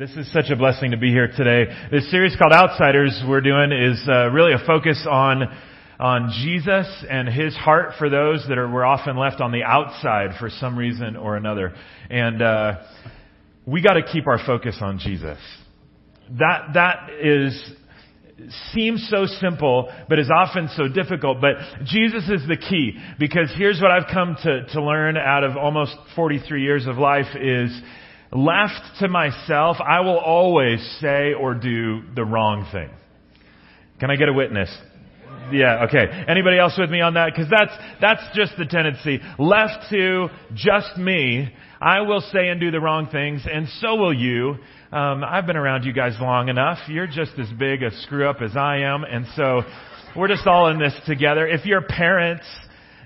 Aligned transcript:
This 0.00 0.16
is 0.16 0.32
such 0.32 0.48
a 0.48 0.56
blessing 0.56 0.92
to 0.92 0.96
be 0.96 1.10
here 1.10 1.28
today. 1.28 1.70
This 1.90 2.10
series 2.10 2.34
called 2.34 2.54
Outsiders 2.54 3.22
we're 3.28 3.42
doing 3.42 3.70
is 3.70 4.02
uh, 4.08 4.30
really 4.30 4.54
a 4.54 4.66
focus 4.66 5.06
on 5.06 5.42
on 5.98 6.32
Jesus 6.42 6.86
and 7.10 7.28
his 7.28 7.54
heart 7.54 7.92
for 7.98 8.08
those 8.08 8.42
that 8.48 8.56
are 8.56 8.66
were 8.66 8.86
often 8.86 9.18
left 9.18 9.42
on 9.42 9.52
the 9.52 9.62
outside 9.62 10.38
for 10.38 10.48
some 10.48 10.78
reason 10.78 11.16
or 11.16 11.36
another. 11.36 11.74
And 12.08 12.40
uh, 12.40 12.80
we 13.66 13.82
got 13.82 13.92
to 13.92 14.02
keep 14.10 14.26
our 14.26 14.38
focus 14.46 14.78
on 14.80 15.00
Jesus. 15.00 15.36
That 16.38 16.70
that 16.72 17.10
is 17.20 17.72
seems 18.72 19.06
so 19.10 19.26
simple, 19.26 19.92
but 20.08 20.18
is 20.18 20.30
often 20.34 20.70
so 20.78 20.88
difficult. 20.88 21.42
But 21.42 21.56
Jesus 21.84 22.26
is 22.26 22.48
the 22.48 22.56
key 22.56 22.92
because 23.18 23.52
here's 23.54 23.82
what 23.82 23.90
I've 23.90 24.10
come 24.10 24.34
to, 24.44 24.64
to 24.64 24.82
learn 24.82 25.18
out 25.18 25.44
of 25.44 25.58
almost 25.58 25.94
43 26.16 26.62
years 26.62 26.86
of 26.86 26.96
life 26.96 27.36
is 27.38 27.78
left 28.32 28.98
to 29.00 29.08
myself, 29.08 29.76
I 29.80 30.00
will 30.00 30.18
always 30.18 30.80
say 31.00 31.32
or 31.32 31.54
do 31.54 32.02
the 32.14 32.24
wrong 32.24 32.68
thing. 32.72 32.90
Can 33.98 34.10
I 34.10 34.16
get 34.16 34.28
a 34.28 34.32
witness? 34.32 34.70
Yeah, 35.52 35.86
okay. 35.88 36.06
Anybody 36.28 36.58
else 36.58 36.74
with 36.78 36.90
me 36.90 37.00
on 37.00 37.14
that? 37.14 37.34
Cause 37.34 37.46
that's, 37.50 37.72
that's 38.00 38.22
just 38.34 38.52
the 38.56 38.66
tendency. 38.66 39.20
Left 39.38 39.90
to 39.90 40.28
just 40.54 40.96
me, 40.96 41.52
I 41.80 42.02
will 42.02 42.20
say 42.20 42.48
and 42.48 42.60
do 42.60 42.70
the 42.70 42.80
wrong 42.80 43.08
things, 43.10 43.42
and 43.50 43.66
so 43.80 43.96
will 43.96 44.14
you. 44.14 44.56
Um, 44.92 45.24
I've 45.24 45.46
been 45.46 45.56
around 45.56 45.84
you 45.84 45.92
guys 45.92 46.14
long 46.20 46.48
enough. 46.48 46.78
You're 46.88 47.06
just 47.06 47.32
as 47.38 47.48
big 47.58 47.82
a 47.82 47.90
screw 48.02 48.28
up 48.28 48.42
as 48.42 48.56
I 48.56 48.78
am, 48.78 49.04
and 49.04 49.26
so 49.34 49.62
we're 50.16 50.28
just 50.28 50.46
all 50.46 50.68
in 50.68 50.78
this 50.78 50.92
together. 51.06 51.46
If 51.46 51.64
you're 51.64 51.80
parents, 51.80 52.44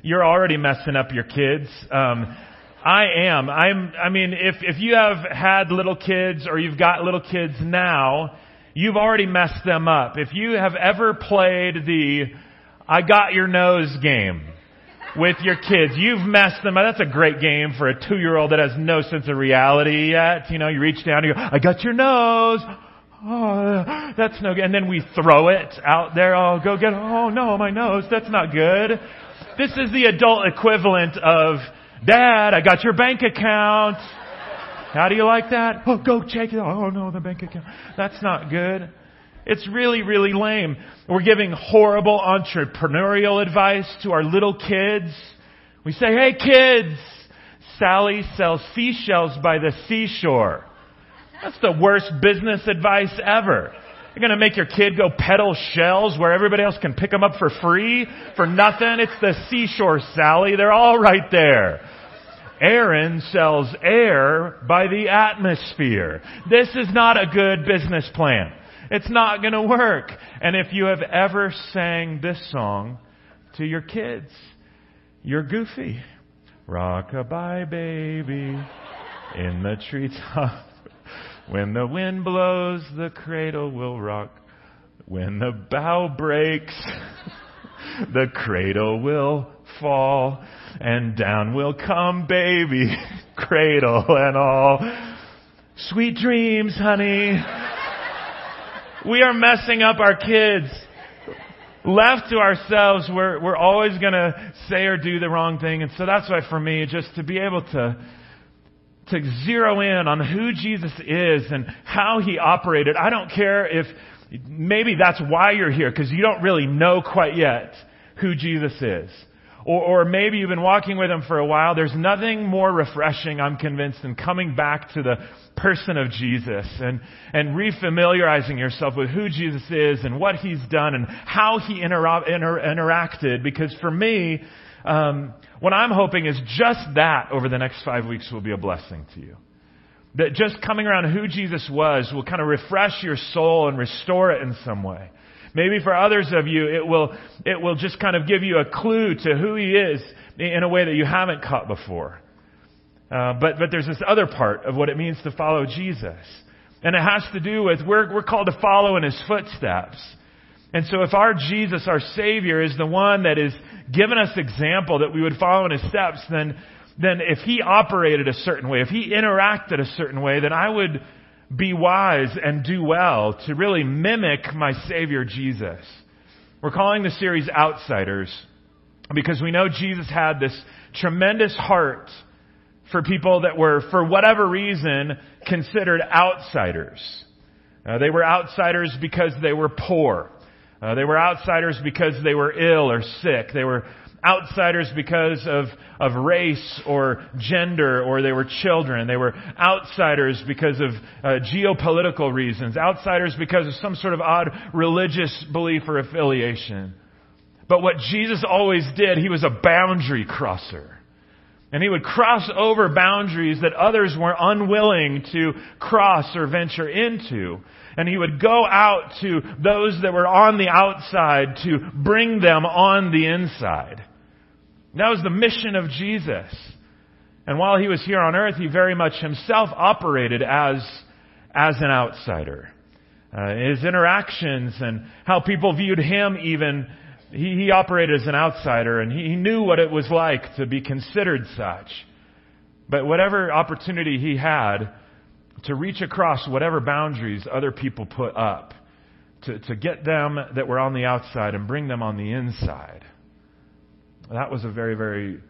you're 0.02 0.24
already 0.24 0.56
messing 0.56 0.96
up 0.96 1.12
your 1.12 1.24
kids. 1.24 1.68
Um, 1.90 2.36
I 2.84 3.04
am. 3.28 3.48
I'm, 3.48 3.92
I 4.00 4.10
mean, 4.10 4.34
if, 4.34 4.56
if 4.60 4.78
you 4.78 4.94
have 4.94 5.24
had 5.30 5.70
little 5.70 5.96
kids 5.96 6.46
or 6.46 6.58
you've 6.58 6.78
got 6.78 7.02
little 7.02 7.22
kids 7.22 7.54
now, 7.62 8.36
you've 8.74 8.96
already 8.96 9.24
messed 9.24 9.64
them 9.64 9.88
up. 9.88 10.18
If 10.18 10.34
you 10.34 10.52
have 10.52 10.74
ever 10.74 11.14
played 11.14 11.86
the 11.86 12.24
I 12.86 13.00
got 13.00 13.32
your 13.32 13.46
nose 13.46 13.96
game 14.02 14.42
with 15.16 15.36
your 15.40 15.56
kids, 15.56 15.94
you've 15.96 16.26
messed 16.26 16.62
them 16.62 16.76
up. 16.76 16.84
That's 16.94 17.08
a 17.08 17.10
great 17.10 17.40
game 17.40 17.72
for 17.78 17.88
a 17.88 18.08
two 18.08 18.18
year 18.18 18.36
old 18.36 18.52
that 18.52 18.58
has 18.58 18.72
no 18.76 19.00
sense 19.00 19.28
of 19.28 19.38
reality 19.38 20.10
yet. 20.10 20.50
You 20.50 20.58
know, 20.58 20.68
you 20.68 20.80
reach 20.80 21.02
down 21.06 21.24
and 21.24 21.28
you 21.28 21.34
go, 21.34 21.40
I 21.40 21.58
got 21.58 21.82
your 21.82 21.94
nose. 21.94 22.60
Oh, 23.26 24.12
that's 24.18 24.42
no 24.42 24.52
good. 24.52 24.64
And 24.64 24.74
then 24.74 24.86
we 24.86 25.02
throw 25.14 25.48
it 25.48 25.72
out 25.86 26.14
there. 26.14 26.36
Oh, 26.36 26.60
go 26.62 26.76
get, 26.76 26.92
oh 26.92 27.30
no, 27.30 27.56
my 27.56 27.70
nose. 27.70 28.04
That's 28.10 28.28
not 28.28 28.52
good. 28.52 29.00
This 29.56 29.70
is 29.70 29.90
the 29.92 30.04
adult 30.04 30.46
equivalent 30.46 31.16
of 31.16 31.60
Dad, 32.06 32.54
I 32.54 32.60
got 32.60 32.84
your 32.84 32.92
bank 32.92 33.22
account. 33.22 33.96
How 34.92 35.08
do 35.08 35.14
you 35.14 35.24
like 35.24 35.50
that? 35.50 35.82
Oh, 35.86 35.98
go 35.98 36.22
check 36.22 36.52
it. 36.52 36.58
Oh 36.58 36.90
no, 36.90 37.10
the 37.10 37.20
bank 37.20 37.42
account. 37.42 37.64
That's 37.96 38.22
not 38.22 38.50
good. 38.50 38.90
It's 39.46 39.68
really, 39.68 40.02
really 40.02 40.32
lame. 40.32 40.76
We're 41.08 41.22
giving 41.22 41.52
horrible 41.52 42.20
entrepreneurial 42.20 43.44
advice 43.46 43.86
to 44.02 44.12
our 44.12 44.22
little 44.22 44.54
kids. 44.54 45.12
We 45.84 45.92
say, 45.92 46.06
hey 46.06 46.34
kids, 46.38 46.98
Sally 47.78 48.22
sells 48.36 48.60
seashells 48.74 49.36
by 49.42 49.58
the 49.58 49.72
seashore. 49.88 50.64
That's 51.42 51.58
the 51.60 51.72
worst 51.72 52.10
business 52.22 52.66
advice 52.66 53.12
ever. 53.22 53.72
You're 54.14 54.20
going 54.20 54.30
to 54.30 54.36
make 54.36 54.56
your 54.56 54.66
kid 54.66 54.96
go 54.96 55.10
peddle 55.16 55.56
shells 55.72 56.16
where 56.18 56.32
everybody 56.32 56.62
else 56.62 56.76
can 56.80 56.94
pick 56.94 57.10
them 57.10 57.24
up 57.24 57.32
for 57.38 57.50
free 57.60 58.06
for 58.36 58.46
nothing. 58.46 59.00
It's 59.00 59.12
the 59.20 59.34
seashore, 59.50 60.00
Sally. 60.14 60.54
They're 60.56 60.72
all 60.72 60.98
right 60.98 61.28
there. 61.32 61.80
Aaron 62.64 63.20
sells 63.30 63.68
air 63.82 64.56
by 64.66 64.86
the 64.86 65.10
atmosphere. 65.10 66.22
This 66.48 66.68
is 66.74 66.88
not 66.94 67.18
a 67.18 67.26
good 67.26 67.66
business 67.66 68.08
plan. 68.14 68.54
It's 68.90 69.10
not 69.10 69.42
going 69.42 69.52
to 69.52 69.60
work. 69.60 70.10
And 70.40 70.56
if 70.56 70.72
you 70.72 70.86
have 70.86 71.02
ever 71.02 71.52
sang 71.74 72.20
this 72.22 72.38
song 72.50 72.96
to 73.58 73.66
your 73.66 73.82
kids, 73.82 74.30
you're 75.22 75.42
goofy. 75.42 76.00
Rockabye 76.66 77.68
baby 77.68 78.58
in 79.38 79.62
the 79.62 79.76
treetop. 79.90 80.66
When 81.50 81.74
the 81.74 81.86
wind 81.86 82.24
blows, 82.24 82.80
the 82.96 83.10
cradle 83.10 83.72
will 83.72 84.00
rock. 84.00 84.30
When 85.04 85.38
the 85.38 85.52
bough 85.52 86.14
breaks, 86.16 86.74
the 88.14 88.28
cradle 88.32 89.02
will 89.02 89.48
fall 89.78 90.42
and 90.80 91.16
down 91.16 91.54
will 91.54 91.74
come 91.74 92.26
baby, 92.26 92.94
cradle 93.36 94.04
and 94.08 94.36
all. 94.36 94.78
Sweet 95.76 96.16
dreams, 96.16 96.76
honey. 96.76 97.42
We 99.08 99.22
are 99.22 99.34
messing 99.34 99.82
up 99.82 99.98
our 100.00 100.16
kids. 100.16 100.66
Left 101.84 102.30
to 102.30 102.36
ourselves, 102.36 103.10
we're, 103.12 103.42
we're 103.42 103.56
always 103.56 103.98
gonna 103.98 104.54
say 104.68 104.86
or 104.86 104.96
do 104.96 105.20
the 105.20 105.28
wrong 105.28 105.58
thing. 105.58 105.82
And 105.82 105.90
so 105.98 106.06
that's 106.06 106.30
why 106.30 106.40
for 106.48 106.58
me, 106.58 106.86
just 106.86 107.14
to 107.16 107.22
be 107.22 107.38
able 107.38 107.60
to, 107.60 107.96
to 109.08 109.44
zero 109.44 109.80
in 109.80 110.08
on 110.08 110.20
who 110.20 110.52
Jesus 110.52 110.92
is 111.00 111.50
and 111.50 111.66
how 111.84 112.20
he 112.24 112.38
operated. 112.38 112.96
I 112.96 113.10
don't 113.10 113.30
care 113.30 113.66
if 113.66 113.86
maybe 114.48 114.94
that's 114.98 115.20
why 115.28 115.50
you're 115.50 115.70
here, 115.70 115.90
because 115.90 116.10
you 116.10 116.22
don't 116.22 116.42
really 116.42 116.66
know 116.66 117.02
quite 117.02 117.36
yet 117.36 117.74
who 118.20 118.34
Jesus 118.34 118.72
is. 118.80 119.10
Or, 119.64 120.00
or 120.00 120.04
maybe 120.04 120.38
you've 120.38 120.50
been 120.50 120.62
walking 120.62 120.98
with 120.98 121.10
him 121.10 121.22
for 121.26 121.38
a 121.38 121.46
while. 121.46 121.74
There's 121.74 121.94
nothing 121.94 122.46
more 122.46 122.70
refreshing, 122.70 123.40
I'm 123.40 123.56
convinced, 123.56 124.02
than 124.02 124.14
coming 124.14 124.54
back 124.54 124.92
to 124.94 125.02
the 125.02 125.16
person 125.56 125.96
of 125.96 126.10
Jesus 126.10 126.66
and, 126.80 127.00
and 127.32 127.50
refamiliarizing 127.56 128.58
yourself 128.58 128.94
with 128.96 129.08
who 129.08 129.28
Jesus 129.28 129.62
is 129.70 130.04
and 130.04 130.20
what 130.20 130.36
he's 130.36 130.60
done 130.70 130.94
and 130.94 131.06
how 131.06 131.58
he 131.58 131.80
inter- 131.80 132.24
inter- 132.26 132.60
interacted. 132.60 133.42
Because 133.42 133.74
for 133.80 133.90
me, 133.90 134.42
um, 134.84 135.32
what 135.60 135.72
I'm 135.72 135.90
hoping 135.90 136.26
is 136.26 136.38
just 136.58 136.80
that 136.94 137.28
over 137.32 137.48
the 137.48 137.58
next 137.58 137.82
five 137.84 138.04
weeks 138.06 138.30
will 138.30 138.42
be 138.42 138.52
a 138.52 138.58
blessing 138.58 139.06
to 139.14 139.20
you. 139.20 139.36
That 140.16 140.34
just 140.34 140.60
coming 140.60 140.86
around 140.86 141.12
who 141.12 141.26
Jesus 141.26 141.68
was 141.72 142.10
will 142.14 142.22
kind 142.22 142.40
of 142.40 142.46
refresh 142.46 143.02
your 143.02 143.16
soul 143.32 143.68
and 143.68 143.78
restore 143.78 144.30
it 144.30 144.42
in 144.42 144.54
some 144.64 144.82
way. 144.82 145.10
Maybe 145.54 145.78
for 145.82 145.94
others 145.94 146.28
of 146.32 146.48
you, 146.48 146.66
it 146.66 146.84
will, 146.86 147.16
it 147.46 147.60
will 147.60 147.76
just 147.76 148.00
kind 148.00 148.16
of 148.16 148.26
give 148.26 148.42
you 148.42 148.58
a 148.58 148.64
clue 148.64 149.14
to 149.14 149.36
who 149.36 149.54
He 149.54 149.70
is 149.70 150.02
in 150.38 150.62
a 150.62 150.68
way 150.68 150.84
that 150.84 150.94
you 150.94 151.04
haven't 151.04 151.42
caught 151.42 151.68
before. 151.68 152.20
Uh, 153.10 153.34
but, 153.34 153.58
but 153.58 153.70
there's 153.70 153.86
this 153.86 154.02
other 154.06 154.26
part 154.26 154.64
of 154.64 154.74
what 154.74 154.88
it 154.88 154.96
means 154.96 155.16
to 155.22 155.30
follow 155.30 155.64
Jesus. 155.64 156.18
And 156.82 156.96
it 156.96 157.00
has 157.00 157.22
to 157.32 157.40
do 157.40 157.62
with, 157.62 157.80
we're, 157.86 158.12
we're 158.12 158.24
called 158.24 158.46
to 158.46 158.58
follow 158.60 158.96
in 158.96 159.04
His 159.04 159.22
footsteps. 159.28 159.96
And 160.72 160.84
so 160.86 161.02
if 161.02 161.14
our 161.14 161.34
Jesus, 161.34 161.84
our 161.86 162.00
Savior, 162.00 162.60
is 162.60 162.76
the 162.76 162.86
one 162.86 163.22
that 163.22 163.38
is 163.38 163.52
given 163.92 164.18
us 164.18 164.36
example 164.36 164.98
that 164.98 165.14
we 165.14 165.22
would 165.22 165.36
follow 165.36 165.66
in 165.66 165.70
His 165.70 165.88
steps, 165.88 166.18
then, 166.28 166.56
then 167.00 167.20
if 167.20 167.38
He 167.38 167.62
operated 167.62 168.26
a 168.26 168.32
certain 168.32 168.68
way, 168.68 168.80
if 168.80 168.88
He 168.88 169.10
interacted 169.10 169.80
a 169.80 169.86
certain 169.96 170.20
way, 170.20 170.40
then 170.40 170.52
I 170.52 170.68
would 170.68 171.00
be 171.54 171.72
wise 171.72 172.36
and 172.42 172.64
do 172.64 172.82
well 172.82 173.38
to 173.46 173.54
really 173.54 173.84
mimic 173.84 174.54
my 174.54 174.72
Savior 174.88 175.24
Jesus. 175.24 175.84
We're 176.62 176.70
calling 176.70 177.02
the 177.02 177.10
series 177.10 177.48
Outsiders 177.48 178.34
because 179.14 179.42
we 179.42 179.50
know 179.50 179.68
Jesus 179.68 180.08
had 180.08 180.40
this 180.40 180.58
tremendous 180.94 181.54
heart 181.56 182.10
for 182.90 183.02
people 183.02 183.42
that 183.42 183.56
were, 183.56 183.82
for 183.90 184.04
whatever 184.04 184.48
reason, 184.48 185.18
considered 185.46 186.00
outsiders. 186.00 187.24
Uh, 187.84 187.98
they 187.98 188.10
were 188.10 188.24
outsiders 188.24 188.96
because 189.00 189.32
they 189.42 189.52
were 189.52 189.68
poor. 189.68 190.30
Uh, 190.80 190.94
they 190.94 191.04
were 191.04 191.18
outsiders 191.18 191.78
because 191.82 192.14
they 192.24 192.34
were 192.34 192.52
ill 192.52 192.90
or 192.90 193.02
sick. 193.22 193.48
They 193.52 193.64
were 193.64 193.84
outsiders 194.24 194.90
because 194.94 195.46
of, 195.46 195.66
of 196.00 196.14
race 196.14 196.80
or 196.86 197.26
gender 197.38 198.02
or 198.02 198.22
they 198.22 198.32
were 198.32 198.46
children. 198.62 199.06
They 199.06 199.16
were 199.16 199.34
outsiders 199.58 200.42
because 200.46 200.80
of 200.80 200.90
uh, 201.22 201.40
geopolitical 201.54 202.32
reasons. 202.32 202.76
Outsiders 202.76 203.34
because 203.38 203.66
of 203.66 203.74
some 203.74 203.94
sort 203.94 204.14
of 204.14 204.20
odd 204.20 204.50
religious 204.72 205.44
belief 205.52 205.82
or 205.86 205.98
affiliation. 205.98 206.94
But 207.68 207.82
what 207.82 207.96
Jesus 208.10 208.44
always 208.48 208.84
did, 208.96 209.18
he 209.18 209.28
was 209.28 209.44
a 209.44 209.50
boundary 209.50 210.24
crosser. 210.28 210.98
And 211.72 211.82
he 211.82 211.88
would 211.88 212.04
cross 212.04 212.48
over 212.56 212.88
boundaries 212.88 213.60
that 213.62 213.72
others 213.72 214.16
were 214.16 214.34
unwilling 214.38 215.24
to 215.32 215.54
cross 215.80 216.36
or 216.36 216.46
venture 216.46 216.88
into. 216.88 217.58
And 217.96 218.08
he 218.08 218.16
would 218.16 218.40
go 218.40 218.64
out 218.64 219.12
to 219.22 219.40
those 219.58 219.98
that 220.02 220.12
were 220.12 220.26
on 220.26 220.56
the 220.56 220.68
outside 220.68 221.56
to 221.64 221.90
bring 221.92 222.40
them 222.40 222.64
on 222.64 223.10
the 223.10 223.26
inside. 223.26 224.04
That 224.96 225.08
was 225.08 225.20
the 225.22 225.30
mission 225.30 225.74
of 225.74 225.90
Jesus. 225.90 226.54
And 227.46 227.58
while 227.58 227.78
he 227.78 227.88
was 227.88 228.02
here 228.04 228.20
on 228.20 228.34
earth, 228.34 228.56
he 228.56 228.68
very 228.68 228.94
much 228.94 229.14
himself 229.20 229.68
operated 229.74 230.42
as, 230.42 230.76
as 231.54 231.76
an 231.80 231.90
outsider. 231.90 232.70
Uh, 233.36 233.54
his 233.54 233.84
interactions 233.84 234.74
and 234.80 235.06
how 235.24 235.40
people 235.40 235.74
viewed 235.76 235.98
him 235.98 236.38
even, 236.40 236.86
he, 237.30 237.54
he 237.56 237.70
operated 237.70 238.20
as 238.20 238.26
an 238.28 238.34
outsider 238.34 239.00
and 239.00 239.10
he, 239.10 239.30
he 239.30 239.36
knew 239.36 239.62
what 239.62 239.80
it 239.80 239.90
was 239.90 240.08
like 240.10 240.54
to 240.56 240.66
be 240.66 240.80
considered 240.80 241.42
such. 241.56 241.88
But 242.88 243.06
whatever 243.06 243.52
opportunity 243.52 244.18
he 244.18 244.36
had 244.36 244.92
to 245.64 245.74
reach 245.74 246.00
across 246.00 246.48
whatever 246.48 246.80
boundaries 246.80 247.46
other 247.50 247.72
people 247.72 248.06
put 248.06 248.36
up, 248.36 248.74
to, 249.42 249.58
to 249.58 249.76
get 249.76 250.04
them 250.04 250.38
that 250.54 250.68
were 250.68 250.78
on 250.78 250.94
the 250.94 251.04
outside 251.04 251.54
and 251.54 251.66
bring 251.66 251.88
them 251.88 252.02
on 252.02 252.16
the 252.16 252.32
inside. 252.32 253.04
That 254.30 254.50
was 254.50 254.64
a 254.64 254.70
very, 254.70 254.94
very 254.94 255.40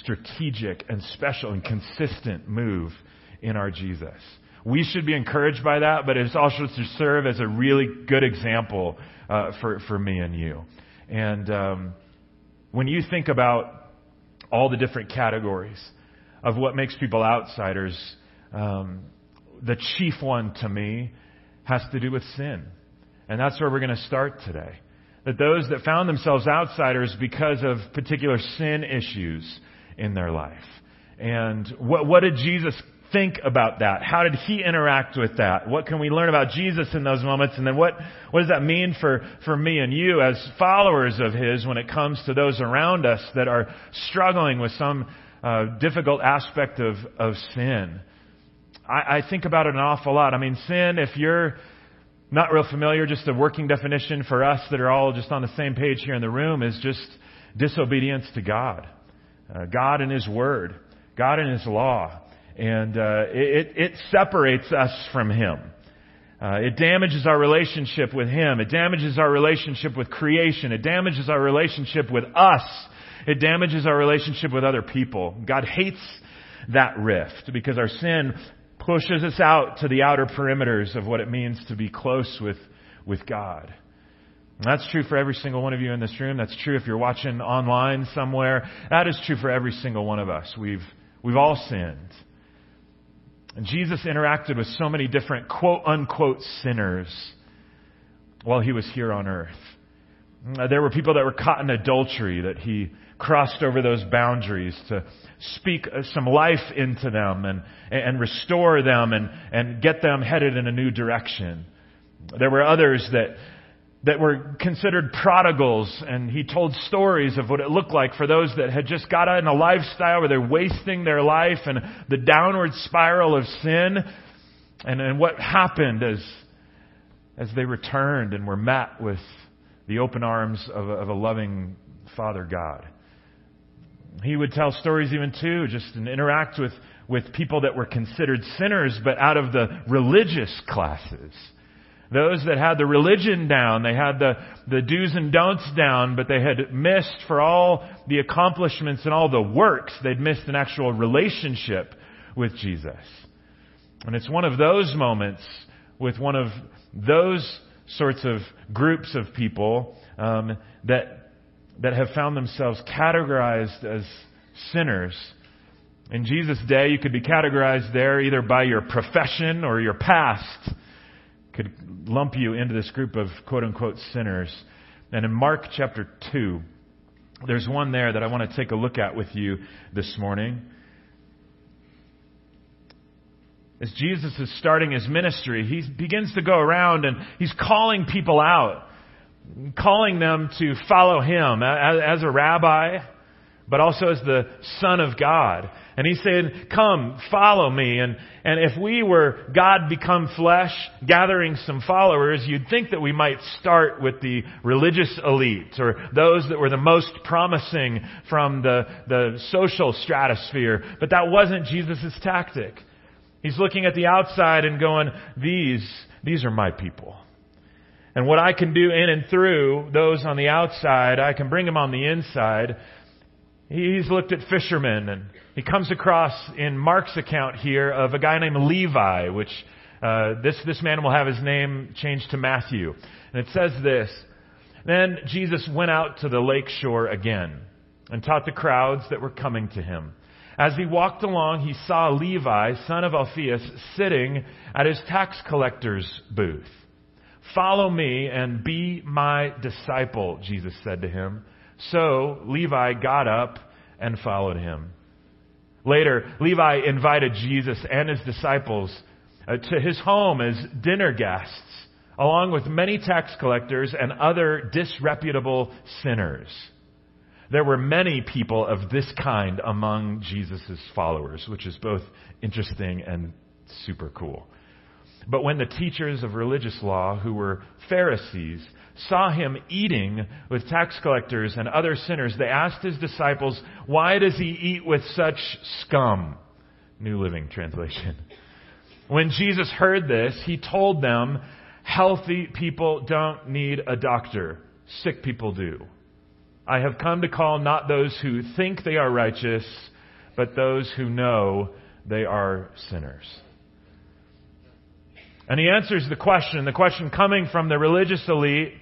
strategic 0.00 0.84
and 0.88 1.02
special 1.14 1.52
and 1.52 1.62
consistent 1.62 2.48
move 2.48 2.92
in 3.42 3.56
our 3.56 3.70
Jesus. 3.70 4.20
We 4.64 4.82
should 4.82 5.06
be 5.06 5.14
encouraged 5.14 5.62
by 5.62 5.78
that, 5.78 6.06
but 6.06 6.16
it's 6.16 6.34
also 6.34 6.66
to 6.66 6.84
serve 6.98 7.26
as 7.26 7.38
a 7.38 7.46
really 7.46 7.86
good 8.08 8.24
example 8.24 8.98
uh, 9.30 9.52
for, 9.60 9.78
for 9.86 9.98
me 9.98 10.18
and 10.18 10.34
you. 10.34 10.64
And 11.08 11.48
um, 11.50 11.94
when 12.72 12.88
you 12.88 13.00
think 13.08 13.28
about 13.28 13.92
all 14.50 14.68
the 14.68 14.76
different 14.76 15.10
categories 15.10 15.78
of 16.42 16.56
what 16.56 16.74
makes 16.74 16.96
people 16.98 17.22
outsiders, 17.22 17.96
um, 18.52 19.04
the 19.62 19.76
chief 19.96 20.14
one 20.20 20.52
to 20.54 20.68
me 20.68 21.12
has 21.64 21.82
to 21.92 22.00
do 22.00 22.10
with 22.10 22.22
sin. 22.36 22.64
And 23.28 23.40
that's 23.40 23.60
where 23.60 23.70
we're 23.70 23.80
going 23.80 23.96
to 23.96 24.02
start 24.02 24.40
today. 24.44 24.78
That 25.26 25.36
those 25.38 25.68
that 25.68 25.82
found 25.84 26.08
themselves 26.08 26.46
outsiders 26.46 27.14
because 27.20 27.58
of 27.62 27.78
particular 27.92 28.38
sin 28.56 28.84
issues 28.84 29.60
in 29.98 30.14
their 30.14 30.30
life. 30.30 30.64
And 31.18 31.68
what, 31.78 32.06
what 32.06 32.20
did 32.20 32.36
Jesus 32.36 32.74
think 33.12 33.38
about 33.44 33.80
that? 33.80 34.02
How 34.02 34.22
did 34.22 34.34
he 34.34 34.62
interact 34.62 35.16
with 35.16 35.38
that? 35.38 35.68
What 35.68 35.86
can 35.86 35.98
we 35.98 36.10
learn 36.10 36.28
about 36.28 36.50
Jesus 36.50 36.88
in 36.94 37.04
those 37.04 37.22
moments? 37.22 37.54
And 37.56 37.66
then 37.66 37.76
what, 37.76 37.94
what 38.30 38.40
does 38.40 38.50
that 38.50 38.62
mean 38.62 38.94
for, 39.00 39.26
for 39.44 39.56
me 39.56 39.78
and 39.78 39.92
you 39.92 40.20
as 40.20 40.36
followers 40.58 41.18
of 41.20 41.32
his 41.32 41.66
when 41.66 41.76
it 41.76 41.88
comes 41.88 42.20
to 42.26 42.34
those 42.34 42.60
around 42.60 43.06
us 43.06 43.20
that 43.34 43.48
are 43.48 43.68
struggling 44.10 44.58
with 44.58 44.72
some 44.72 45.06
uh, 45.42 45.64
difficult 45.78 46.20
aspect 46.20 46.80
of, 46.80 46.96
of 47.18 47.34
sin? 47.54 48.00
I, 48.88 49.18
I 49.18 49.22
think 49.28 49.44
about 49.44 49.66
it 49.66 49.74
an 49.74 49.80
awful 49.80 50.14
lot. 50.14 50.34
I 50.34 50.38
mean, 50.38 50.56
sin, 50.66 50.98
if 50.98 51.16
you're 51.16 51.56
not 52.30 52.52
real 52.52 52.66
familiar, 52.68 53.06
just 53.06 53.26
a 53.28 53.34
working 53.34 53.68
definition 53.68 54.24
for 54.24 54.44
us 54.44 54.60
that 54.70 54.80
are 54.80 54.90
all 54.90 55.12
just 55.12 55.30
on 55.30 55.42
the 55.42 55.56
same 55.56 55.74
page 55.74 56.02
here 56.04 56.14
in 56.14 56.22
the 56.22 56.30
room 56.30 56.62
is 56.62 56.78
just 56.82 57.06
disobedience 57.56 58.24
to 58.34 58.42
God. 58.42 58.86
Uh, 59.54 59.64
God 59.66 60.00
and 60.00 60.10
His 60.10 60.26
Word. 60.28 60.74
God 61.16 61.38
and 61.38 61.52
His 61.52 61.66
law 61.66 62.20
and 62.58 62.96
uh, 62.96 63.24
it, 63.28 63.72
it 63.76 63.92
separates 64.10 64.72
us 64.72 64.90
from 65.12 65.30
Him. 65.30 65.58
Uh, 66.40 66.56
it 66.56 66.76
damages 66.76 67.26
our 67.26 67.38
relationship 67.38 68.14
with 68.14 68.28
Him. 68.28 68.60
It 68.60 68.70
damages 68.70 69.18
our 69.18 69.30
relationship 69.30 69.96
with 69.96 70.10
creation. 70.10 70.72
It 70.72 70.82
damages 70.82 71.28
our 71.28 71.40
relationship 71.40 72.10
with 72.10 72.24
us. 72.34 72.62
It 73.26 73.40
damages 73.40 73.86
our 73.86 73.96
relationship 73.96 74.52
with 74.52 74.64
other 74.64 74.82
people. 74.82 75.34
God 75.46 75.64
hates 75.64 76.00
that 76.72 76.98
rift 76.98 77.50
because 77.52 77.78
our 77.78 77.88
sin 77.88 78.34
pushes 78.86 79.24
us 79.24 79.40
out 79.40 79.78
to 79.78 79.88
the 79.88 80.02
outer 80.02 80.26
perimeters 80.26 80.96
of 80.96 81.06
what 81.06 81.20
it 81.20 81.28
means 81.28 81.60
to 81.68 81.76
be 81.76 81.90
close 81.90 82.38
with, 82.40 82.56
with 83.04 83.26
God. 83.26 83.74
And 84.58 84.64
that's 84.64 84.88
true 84.90 85.02
for 85.02 85.18
every 85.18 85.34
single 85.34 85.60
one 85.60 85.74
of 85.74 85.80
you 85.80 85.92
in 85.92 86.00
this 86.00 86.14
room. 86.18 86.36
That's 86.36 86.56
true 86.62 86.76
if 86.76 86.86
you're 86.86 86.96
watching 86.96 87.40
online 87.40 88.06
somewhere. 88.14 88.70
That 88.88 89.06
is 89.06 89.20
true 89.26 89.36
for 89.36 89.50
every 89.50 89.72
single 89.72 90.06
one 90.06 90.18
of 90.18 90.30
us. 90.30 90.54
We've, 90.58 90.82
we've 91.22 91.36
all 91.36 91.62
sinned. 91.68 92.10
And 93.56 93.66
Jesus 93.66 94.00
interacted 94.04 94.56
with 94.56 94.66
so 94.78 94.88
many 94.88 95.08
different 95.08 95.48
quote 95.48 95.82
unquote 95.84 96.40
sinners 96.62 97.08
while 98.44 98.60
he 98.60 98.72
was 98.72 98.88
here 98.94 99.12
on 99.12 99.26
earth. 99.26 99.56
There 100.70 100.80
were 100.80 100.90
people 100.90 101.14
that 101.14 101.24
were 101.24 101.32
caught 101.32 101.60
in 101.60 101.70
adultery 101.70 102.42
that 102.42 102.58
he 102.58 102.92
crossed 103.18 103.62
over 103.62 103.82
those 103.82 104.04
boundaries 104.04 104.78
to 104.88 105.04
speak 105.56 105.86
uh, 105.86 106.02
some 106.12 106.26
life 106.26 106.72
into 106.76 107.10
them 107.10 107.44
and, 107.44 107.62
and 107.90 108.20
restore 108.20 108.82
them 108.82 109.12
and, 109.12 109.30
and 109.52 109.82
get 109.82 110.02
them 110.02 110.22
headed 110.22 110.56
in 110.56 110.66
a 110.66 110.72
new 110.72 110.90
direction. 110.90 111.64
There 112.38 112.50
were 112.50 112.64
others 112.64 113.08
that 113.12 113.36
that 114.06 114.20
were 114.20 114.54
considered 114.60 115.12
prodigals, 115.20 115.92
and 116.06 116.30
he 116.30 116.44
told 116.44 116.72
stories 116.86 117.36
of 117.38 117.50
what 117.50 117.58
it 117.58 117.70
looked 117.70 117.90
like 117.90 118.14
for 118.14 118.28
those 118.28 118.52
that 118.56 118.70
had 118.70 118.86
just 118.86 119.10
got 119.10 119.28
out 119.28 119.40
in 119.40 119.48
a 119.48 119.52
lifestyle 119.52 120.20
where 120.20 120.28
they're 120.28 120.40
wasting 120.40 121.02
their 121.02 121.22
life 121.22 121.58
and 121.66 121.80
the 122.08 122.16
downward 122.16 122.70
spiral 122.84 123.36
of 123.36 123.44
sin, 123.62 123.96
and, 124.84 125.00
and 125.00 125.18
what 125.18 125.40
happened 125.40 126.04
as, 126.04 126.24
as 127.36 127.48
they 127.56 127.64
returned 127.64 128.32
and 128.32 128.46
were 128.46 128.56
met 128.56 129.00
with 129.00 129.18
the 129.88 129.98
open 129.98 130.22
arms 130.22 130.64
of 130.72 130.88
a, 130.88 130.92
of 130.92 131.08
a 131.08 131.14
loving 131.14 131.74
Father 132.16 132.44
God. 132.44 132.86
He 134.22 134.36
would 134.36 134.52
tell 134.52 134.72
stories 134.72 135.12
even 135.12 135.32
too, 135.38 135.66
just 135.68 135.94
and 135.94 136.08
interact 136.08 136.58
with, 136.58 136.72
with 137.08 137.32
people 137.32 137.62
that 137.62 137.76
were 137.76 137.86
considered 137.86 138.42
sinners, 138.58 138.98
but 139.04 139.18
out 139.18 139.36
of 139.36 139.52
the 139.52 139.82
religious 139.88 140.60
classes 140.68 141.32
those 142.12 142.44
that 142.46 142.58
had 142.58 142.78
the 142.78 142.86
religion 142.86 143.48
down, 143.48 143.82
they 143.82 143.94
had 143.94 144.18
the, 144.18 144.34
the 144.68 144.80
do's 144.80 145.14
and 145.14 145.32
don'ts 145.32 145.68
down, 145.76 146.14
but 146.14 146.28
they 146.28 146.40
had 146.40 146.72
missed 146.72 147.16
for 147.26 147.40
all 147.40 147.88
the 148.06 148.18
accomplishments 148.18 149.04
and 149.04 149.12
all 149.12 149.28
the 149.28 149.42
works, 149.42 149.92
they'd 150.02 150.20
missed 150.20 150.46
an 150.46 150.54
actual 150.54 150.92
relationship 150.92 151.94
with 152.36 152.54
Jesus. 152.56 152.96
And 154.04 154.14
it's 154.14 154.28
one 154.28 154.44
of 154.44 154.56
those 154.56 154.94
moments 154.94 155.42
with 155.98 156.18
one 156.18 156.36
of 156.36 156.48
those 156.94 157.60
sorts 157.88 158.24
of 158.24 158.38
groups 158.72 159.16
of 159.16 159.34
people 159.34 159.96
um, 160.18 160.56
that, 160.84 161.25
that 161.80 161.92
have 161.92 162.08
found 162.14 162.36
themselves 162.36 162.80
categorized 162.88 163.84
as 163.84 164.04
sinners. 164.72 165.14
In 166.10 166.24
Jesus' 166.24 166.58
day, 166.68 166.88
you 166.88 166.98
could 166.98 167.12
be 167.12 167.20
categorized 167.20 167.92
there 167.92 168.20
either 168.20 168.42
by 168.42 168.62
your 168.62 168.80
profession 168.80 169.64
or 169.64 169.80
your 169.80 169.94
past 169.94 170.70
could 171.56 171.72
lump 172.06 172.36
you 172.36 172.52
into 172.52 172.74
this 172.74 172.90
group 172.90 173.16
of 173.16 173.28
quote 173.48 173.64
unquote 173.64 173.96
sinners. 174.12 174.54
And 175.10 175.24
in 175.24 175.32
Mark 175.32 175.66
chapter 175.74 176.08
2, 176.32 176.60
there's 177.46 177.66
one 177.66 177.92
there 177.92 178.12
that 178.12 178.22
I 178.22 178.26
want 178.26 178.48
to 178.48 178.56
take 178.56 178.70
a 178.70 178.76
look 178.76 178.98
at 178.98 179.16
with 179.16 179.28
you 179.32 179.58
this 179.94 180.16
morning. 180.18 180.62
As 183.80 183.92
Jesus 183.96 184.38
is 184.38 184.58
starting 184.58 184.92
his 184.92 185.06
ministry, 185.08 185.66
he 185.66 185.82
begins 185.90 186.32
to 186.34 186.42
go 186.42 186.58
around 186.58 187.04
and 187.04 187.16
he's 187.38 187.52
calling 187.58 188.06
people 188.06 188.40
out, 188.40 188.85
calling 189.78 190.18
them 190.18 190.50
to 190.58 190.74
follow 190.88 191.20
him 191.20 191.62
as 191.62 192.22
a 192.22 192.30
rabbi, 192.30 192.98
but 193.68 193.80
also 193.80 194.08
as 194.08 194.20
the 194.20 194.44
Son 194.80 195.00
of 195.00 195.18
God. 195.18 195.68
And 195.96 196.06
he 196.06 196.14
said, 196.14 196.68
come, 196.72 197.18
follow 197.30 197.70
me. 197.70 197.98
And, 197.98 198.16
and 198.44 198.60
if 198.60 198.80
we 198.80 199.02
were 199.02 199.38
God 199.54 199.88
become 199.88 200.28
flesh, 200.36 200.72
gathering 201.06 201.56
some 201.64 201.82
followers, 201.86 202.44
you'd 202.46 202.68
think 202.68 202.90
that 202.90 203.00
we 203.00 203.12
might 203.12 203.38
start 203.60 204.00
with 204.00 204.20
the 204.20 204.42
religious 204.62 205.18
elite 205.24 205.74
or 205.78 205.96
those 206.14 206.46
that 206.50 206.58
were 206.58 206.70
the 206.70 206.76
most 206.76 207.10
promising 207.24 208.00
from 208.28 208.62
the, 208.62 208.82
the 209.08 209.38
social 209.50 209.92
stratosphere. 209.92 210.84
But 211.00 211.10
that 211.10 211.28
wasn't 211.28 211.64
Jesus' 211.66 212.14
tactic. 212.22 212.74
He's 213.42 213.58
looking 213.58 213.86
at 213.86 213.94
the 213.94 214.06
outside 214.06 214.64
and 214.64 214.78
going, 214.78 215.10
these, 215.36 215.88
these 216.22 216.44
are 216.44 216.50
my 216.50 216.70
people. 216.70 217.16
And 218.16 218.26
what 218.26 218.40
I 218.40 218.52
can 218.52 218.74
do 218.74 218.90
in 218.90 219.08
and 219.08 219.26
through 219.30 219.90
those 219.92 220.24
on 220.24 220.36
the 220.36 220.48
outside, 220.48 221.20
I 221.20 221.34
can 221.34 221.48
bring 221.48 221.66
them 221.66 221.76
on 221.76 221.92
the 221.92 222.04
inside 222.06 222.76
He's 223.68 224.08
looked 224.08 224.32
at 224.32 224.38
fishermen, 224.48 225.08
and 225.08 225.24
he 225.56 225.62
comes 225.62 225.90
across 225.90 226.32
in 226.56 226.78
Mark's 226.78 227.16
account 227.16 227.56
here 227.56 227.90
of 227.90 228.14
a 228.14 228.18
guy 228.18 228.38
named 228.38 228.56
Levi, 228.56 229.28
which 229.30 229.50
uh, 230.00 230.34
this 230.40 230.56
this 230.64 230.80
man 230.82 231.02
will 231.02 231.10
have 231.10 231.26
his 231.26 231.42
name 231.42 231.92
changed 231.96 232.30
to 232.30 232.36
Matthew, 232.36 232.94
and 233.32 233.46
it 233.46 233.52
says 233.52 233.72
this: 233.82 234.08
Then 234.84 235.18
Jesus 235.26 235.68
went 235.72 235.90
out 235.90 236.18
to 236.20 236.28
the 236.28 236.38
lake 236.38 236.68
shore 236.80 237.08
again 237.08 237.60
and 238.08 238.22
taught 238.22 238.44
the 238.44 238.52
crowds 238.52 239.02
that 239.10 239.20
were 239.20 239.30
coming 239.30 239.66
to 239.70 239.82
him. 239.82 240.12
As 240.58 240.76
he 240.76 240.86
walked 240.86 241.24
along, 241.24 241.66
he 241.66 241.74
saw 241.88 242.10
Levi, 242.10 242.74
son 242.86 243.02
of 243.02 243.14
Alphaeus, 243.14 243.68
sitting 243.96 244.44
at 244.76 244.86
his 244.86 245.00
tax 245.08 245.36
collector's 245.48 246.20
booth. 246.30 246.70
Follow 247.54 247.90
me 247.90 248.28
and 248.28 248.62
be 248.64 249.02
my 249.04 249.52
disciple, 249.62 250.38
Jesus 250.42 250.74
said 250.84 251.02
to 251.02 251.08
him. 251.08 251.44
So 251.90 252.40
Levi 252.46 252.94
got 252.94 253.28
up 253.28 253.58
and 253.98 254.18
followed 254.18 254.56
him. 254.56 254.92
Later, 255.84 256.34
Levi 256.40 256.80
invited 256.86 257.34
Jesus 257.34 257.78
and 257.90 258.08
his 258.08 258.20
disciples 258.26 258.94
uh, 259.46 259.56
to 259.56 259.80
his 259.80 259.98
home 260.00 260.40
as 260.40 260.56
dinner 260.82 261.12
guests, 261.12 261.86
along 262.18 262.50
with 262.50 262.66
many 262.66 262.98
tax 262.98 263.32
collectors 263.38 263.94
and 263.98 264.12
other 264.12 264.68
disreputable 264.72 265.72
sinners. 266.02 266.48
There 267.50 267.62
were 267.62 267.78
many 267.78 268.22
people 268.22 268.66
of 268.66 268.90
this 268.90 269.10
kind 269.22 269.60
among 269.64 270.22
Jesus' 270.22 270.80
followers, 270.94 271.46
which 271.48 271.66
is 271.66 271.76
both 271.80 272.02
interesting 272.42 273.02
and 273.02 273.32
super 273.84 274.10
cool. 274.10 274.48
But 275.26 275.42
when 275.42 275.58
the 275.58 275.66
teachers 275.66 276.22
of 276.22 276.34
religious 276.34 276.78
law, 276.82 277.18
who 277.18 277.34
were 277.34 277.62
Pharisees, 277.88 278.64
saw 279.08 279.30
him 279.30 279.56
eating 279.68 280.26
with 280.50 280.68
tax 280.68 280.98
collectors 281.02 281.54
and 281.56 281.68
other 281.68 281.96
sinners, 281.96 282.34
they 282.38 282.46
asked 282.46 282.84
his 282.84 282.98
disciples, 282.98 283.60
Why 283.86 284.18
does 284.18 284.36
he 284.36 284.50
eat 284.50 284.86
with 284.86 285.02
such 285.14 285.38
scum? 285.82 286.36
New 286.98 287.22
Living 287.22 287.48
Translation. 287.48 288.16
When 289.08 289.30
Jesus 289.30 289.68
heard 289.70 290.08
this, 290.08 290.40
he 290.46 290.56
told 290.56 291.02
them, 291.02 291.40
healthy 291.82 292.48
people 292.52 293.02
don't 293.02 293.48
need 293.48 293.80
a 293.86 293.96
doctor. 293.96 294.58
Sick 295.02 295.22
people 295.22 295.52
do. 295.52 295.84
I 296.66 296.80
have 296.80 296.98
come 296.98 297.22
to 297.22 297.28
call 297.28 297.58
not 297.60 297.86
those 297.86 298.16
who 298.22 298.42
think 298.56 298.82
they 298.82 298.96
are 298.96 299.10
righteous, 299.10 299.64
but 300.36 300.56
those 300.56 300.92
who 300.96 301.08
know 301.08 301.70
they 302.04 302.24
are 302.24 302.70
sinners. 302.90 303.24
And 305.48 305.60
he 305.60 305.68
answers 305.68 306.06
the 306.08 306.16
question, 306.16 306.64
the 306.64 306.72
question 306.72 307.10
coming 307.10 307.48
from 307.50 307.68
the 307.68 307.78
religious 307.78 308.22
elite 308.28 308.74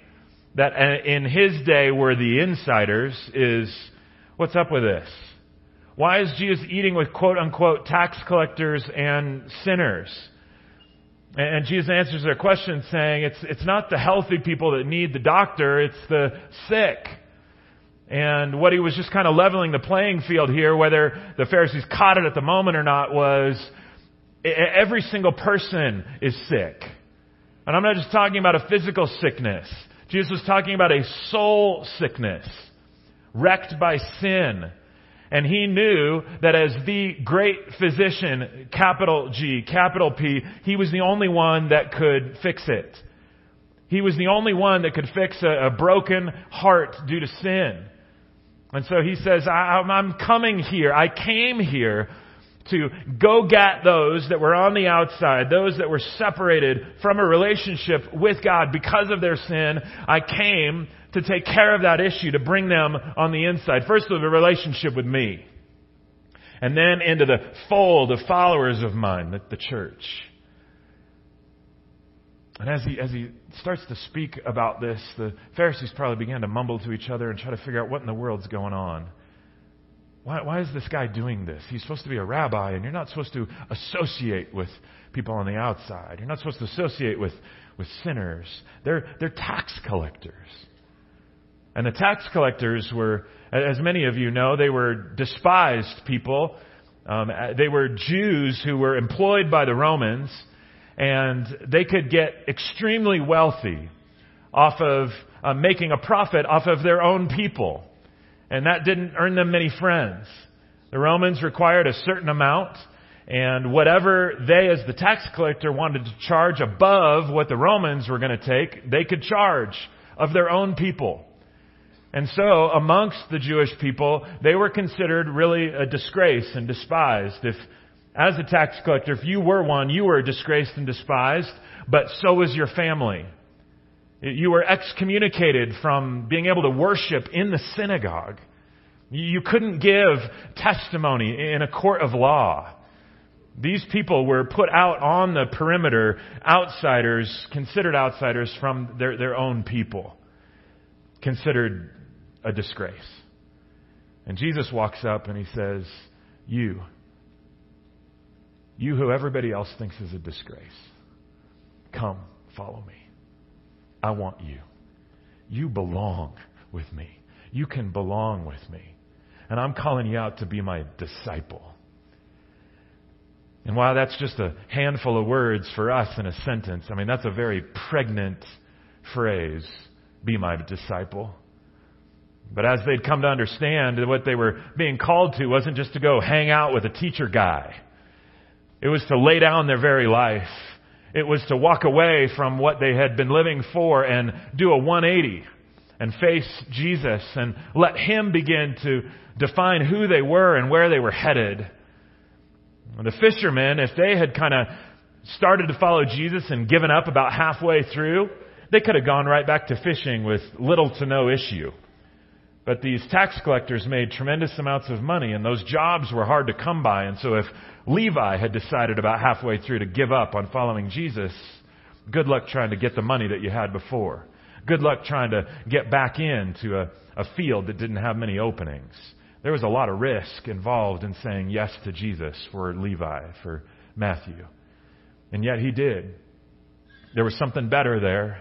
that 0.55 0.73
uh, 0.73 1.05
in 1.05 1.25
his 1.25 1.65
day 1.67 1.91
were 1.91 2.15
the 2.15 2.41
insiders 2.41 3.13
is, 3.35 3.75
what's 4.37 4.57
up 4.57 4.71
with 4.71 4.83
this? 4.83 5.09
Why 5.97 6.23
is 6.23 6.33
Jesus 6.39 6.65
eating 6.69 6.95
with 6.95 7.13
quote 7.13 7.39
unquote 7.39 7.87
tax 7.87 8.17
collectors 8.27 8.85
and 8.95 9.45
sinners? 9.65 10.09
And 11.37 11.67
Jesus 11.67 11.91
answers 11.91 12.23
their 12.23 12.37
question 12.37 12.83
saying, 12.91 13.25
it's, 13.25 13.39
it's 13.43 13.65
not 13.65 13.91
the 13.91 13.99
healthy 13.99 14.39
people 14.39 14.79
that 14.79 14.87
need 14.87 15.13
the 15.13 15.19
doctor, 15.19 15.81
it's 15.81 15.97
the 16.09 16.31
sick. 16.69 16.99
And 18.09 18.61
what 18.61 18.73
he 18.73 18.79
was 18.79 18.95
just 18.95 19.11
kind 19.11 19.27
of 19.27 19.35
leveling 19.35 19.73
the 19.73 19.79
playing 19.81 20.23
field 20.29 20.51
here, 20.51 20.77
whether 20.77 21.35
the 21.37 21.47
Pharisees 21.47 21.85
caught 21.91 22.19
it 22.19 22.25
at 22.25 22.35
the 22.35 22.43
moment 22.43 22.77
or 22.77 22.85
not, 22.85 23.13
was 23.13 23.57
every 24.45 25.01
single 25.03 25.33
person 25.33 26.05
is 26.21 26.37
sick. 26.49 26.83
And 27.67 27.75
I'm 27.75 27.83
not 27.83 27.97
just 27.97 28.13
talking 28.13 28.39
about 28.39 28.55
a 28.55 28.67
physical 28.69 29.07
sickness. 29.21 29.67
Jesus 30.11 30.31
was 30.31 30.43
talking 30.47 30.75
about 30.75 30.93
a 30.93 31.03
soul 31.31 31.87
sickness, 31.99 32.47
wrecked 33.33 33.75
by 33.81 33.97
sin. 34.21 34.71
And 35.31 35.47
he 35.47 35.67
knew 35.67 36.23
that 36.43 36.55
as 36.55 36.73
the 36.87 37.15
great 37.25 37.57
physician, 37.79 38.69
capital 38.71 39.31
G, 39.33 39.63
capital 39.67 40.11
P, 40.11 40.43
he 40.65 40.77
was 40.77 40.93
the 40.93 41.01
only 41.01 41.29
one 41.29 41.71
that 41.71 41.93
could 41.93 42.37
fix 42.43 42.63
it. 42.69 42.95
He 43.89 44.01
was 44.01 44.17
the 44.17 44.29
only 44.29 44.53
one 44.53 44.83
that 44.83 44.95
could 44.95 45.09
fix 45.15 45.43
a, 45.43 45.67
a 45.67 45.71
broken 45.71 46.29
heart 46.51 46.97
due 47.07 47.21
to 47.21 47.27
sin. 47.27 47.87
And 48.73 48.85
so 48.87 48.97
he 49.03 49.15
says, 49.15 49.47
I'm 49.49 50.15
coming 50.15 50.59
here. 50.59 50.93
I 50.93 51.09
came 51.09 51.61
here 51.61 52.09
to 52.71 52.89
go 53.21 53.47
get 53.47 53.85
those 53.85 54.27
that 54.31 54.41
were 54.41 54.55
on 54.55 54.75
the 54.75 54.87
outside, 54.87 55.51
those 55.51 55.77
that 55.79 55.91
were 55.91 56.01
separated 56.19 56.79
from 57.03 57.19
a 57.19 57.25
relationship 57.25 58.13
with 58.15 58.43
God 58.43 58.73
because 58.73 59.11
of 59.11 59.21
their 59.21 59.37
sin. 59.37 59.81
I 60.09 60.21
came 60.21 60.89
to 61.13 61.23
take 61.23 61.45
care 61.45 61.75
of 61.75 61.83
that 61.83 62.01
issue, 62.01 62.33
to 62.33 62.39
bring 62.39 62.69
them 62.69 62.97
on 63.17 63.33
the 63.33 63.45
inside. 63.45 63.83
First 63.87 64.11
of 64.11 64.23
a 64.23 64.29
relationship 64.29 64.97
with 64.97 65.07
me. 65.07 65.45
And 66.61 66.77
then 66.77 67.03
into 67.05 67.27
the 67.27 67.53
fold 67.69 68.11
of 68.11 68.21
followers 68.27 68.83
of 68.83 68.95
mine, 68.95 69.31
the, 69.31 69.41
the 69.51 69.57
church. 69.57 70.03
And 72.59 72.69
as 72.69 72.83
he, 72.85 72.99
as 73.01 73.11
he 73.11 73.31
starts 73.61 73.83
to 73.89 73.97
speak 74.07 74.41
about 74.47 74.81
this, 74.81 75.01
the 75.19 75.35
Pharisees 75.57 75.93
probably 75.95 76.25
began 76.25 76.41
to 76.43 76.49
mumble 76.49 76.79
to 76.81 76.93
each 76.93 77.11
other 77.11 77.31
and 77.31 77.39
try 77.39 77.51
to 77.51 77.57
figure 77.59 77.83
out 77.83 77.91
what 77.91 78.01
in 78.01 78.07
the 78.07 78.15
world's 78.15 78.47
going 78.47 78.73
on. 78.73 79.09
Why, 80.25 80.43
why 80.43 80.61
is 80.61 80.69
this 80.75 80.89
guy 80.89 81.07
doing 81.07 81.45
this? 81.45 81.63
He's 81.69 81.83
supposed 81.83 82.03
to 82.05 82.09
be 82.09 82.17
a 82.17 82.25
rabbi, 82.25 82.73
and 82.73 82.83
you're 82.83 82.93
not 82.93 83.09
supposed 83.09 83.33
to 83.35 83.47
associate 83.71 84.53
with 84.53 84.69
people 85.13 85.35
on 85.35 85.47
the 85.47 85.57
outside. 85.57 86.17
You're 86.19 86.29
not 86.29 86.39
supposed 86.39 86.59
to 86.59 86.65
associate 86.65 87.21
with, 87.21 87.33
with 87.79 87.87
sinners. 88.03 88.47
They're, 88.85 89.07
they're 89.21 89.29
tax 89.29 89.79
collectors. 89.87 90.49
And 91.77 91.87
the 91.87 91.93
tax 91.93 92.25
collectors 92.33 92.91
were, 92.95 93.27
as 93.53 93.79
many 93.81 94.05
of 94.05 94.17
you 94.17 94.31
know, 94.31 94.57
they 94.57 94.71
were 94.71 94.95
despised 94.95 96.03
people. 96.07 96.57
Um, 97.07 97.31
they 97.59 97.69
were 97.69 97.89
Jews 97.89 98.61
who 98.65 98.79
were 98.79 98.97
employed 98.97 99.51
by 99.51 99.67
the 99.67 99.75
Romans 99.75 100.31
and 100.97 101.47
they 101.67 101.85
could 101.85 102.11
get 102.11 102.33
extremely 102.49 103.21
wealthy 103.21 103.89
off 104.53 104.81
of 104.81 105.09
uh, 105.43 105.55
making 105.55 105.91
a 105.91 105.99
profit 105.99 106.47
off 106.47 106.67
of 106.67 106.83
their 106.83 107.03
own 107.03 107.29
people. 107.29 107.85
And 108.51 108.67
that 108.67 108.85
didn't 108.85 109.15
earn 109.19 109.35
them 109.35 109.51
many 109.51 109.71
friends. 109.81 110.27
The 110.91 110.99
Romans 110.99 111.43
required 111.43 111.87
a 111.87 111.93
certain 112.05 112.29
amount, 112.29 112.77
and 113.27 113.73
whatever 113.73 114.33
they, 114.47 114.69
as 114.69 114.87
the 114.87 114.93
tax 114.93 115.27
collector, 115.35 115.73
wanted 115.73 116.05
to 116.05 116.15
charge 116.29 116.61
above 116.61 117.33
what 117.33 117.49
the 117.49 117.57
Romans 117.57 118.09
were 118.09 118.19
going 118.19 118.39
to 118.39 118.47
take, 118.47 118.91
they 118.91 119.05
could 119.05 119.23
charge 119.23 119.77
of 120.17 120.33
their 120.33 120.51
own 120.51 120.75
people. 120.75 121.25
And 122.13 122.29
so, 122.37 122.71
amongst 122.71 123.19
the 123.31 123.41
Jewish 123.41 123.71
people, 123.81 124.25
they 124.41 124.55
were 124.55 124.71
considered 124.71 125.29
really 125.29 125.67
a 125.69 125.85
disgrace 125.85 126.49
and 126.55 126.69
despised. 126.69 127.39
If 127.43 127.57
as 128.15 128.39
a 128.39 128.45
tax 128.45 128.77
collector, 128.85 129.13
if 129.13 129.25
you 129.25 129.41
were 129.41 129.65
one, 129.65 129.91
you 129.91 130.05
were 130.05 130.23
disgraced 130.23 130.73
and 130.77 130.87
despised, 130.87 131.51
but 131.89 132.05
so 132.21 132.35
was 132.35 132.55
your 132.55 132.69
family. 132.69 133.27
You 134.33 134.51
were 134.51 134.65
excommunicated 134.65 135.75
from 135.83 136.29
being 136.29 136.47
able 136.47 136.63
to 136.63 136.71
worship 136.71 137.29
in 137.33 137.51
the 137.51 137.59
synagogue. 137.77 138.41
You 139.11 139.43
couldn't 139.43 139.81
give 139.81 140.19
testimony 140.57 141.53
in 141.53 141.61
a 141.61 141.69
court 141.69 142.01
of 142.01 142.15
law. 142.15 142.75
These 143.61 143.85
people 143.93 144.25
were 144.25 144.45
put 144.45 144.71
out 144.71 145.01
on 145.01 145.35
the 145.35 145.45
perimeter, 145.53 146.19
outsiders, 146.45 147.47
considered 147.53 147.95
outsiders 147.95 148.53
from 148.61 148.97
their, 148.99 149.19
their 149.19 149.37
own 149.37 149.63
people, 149.63 150.17
considered 151.21 151.91
a 152.43 152.51
disgrace. 152.51 152.95
And 154.27 154.39
Jesus 154.39 154.71
walks 154.73 155.05
up 155.05 155.29
and 155.29 155.37
he 155.37 155.45
says, 155.55 155.85
You, 156.47 156.81
you 158.79 158.97
who 158.97 159.13
everybody 159.13 159.53
else 159.53 159.69
thinks 159.79 159.95
is 160.01 160.15
a 160.15 160.19
disgrace. 160.19 160.63
Come, 161.93 162.21
follow 162.57 162.83
me. 162.87 163.04
I 164.05 164.11
want 164.11 164.43
you. 164.43 164.59
You 165.49 165.71
belong 165.71 166.35
with 166.73 166.93
me. 166.93 167.09
You 167.53 167.65
can 167.65 167.91
belong 167.91 168.45
with 168.45 168.61
me. 168.71 168.83
And 169.49 169.59
I'm 169.59 169.73
calling 169.73 170.07
you 170.07 170.19
out 170.19 170.39
to 170.39 170.47
be 170.47 170.61
my 170.61 170.85
disciple. 170.99 171.73
And 173.65 173.75
while 173.75 173.95
that's 173.95 174.15
just 174.19 174.39
a 174.39 174.53
handful 174.69 175.19
of 175.19 175.27
words 175.27 175.67
for 175.75 175.91
us 175.91 176.19
in 176.19 176.27
a 176.27 176.35
sentence, 176.43 176.85
I 176.91 176.95
mean, 176.95 177.07
that's 177.07 177.25
a 177.25 177.31
very 177.31 177.63
pregnant 177.89 178.45
phrase 179.15 179.67
be 180.23 180.37
my 180.37 180.57
disciple. 180.57 181.35
But 182.53 182.67
as 182.67 182.81
they'd 182.85 183.05
come 183.05 183.23
to 183.23 183.29
understand, 183.29 184.07
what 184.07 184.27
they 184.27 184.35
were 184.35 184.61
being 184.77 184.99
called 184.99 185.37
to 185.39 185.47
wasn't 185.47 185.77
just 185.77 185.95
to 185.95 186.01
go 186.01 186.21
hang 186.21 186.51
out 186.51 186.75
with 186.75 186.85
a 186.85 186.91
teacher 186.91 187.27
guy. 187.27 187.75
It 188.83 188.89
was 188.89 189.03
to 189.09 189.19
lay 189.19 189.39
down 189.39 189.67
their 189.67 189.81
very 189.81 190.07
life. 190.07 190.43
It 191.15 191.27
was 191.27 191.43
to 191.49 191.57
walk 191.57 191.85
away 191.85 192.29
from 192.37 192.59
what 192.59 192.81
they 192.81 192.95
had 192.95 193.17
been 193.17 193.31
living 193.31 193.63
for 193.73 194.03
and 194.03 194.33
do 194.57 194.73
a 194.73 194.79
180 194.79 195.45
and 196.01 196.13
face 196.15 196.65
Jesus 196.71 197.23
and 197.37 197.55
let 197.75 197.97
Him 197.97 198.33
begin 198.33 198.75
to 198.83 199.03
define 199.39 199.85
who 199.85 200.09
they 200.09 200.23
were 200.23 200.57
and 200.57 200.71
where 200.71 200.91
they 200.91 200.99
were 200.99 201.13
headed. 201.13 201.67
And 202.99 203.07
The 203.07 203.13
fishermen, 203.13 203.79
if 203.79 203.91
they 203.97 204.17
had 204.17 204.35
kind 204.35 204.55
of 204.55 204.67
started 205.37 205.69
to 205.69 205.79
follow 205.79 206.05
Jesus 206.05 206.45
and 206.51 206.69
given 206.69 206.91
up 206.91 207.09
about 207.09 207.33
halfway 207.33 207.83
through, 207.83 208.29
they 208.73 208.81
could 208.81 208.97
have 208.97 209.07
gone 209.07 209.27
right 209.27 209.47
back 209.47 209.69
to 209.69 209.81
fishing 209.83 210.25
with 210.25 210.41
little 210.59 210.91
to 210.99 211.07
no 211.07 211.29
issue. 211.29 211.71
But 212.65 212.81
these 212.81 213.05
tax 213.11 213.39
collectors 213.45 213.87
made 213.87 214.11
tremendous 214.11 214.53
amounts 214.59 214.89
of 214.89 215.03
money, 215.03 215.33
and 215.33 215.45
those 215.45 215.63
jobs 215.65 216.11
were 216.13 216.25
hard 216.25 216.47
to 216.47 216.55
come 216.55 216.83
by. 216.83 217.05
And 217.05 217.19
so, 217.19 217.35
if 217.35 217.45
Levi 217.87 218.39
had 218.39 218.53
decided 218.53 218.99
about 218.99 219.21
halfway 219.21 219.59
through 219.59 219.81
to 219.81 219.87
give 219.87 220.13
up 220.13 220.35
on 220.35 220.49
following 220.51 220.89
Jesus, 220.89 221.33
good 222.11 222.27
luck 222.27 222.47
trying 222.49 222.71
to 222.71 222.77
get 222.77 222.95
the 222.95 223.03
money 223.03 223.29
that 223.29 223.43
you 223.43 223.51
had 223.51 223.73
before. 223.73 224.27
Good 224.67 224.81
luck 224.81 225.05
trying 225.05 225.31
to 225.33 225.47
get 225.69 225.91
back 225.91 226.19
into 226.19 226.79
a, 226.79 226.91
a 227.19 227.25
field 227.37 227.67
that 227.67 227.77
didn't 227.77 227.97
have 227.97 228.17
many 228.17 228.39
openings. 228.39 228.95
There 229.43 229.53
was 229.53 229.63
a 229.63 229.69
lot 229.69 229.91
of 229.91 230.01
risk 230.01 230.49
involved 230.49 231.05
in 231.05 231.15
saying 231.23 231.51
yes 231.51 231.71
to 231.85 231.93
Jesus 231.93 232.35
for 232.51 232.75
Levi, 232.75 233.25
for 233.43 233.63
Matthew. 233.95 234.47
And 235.33 235.45
yet 235.45 235.59
he 235.59 235.71
did. 235.71 236.15
There 237.15 237.25
was 237.25 237.37
something 237.37 237.69
better 237.69 238.01
there. 238.01 238.41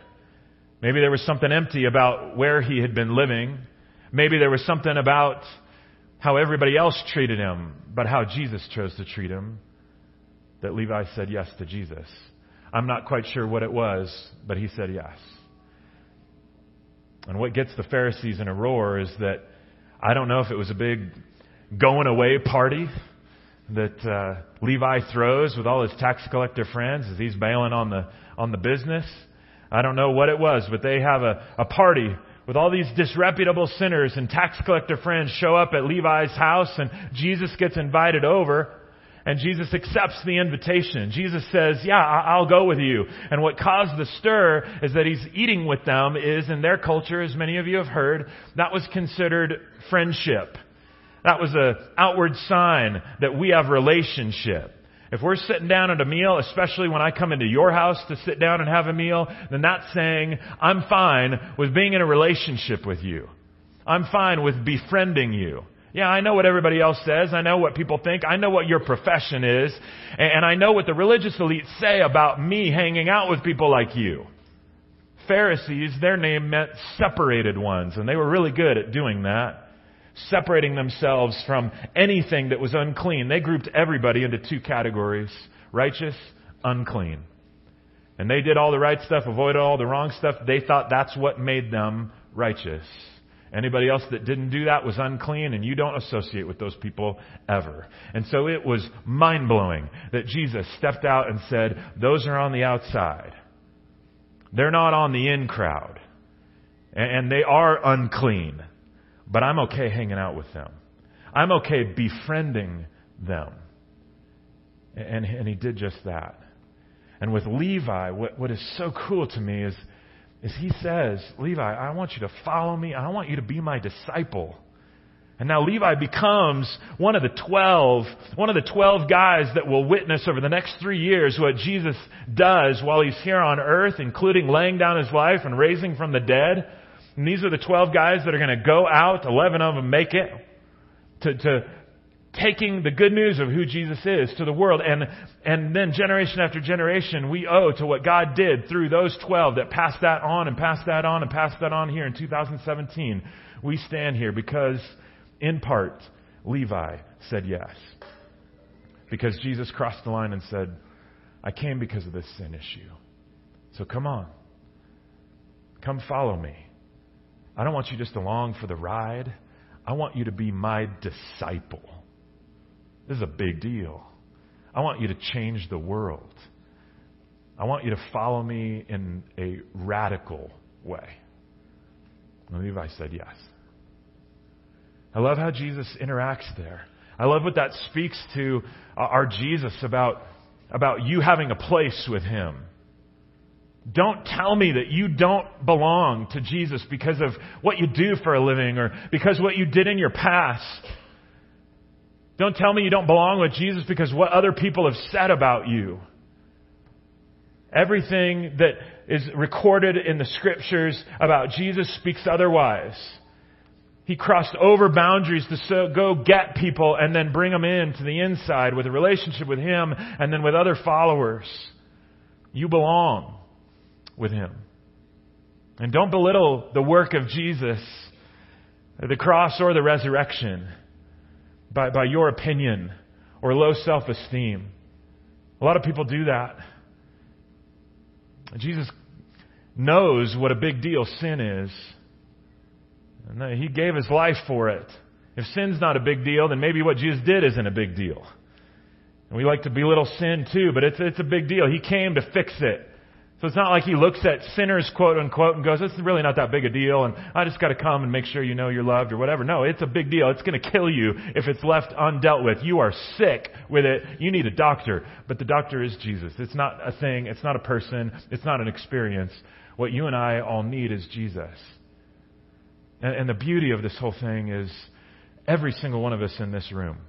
Maybe 0.82 1.01
there 1.01 1.12
was 1.12 1.25
something 1.25 1.51
empty 1.51 1.86
about 1.86 2.38
where 2.38 2.62
he 2.62 2.80
had 2.80 2.96
been 2.96 3.15
living 3.15 3.58
Maybe 4.15 4.38
there 4.38 4.51
was 4.51 4.63
something 4.65 4.96
about 4.96 5.41
how 6.20 6.38
everybody 6.38 6.77
else 6.77 7.01
treated 7.12 7.39
him, 7.39 7.74
but 7.93 8.05
how 8.05 8.24
Jesus 8.24 8.65
chose 8.74 8.96
to 8.96 9.05
treat 9.05 9.32
him 9.32 9.58
that 10.62 10.75
Levi 10.75 11.03
said 11.15 11.32
yes 11.32 11.50
to 11.58 11.65
Jesus. 11.65 12.08
I'm 12.72 12.86
not 12.86 13.05
quite 13.05 13.25
sure 13.34 13.46
what 13.48 13.63
it 13.63 13.74
was, 13.74 14.15
but 14.48 14.58
he 14.58 14.67
said 14.75 14.93
yes. 14.93 15.17
And 17.27 17.39
what 17.39 17.53
gets 17.53 17.75
the 17.75 17.84
Pharisees 17.84 18.39
in 18.39 18.48
a 18.48 18.53
roar 18.53 19.00
is 19.00 19.10
that 19.20 19.41
I 20.00 20.13
don't 20.13 20.27
know 20.27 20.41
if 20.41 20.51
it 20.51 20.58
was 20.58 20.70
a 20.70 20.75
big 20.75 21.10
going 21.75 22.05
away 22.05 22.38
party 22.38 22.88
that 23.70 24.05
uh, 24.05 24.41
Levi 24.62 25.00
throws 25.12 25.55
with 25.58 25.65
all 25.65 25.82
his 25.82 26.00
tax 26.00 26.22
collector 26.29 26.65
friends 26.65 27.08
as 27.12 27.17
he's 27.17 27.36
bailing 27.36 27.74
on 27.74 27.89
the 27.89 28.10
on 28.38 28.51
the 28.51 28.58
business. 28.58 29.05
I 29.72 29.82
don't 29.82 29.96
know 29.96 30.12
what 30.12 30.29
it 30.29 30.38
was, 30.38 30.67
but 30.70 30.84
they 30.84 31.00
have 31.00 31.24
a, 31.24 31.48
a 31.58 31.65
party 31.65 32.15
with 32.48 32.58
all 32.58 32.70
these 32.70 32.88
disreputable 32.96 33.68
sinners 33.78 34.14
and 34.16 34.30
tax 34.30 34.58
collector 34.66 34.98
friends 34.98 35.32
show 35.40 35.56
up 35.56 35.74
at 35.74 35.86
Levi's 35.86 36.32
house 36.32 36.72
and 36.78 36.90
Jesus 37.14 37.52
gets 37.58 37.78
invited 37.78 38.26
over. 38.26 38.70
And 39.26 39.40
Jesus 39.40 39.74
accepts 39.74 40.22
the 40.26 40.38
invitation. 40.38 41.10
Jesus 41.12 41.44
says, 41.50 41.78
yeah, 41.86 41.96
I'll 41.96 42.46
go 42.46 42.66
with 42.66 42.80
you. 42.80 43.06
And 43.32 43.42
what 43.42 43.58
caused 43.58 43.98
the 43.98 44.06
stir 44.20 44.66
is 44.84 44.94
that 44.96 45.06
he's 45.06 45.26
eating 45.34 45.66
with 45.66 45.86
them 45.86 46.18
is 46.18 46.50
in 46.50 46.62
their 46.62 46.78
culture, 46.78 47.22
as 47.22 47.34
many 47.34 47.56
of 47.56 47.66
you 47.66 47.78
have 47.78 47.88
heard, 47.88 48.30
that 48.58 48.74
was 48.74 48.86
considered 48.92 49.54
friendship. 49.90 50.58
That 51.24 51.40
was 51.40 51.54
an 51.54 51.76
outward 51.98 52.36
sign 52.50 53.02
that 53.22 53.38
we 53.40 53.52
have 53.52 53.70
relationship. 53.70 54.76
If 55.13 55.22
we're 55.22 55.36
sitting 55.36 55.67
down 55.67 55.91
at 55.91 56.01
a 56.01 56.05
meal, 56.05 56.39
especially 56.39 56.89
when 56.89 57.00
I 57.00 57.12
come 57.12 57.32
into 57.32 57.46
your 57.46 57.72
house 57.72 58.03
to 58.08 58.15
sit 58.25 58.39
down 58.39 58.62
and 58.62 58.67
have 58.67 58.88
a 58.88 58.93
meal, 58.93 59.27
then 59.51 59.62
that's 59.62 59.86
saying, 59.93 60.39
I'm 60.60 60.86
fine 60.89 61.39
with 61.55 61.72
being 61.72 61.93
in 61.93 62.01
a 62.01 62.05
relationship 62.05 62.84
with 62.84 63.03
you. 63.03 63.29
I'm 63.86 64.08
fine 64.12 64.41
with 64.41 64.65
befriending 64.65 65.32
you. 65.32 65.65
Yeah, 65.93 66.08
I 66.08 66.22
know 66.22 66.34
what 66.34 66.48
everybody 66.48 66.82
else 66.82 66.98
says. 67.05 67.32
I 67.32 67.43
know 67.43 67.60
what 67.60 67.75
people 67.75 68.00
think. 68.03 68.24
I 68.27 68.38
know 68.38 68.50
what 68.50 68.65
your 68.65 68.79
profession 68.79 69.43
is. 69.43 69.72
And 70.17 70.43
I 70.43 70.55
know 70.55 70.72
what 70.72 70.88
the 70.88 70.96
religious 70.96 71.36
elites 71.38 71.70
say 71.79 72.01
about 72.01 72.41
me 72.41 72.72
hanging 72.72 73.08
out 73.08 73.29
with 73.29 73.43
people 73.43 73.70
like 73.70 73.96
you. 73.96 74.25
Pharisees, 75.27 75.91
their 76.01 76.17
name 76.17 76.50
meant 76.50 76.72
separated 76.98 77.55
ones, 77.55 77.98
and 77.98 78.10
they 78.10 78.15
were 78.15 78.27
really 78.27 78.51
good 78.51 78.79
at 78.79 78.91
doing 78.91 79.22
that. 79.24 79.62
Separating 80.29 80.75
themselves 80.75 81.41
from 81.48 81.72
anything 81.96 82.50
that 82.50 82.60
was 82.60 82.74
unclean. 82.74 83.27
They 83.27 83.39
grouped 83.39 83.67
everybody 83.74 84.24
into 84.24 84.38
two 84.38 84.60
categories. 84.60 85.32
Righteous, 85.72 86.15
unclean. 86.63 87.20
And 88.20 88.29
they 88.29 88.41
did 88.41 88.58
all 88.58 88.72
the 88.72 88.79
right 88.79 89.00
stuff, 89.01 89.24
avoided 89.25 89.60
all 89.60 89.77
the 89.77 89.88
wrong 89.88 90.13
stuff. 90.20 90.36
They 90.46 90.60
thought 90.60 90.88
that's 90.89 91.17
what 91.17 91.39
made 91.39 91.72
them 91.72 92.12
righteous. 92.36 92.86
Anybody 93.53 93.88
else 93.89 94.01
that 94.10 94.25
didn't 94.25 94.50
do 94.50 94.65
that 94.65 94.84
was 94.84 94.96
unclean, 94.98 95.53
and 95.53 95.63
you 95.63 95.75
don't 95.75 95.96
associate 95.96 96.48
with 96.48 96.58
those 96.58 96.75
people 96.75 97.20
ever. 97.48 97.88
And 98.13 98.25
so 98.27 98.48
it 98.48 98.65
was 98.65 98.88
mind 99.05 99.48
blowing 99.48 99.89
that 100.12 100.25
Jesus 100.25 100.65
stepped 100.77 101.05
out 101.05 101.29
and 101.29 101.39
said, 101.50 101.77
Those 102.00 102.25
are 102.25 102.38
on 102.38 102.51
the 102.51 102.63
outside. 102.63 103.34
They're 104.51 104.72
not 104.72 104.93
on 104.93 105.12
the 105.12 105.27
in 105.27 105.48
crowd. 105.48 106.00
And 106.93 107.32
they 107.32 107.43
are 107.43 107.79
unclean. 107.84 108.63
But 109.27 109.44
I'm 109.44 109.60
okay 109.60 109.89
hanging 109.89 110.18
out 110.18 110.36
with 110.36 110.51
them. 110.53 110.72
I'm 111.34 111.51
okay 111.53 111.84
befriending 111.84 112.86
them. 113.20 113.53
And, 114.96 115.25
and 115.25 115.48
he 115.48 115.56
did 115.56 115.77
just 115.77 115.98
that. 116.06 116.39
And 117.20 117.34
with 117.34 117.46
Levi, 117.46 118.12
what, 118.12 118.38
what 118.38 118.51
is 118.51 118.77
so 118.77 118.92
cool 119.08 119.27
to 119.27 119.39
me 119.39 119.63
is 119.63 119.75
is 120.44 120.53
he 120.60 120.70
says, 120.82 121.24
Levi, 121.39 121.62
I 121.62 121.92
want 121.92 122.12
you 122.12 122.27
to 122.27 122.34
follow 122.44 122.75
me. 122.75 122.94
I 122.94 123.08
want 123.08 123.30
you 123.30 123.38
to 123.38 123.42
be 123.42 123.62
my 123.62 123.80
disciple. 123.80 124.58
And 125.39 125.48
now 125.48 125.65
Levi 125.65 125.96
becomes 125.96 126.77
one 126.98 127.15
of 127.15 127.24
the 127.24 127.30
twelve, 127.48 128.06
one 128.36 128.50
of 128.50 128.56
the 128.56 128.70
twelve 128.70 129.10
guys 129.10 129.46
that 129.56 129.68
will 129.68 129.86
witness 129.86 130.27
over 130.27 130.42
the 130.42 130.50
next 130.50 130.75
three 130.82 131.00
years 131.00 131.38
what 131.39 131.56
Jesus 131.56 131.96
does 132.32 132.82
while 132.84 133.01
he's 133.01 133.18
here 133.24 133.39
on 133.39 133.60
earth, 133.60 133.96
including 134.00 134.48
laying 134.50 134.77
down 134.77 135.01
his 135.03 135.12
life 135.13 135.39
and 135.46 135.58
raising 135.58 135.96
from 135.96 136.12
the 136.12 136.20
dead. 136.20 136.70
And 137.15 137.27
these 137.27 137.43
are 137.43 137.50
the 137.50 137.58
twelve 137.58 137.93
guys 137.93 138.20
that 138.25 138.34
are 138.34 138.39
going 138.39 138.58
to 138.58 138.63
go 138.65 138.88
out, 138.88 139.26
eleven 139.26 139.62
of 139.62 139.76
them 139.76 139.89
make 139.89 140.13
it, 140.13 140.30
to, 141.21 141.34
to 141.36 141.71
taking 142.34 142.82
the 142.82 142.91
good 142.91 143.13
news 143.13 143.39
of 143.39 143.49
who 143.49 143.65
Jesus 143.65 143.99
is 144.06 144.34
to 144.38 144.45
the 144.45 144.54
world. 144.54 144.82
And, 144.82 145.04
and 145.45 145.76
then 145.76 145.93
generation 145.93 146.39
after 146.39 146.60
generation, 146.60 147.30
we 147.30 147.47
owe 147.47 147.71
to 147.78 147.86
what 147.86 148.04
God 148.04 148.36
did 148.36 148.67
through 148.67 148.89
those 148.89 149.17
12 149.26 149.56
that 149.56 149.69
passed 149.69 150.02
that 150.02 150.21
on 150.21 150.47
and 150.47 150.58
passed 150.58 150.86
that 150.88 151.06
on 151.06 151.21
and 151.21 151.32
passed 151.32 151.58
that 151.62 151.71
on 151.71 151.89
here 151.89 152.08
in 152.08 152.13
2017. 152.13 153.21
We 153.62 153.78
stand 153.78 154.15
here 154.15 154.32
because, 154.32 154.80
in 155.39 155.60
part, 155.60 156.02
Levi 156.43 156.97
said 157.30 157.45
yes. 157.45 157.69
Because 159.10 159.38
Jesus 159.43 159.71
crossed 159.71 160.04
the 160.04 160.10
line 160.12 160.34
and 160.34 160.41
said, 160.49 160.76
I 161.43 161.52
came 161.52 161.78
because 161.78 162.08
of 162.08 162.13
this 162.13 162.26
sin 162.38 162.56
issue. 162.56 162.89
So 163.78 163.86
come 163.86 164.08
on. 164.08 164.28
Come 165.82 166.02
follow 166.08 166.36
me. 166.36 166.56
I 167.56 167.63
don't 167.63 167.74
want 167.74 167.88
you 167.92 167.98
just 167.98 168.16
along 168.16 168.56
for 168.60 168.68
the 168.68 168.76
ride. 168.76 169.34
I 169.86 169.94
want 169.94 170.16
you 170.16 170.26
to 170.26 170.32
be 170.32 170.52
my 170.52 170.88
disciple. 171.02 171.84
This 173.08 173.18
is 173.18 173.24
a 173.24 173.28
big 173.28 173.60
deal. 173.62 174.04
I 174.74 174.82
want 174.82 175.02
you 175.02 175.08
to 175.08 175.16
change 175.34 175.68
the 175.70 175.78
world. 175.78 176.34
I 177.58 177.66
want 177.66 177.84
you 177.84 177.92
to 177.92 178.02
follow 178.12 178.42
me 178.42 178.84
in 178.89 179.24
a 179.38 179.60
radical 179.76 180.52
way. 180.84 181.08
And 182.50 182.63
Levi 182.63 182.88
said 182.98 183.12
yes. 183.13 183.36
I 185.13 185.20
love 185.20 185.38
how 185.38 185.52
Jesus 185.52 185.88
interacts 186.02 186.56
there. 186.58 186.86
I 187.20 187.26
love 187.26 187.44
what 187.44 187.56
that 187.56 187.72
speaks 187.92 188.20
to 188.34 188.63
our 188.98 189.28
Jesus 189.28 189.74
about, 189.84 190.24
about 190.72 191.04
you 191.04 191.22
having 191.22 191.52
a 191.52 191.56
place 191.56 192.08
with 192.12 192.24
him. 192.24 192.63
Don't 193.91 194.26
tell 194.26 194.56
me 194.56 194.74
that 194.74 194.88
you 194.88 195.10
don't 195.10 195.65
belong 195.65 196.28
to 196.32 196.41
Jesus 196.41 196.86
because 196.89 197.19
of 197.19 197.32
what 197.62 197.78
you 197.78 197.88
do 197.88 198.15
for 198.24 198.34
a 198.34 198.43
living 198.43 198.78
or 198.78 198.93
because 199.12 199.41
what 199.41 199.58
you 199.58 199.65
did 199.65 199.88
in 199.88 199.98
your 199.98 200.10
past. 200.10 200.88
Don't 202.38 202.56
tell 202.56 202.74
me 202.74 202.84
you 202.84 202.89
don't 202.89 203.08
belong 203.08 203.41
with 203.41 203.54
Jesus 203.54 203.84
because 203.88 204.13
what 204.13 204.32
other 204.32 204.54
people 204.54 204.86
have 204.86 204.98
said 205.12 205.32
about 205.32 205.67
you. 205.67 206.00
Everything 207.74 208.56
that 208.60 208.74
is 209.08 209.24
recorded 209.36 209.98
in 209.98 210.17
the 210.17 210.26
scriptures 210.26 211.02
about 211.19 211.50
Jesus 211.50 211.93
speaks 211.98 212.26
otherwise. 212.30 212.96
He 214.06 214.15
crossed 214.15 214.56
over 214.56 214.89
boundaries 214.89 215.46
to 215.50 215.58
so, 215.67 215.88
go 215.93 216.15
get 216.15 216.56
people 216.56 216.96
and 217.00 217.15
then 217.15 217.32
bring 217.34 217.52
them 217.52 217.63
in 217.63 217.93
to 217.93 218.04
the 218.04 218.19
inside 218.19 218.76
with 218.76 218.86
a 218.86 218.91
relationship 218.91 219.48
with 219.48 219.60
Him 219.60 219.93
and 219.98 220.32
then 220.32 220.43
with 220.43 220.56
other 220.56 220.76
followers. 220.84 221.46
You 222.54 222.67
belong 222.67 223.33
with 224.17 224.32
Him. 224.32 224.52
And 225.80 225.91
don't 225.91 226.12
belittle 226.12 226.69
the 226.73 226.82
work 226.82 227.13
of 227.13 227.28
Jesus, 227.28 227.80
the 228.99 229.15
cross 229.15 229.60
or 229.60 229.73
the 229.73 229.82
resurrection 229.82 230.67
by, 231.71 231.89
by 231.89 232.06
your 232.06 232.30
opinion 232.30 232.91
or 233.41 233.54
low 233.54 233.73
self 233.73 234.08
esteem. 234.08 234.69
A 235.60 235.65
lot 235.65 235.78
of 235.78 235.84
people 235.84 236.04
do 236.04 236.26
that. 236.26 236.58
Jesus 238.58 238.89
knows 239.76 240.36
what 240.38 240.52
a 240.52 240.56
big 240.56 240.82
deal 240.82 241.06
sin 241.19 241.39
is. 241.39 241.71
And 243.30 243.62
he 243.62 243.67
gave 243.67 243.95
his 243.95 244.08
life 244.10 244.36
for 244.47 244.69
it. 244.69 244.86
If 245.36 245.45
sin's 245.56 245.82
not 245.82 245.97
a 245.97 245.99
big 245.99 246.23
deal, 246.23 246.49
then 246.49 246.60
maybe 246.60 246.82
what 246.82 246.97
Jesus 246.97 247.21
did 247.26 247.43
isn't 247.43 247.65
a 247.65 247.71
big 247.71 247.95
deal. 247.95 248.21
And 249.30 249.38
we 249.38 249.45
like 249.45 249.63
to 249.63 249.71
belittle 249.71 250.08
sin 250.19 250.45
too, 250.54 250.71
but 250.73 250.84
it's, 250.84 250.97
it's 250.99 251.19
a 251.19 251.23
big 251.23 251.47
deal. 251.47 251.65
He 251.67 251.80
came 251.80 252.15
to 252.15 252.21
fix 252.34 252.54
it. 252.60 252.88
So 253.43 253.47
it's 253.47 253.58
not 253.58 253.71
like 253.71 253.84
he 253.84 253.93
looks 253.93 254.19
at 254.23 254.41
sinners, 254.56 254.89
quote 254.95 255.17
unquote, 255.17 255.58
and 255.58 255.65
goes, 255.65 255.82
this 255.82 255.91
is 255.91 255.99
really 255.99 256.21
not 256.21 256.38
that 256.38 256.49
big 256.49 256.63
a 256.63 256.69
deal, 256.69 257.03
and 257.03 257.13
I 257.36 257.43
just 257.43 257.60
gotta 257.60 257.75
come 257.75 258.01
and 258.01 258.10
make 258.10 258.23
sure 258.23 258.41
you 258.41 258.56
know 258.56 258.69
you're 258.69 258.84
loved 258.84 259.12
or 259.12 259.17
whatever. 259.17 259.43
No, 259.43 259.63
it's 259.63 259.82
a 259.82 259.86
big 259.86 260.10
deal. 260.10 260.29
It's 260.29 260.41
gonna 260.43 260.62
kill 260.62 260.89
you 260.89 261.12
if 261.36 261.45
it's 261.49 261.62
left 261.62 261.91
undealt 261.91 262.45
with. 262.45 262.60
You 262.63 262.79
are 262.79 262.93
sick 263.17 263.49
with 263.69 263.84
it. 263.84 264.21
You 264.21 264.32
need 264.32 264.45
a 264.45 264.49
doctor. 264.49 265.06
But 265.27 265.39
the 265.39 265.43
doctor 265.43 265.84
is 265.84 265.93
Jesus. 266.01 266.32
It's 266.39 266.56
not 266.56 266.79
a 266.88 266.93
thing. 266.93 267.25
It's 267.27 267.43
not 267.43 267.58
a 267.58 267.60
person. 267.60 268.13
It's 268.32 268.45
not 268.45 268.62
an 268.62 268.69
experience. 268.69 269.34
What 269.75 269.91
you 269.91 270.08
and 270.08 270.15
I 270.15 270.39
all 270.39 270.63
need 270.63 270.93
is 270.93 271.06
Jesus. 271.12 271.60
And, 273.01 273.13
and 273.13 273.27
the 273.27 273.34
beauty 273.34 273.71
of 273.71 273.82
this 273.82 273.97
whole 273.99 274.15
thing 274.21 274.53
is 274.53 274.71
every 275.49 275.73
single 275.73 276.01
one 276.01 276.13
of 276.13 276.21
us 276.21 276.34
in 276.39 276.53
this 276.53 276.71
room, 276.71 276.99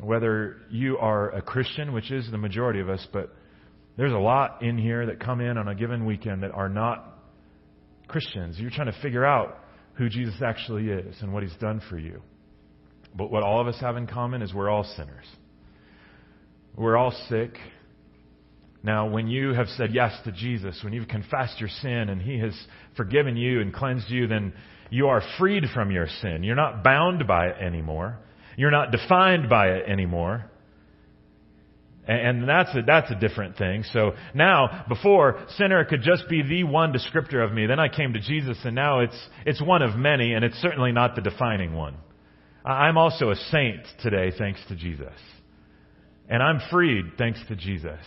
whether 0.00 0.56
you 0.70 0.98
are 0.98 1.30
a 1.30 1.40
Christian, 1.40 1.92
which 1.92 2.10
is 2.10 2.28
the 2.32 2.38
majority 2.38 2.80
of 2.80 2.88
us, 2.88 3.06
but 3.12 3.32
there's 4.00 4.14
a 4.14 4.18
lot 4.18 4.62
in 4.62 4.78
here 4.78 5.04
that 5.04 5.20
come 5.20 5.42
in 5.42 5.58
on 5.58 5.68
a 5.68 5.74
given 5.74 6.06
weekend 6.06 6.42
that 6.42 6.52
are 6.52 6.70
not 6.70 7.18
Christians. 8.08 8.58
You're 8.58 8.70
trying 8.70 8.90
to 8.90 8.98
figure 9.02 9.26
out 9.26 9.58
who 9.92 10.08
Jesus 10.08 10.36
actually 10.42 10.88
is 10.88 11.16
and 11.20 11.34
what 11.34 11.42
he's 11.42 11.54
done 11.60 11.82
for 11.90 11.98
you. 11.98 12.22
But 13.14 13.30
what 13.30 13.42
all 13.42 13.60
of 13.60 13.66
us 13.66 13.78
have 13.82 13.98
in 13.98 14.06
common 14.06 14.40
is 14.40 14.54
we're 14.54 14.70
all 14.70 14.84
sinners. 14.96 15.26
We're 16.74 16.96
all 16.96 17.14
sick. 17.28 17.58
Now, 18.82 19.10
when 19.10 19.28
you 19.28 19.52
have 19.52 19.66
said 19.76 19.90
yes 19.92 20.18
to 20.24 20.32
Jesus, 20.32 20.80
when 20.82 20.94
you've 20.94 21.08
confessed 21.08 21.60
your 21.60 21.68
sin 21.68 22.08
and 22.08 22.22
he 22.22 22.38
has 22.38 22.54
forgiven 22.96 23.36
you 23.36 23.60
and 23.60 23.70
cleansed 23.70 24.08
you, 24.08 24.26
then 24.26 24.54
you 24.88 25.08
are 25.08 25.20
freed 25.38 25.64
from 25.74 25.90
your 25.90 26.06
sin. 26.22 26.42
You're 26.42 26.56
not 26.56 26.82
bound 26.82 27.26
by 27.26 27.48
it 27.48 27.56
anymore. 27.62 28.16
You're 28.56 28.70
not 28.70 28.92
defined 28.92 29.50
by 29.50 29.72
it 29.72 29.86
anymore. 29.86 30.50
And 32.10 32.48
that's 32.48 32.74
a, 32.74 32.82
that's 32.84 33.08
a 33.12 33.14
different 33.14 33.56
thing. 33.56 33.84
So 33.92 34.14
now, 34.34 34.84
before, 34.88 35.44
sinner 35.56 35.84
could 35.84 36.02
just 36.02 36.28
be 36.28 36.42
the 36.42 36.64
one 36.64 36.92
descriptor 36.92 37.44
of 37.44 37.52
me. 37.52 37.66
Then 37.66 37.78
I 37.78 37.88
came 37.88 38.14
to 38.14 38.20
Jesus 38.20 38.58
and 38.64 38.74
now 38.74 39.00
it's, 39.00 39.28
it's 39.46 39.62
one 39.62 39.80
of 39.80 39.94
many 39.94 40.32
and 40.32 40.44
it's 40.44 40.56
certainly 40.56 40.90
not 40.90 41.14
the 41.14 41.20
defining 41.20 41.72
one. 41.72 41.94
I'm 42.64 42.98
also 42.98 43.30
a 43.30 43.36
saint 43.36 43.86
today 44.02 44.32
thanks 44.36 44.60
to 44.68 44.74
Jesus. 44.74 45.14
And 46.28 46.42
I'm 46.42 46.60
freed 46.68 47.12
thanks 47.16 47.38
to 47.46 47.54
Jesus. 47.54 48.00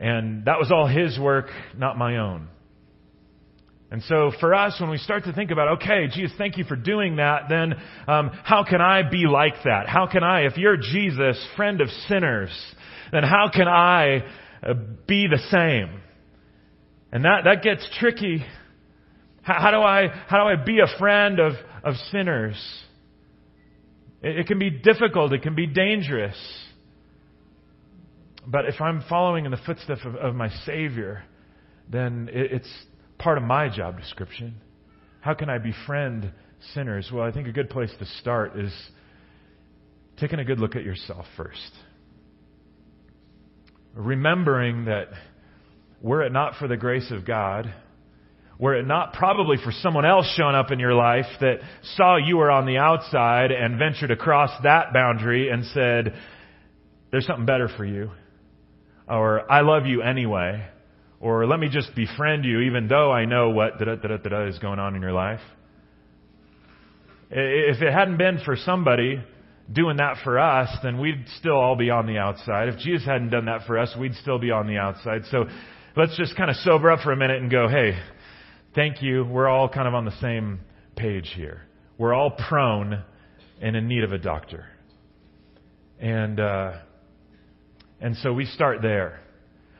And 0.00 0.46
that 0.46 0.58
was 0.58 0.72
all 0.72 0.86
His 0.86 1.18
work, 1.18 1.50
not 1.76 1.98
my 1.98 2.16
own. 2.16 2.48
And 3.90 4.02
so 4.04 4.32
for 4.40 4.52
us, 4.52 4.76
when 4.80 4.90
we 4.90 4.98
start 4.98 5.24
to 5.24 5.32
think 5.32 5.52
about, 5.52 5.80
okay, 5.80 6.08
Jesus, 6.12 6.36
thank 6.36 6.58
you 6.58 6.64
for 6.64 6.74
doing 6.74 7.16
that, 7.16 7.42
then 7.48 7.74
um, 8.08 8.30
how 8.42 8.64
can 8.64 8.80
I 8.80 9.08
be 9.08 9.26
like 9.26 9.54
that? 9.64 9.86
How 9.86 10.08
can 10.08 10.24
I, 10.24 10.46
if 10.46 10.56
you're 10.56 10.76
Jesus, 10.76 11.38
friend 11.56 11.80
of 11.80 11.88
sinners, 12.08 12.50
then 13.12 13.22
how 13.22 13.50
can 13.52 13.68
I 13.68 14.24
uh, 14.62 14.74
be 15.06 15.26
the 15.28 15.38
same? 15.50 16.00
And 17.12 17.24
that, 17.24 17.44
that 17.44 17.62
gets 17.62 17.88
tricky. 17.98 18.44
How, 19.42 19.60
how, 19.60 19.70
do 19.70 19.78
I, 19.78 20.08
how 20.28 20.44
do 20.44 20.48
I 20.50 20.64
be 20.64 20.80
a 20.80 20.98
friend 20.98 21.38
of, 21.38 21.52
of 21.84 21.94
sinners? 22.10 22.56
It, 24.22 24.40
it 24.40 24.46
can 24.46 24.58
be 24.58 24.70
difficult. 24.70 25.32
It 25.32 25.42
can 25.42 25.54
be 25.54 25.66
dangerous. 25.66 26.36
But 28.46 28.66
if 28.66 28.80
I'm 28.80 29.02
following 29.08 29.44
in 29.44 29.50
the 29.50 29.58
footsteps 29.58 30.02
of, 30.04 30.14
of 30.16 30.34
my 30.34 30.48
Savior, 30.64 31.24
then 31.90 32.28
it, 32.32 32.52
it's 32.52 32.72
part 33.18 33.38
of 33.38 33.44
my 33.44 33.68
job 33.68 33.98
description. 33.98 34.56
How 35.20 35.34
can 35.34 35.50
I 35.50 35.58
befriend 35.58 36.32
sinners? 36.74 37.10
Well, 37.12 37.24
I 37.24 37.32
think 37.32 37.48
a 37.48 37.52
good 37.52 37.70
place 37.70 37.90
to 37.98 38.06
start 38.20 38.58
is 38.58 38.72
taking 40.18 40.38
a 40.38 40.44
good 40.44 40.60
look 40.60 40.76
at 40.76 40.84
yourself 40.84 41.26
first. 41.36 41.72
Remembering 43.96 44.84
that 44.84 45.08
were 46.02 46.22
it 46.22 46.30
not 46.30 46.56
for 46.58 46.68
the 46.68 46.76
grace 46.76 47.10
of 47.10 47.26
God, 47.26 47.72
were 48.58 48.74
it 48.74 48.86
not 48.86 49.14
probably 49.14 49.56
for 49.56 49.72
someone 49.72 50.04
else 50.04 50.32
showing 50.36 50.54
up 50.54 50.70
in 50.70 50.78
your 50.78 50.94
life 50.94 51.26
that 51.40 51.60
saw 51.96 52.16
you 52.16 52.36
were 52.36 52.50
on 52.50 52.66
the 52.66 52.76
outside 52.76 53.50
and 53.50 53.78
ventured 53.78 54.10
across 54.10 54.50
that 54.62 54.92
boundary 54.92 55.48
and 55.48 55.64
said, 55.66 56.14
there's 57.10 57.26
something 57.26 57.46
better 57.46 57.68
for 57.74 57.84
you, 57.84 58.10
or 59.08 59.50
I 59.50 59.62
love 59.62 59.86
you 59.86 60.02
anyway, 60.02 60.66
or 61.18 61.46
let 61.46 61.58
me 61.58 61.68
just 61.70 61.94
befriend 61.94 62.44
you 62.44 62.60
even 62.60 62.88
though 62.88 63.10
I 63.10 63.24
know 63.24 63.50
what 63.50 63.78
da 63.78 63.94
da 63.94 63.94
da 63.94 64.16
da 64.16 64.46
is 64.46 64.58
going 64.58 64.78
on 64.78 64.94
in 64.94 65.00
your 65.00 65.12
life. 65.12 65.40
If 67.30 67.80
it 67.80 67.92
hadn't 67.92 68.18
been 68.18 68.40
for 68.44 68.56
somebody 68.56 69.22
doing 69.72 69.96
that 69.96 70.18
for 70.22 70.38
us, 70.38 70.68
then 70.82 70.98
we'd 70.98 71.24
still 71.38 71.56
all 71.56 71.76
be 71.76 71.90
on 71.90 72.06
the 72.06 72.18
outside. 72.18 72.68
If 72.68 72.78
Jesus 72.78 73.06
hadn't 73.06 73.30
done 73.30 73.46
that 73.46 73.66
for 73.66 73.78
us, 73.78 73.94
we'd 73.98 74.14
still 74.14 74.38
be 74.38 74.50
on 74.50 74.66
the 74.66 74.76
outside. 74.76 75.22
So 75.30 75.44
let's 75.96 76.16
just 76.16 76.36
kind 76.36 76.50
of 76.50 76.56
sober 76.56 76.90
up 76.90 77.00
for 77.00 77.12
a 77.12 77.16
minute 77.16 77.42
and 77.42 77.50
go, 77.50 77.68
hey, 77.68 77.98
thank 78.74 79.02
you. 79.02 79.24
We're 79.24 79.48
all 79.48 79.68
kind 79.68 79.88
of 79.88 79.94
on 79.94 80.04
the 80.04 80.16
same 80.20 80.60
page 80.94 81.32
here. 81.34 81.62
We're 81.98 82.14
all 82.14 82.30
prone 82.48 83.02
and 83.60 83.76
in 83.76 83.88
need 83.88 84.04
of 84.04 84.12
a 84.12 84.18
doctor. 84.18 84.66
And, 85.98 86.38
uh, 86.38 86.72
and 88.00 88.16
so 88.18 88.32
we 88.32 88.44
start 88.44 88.82
there. 88.82 89.20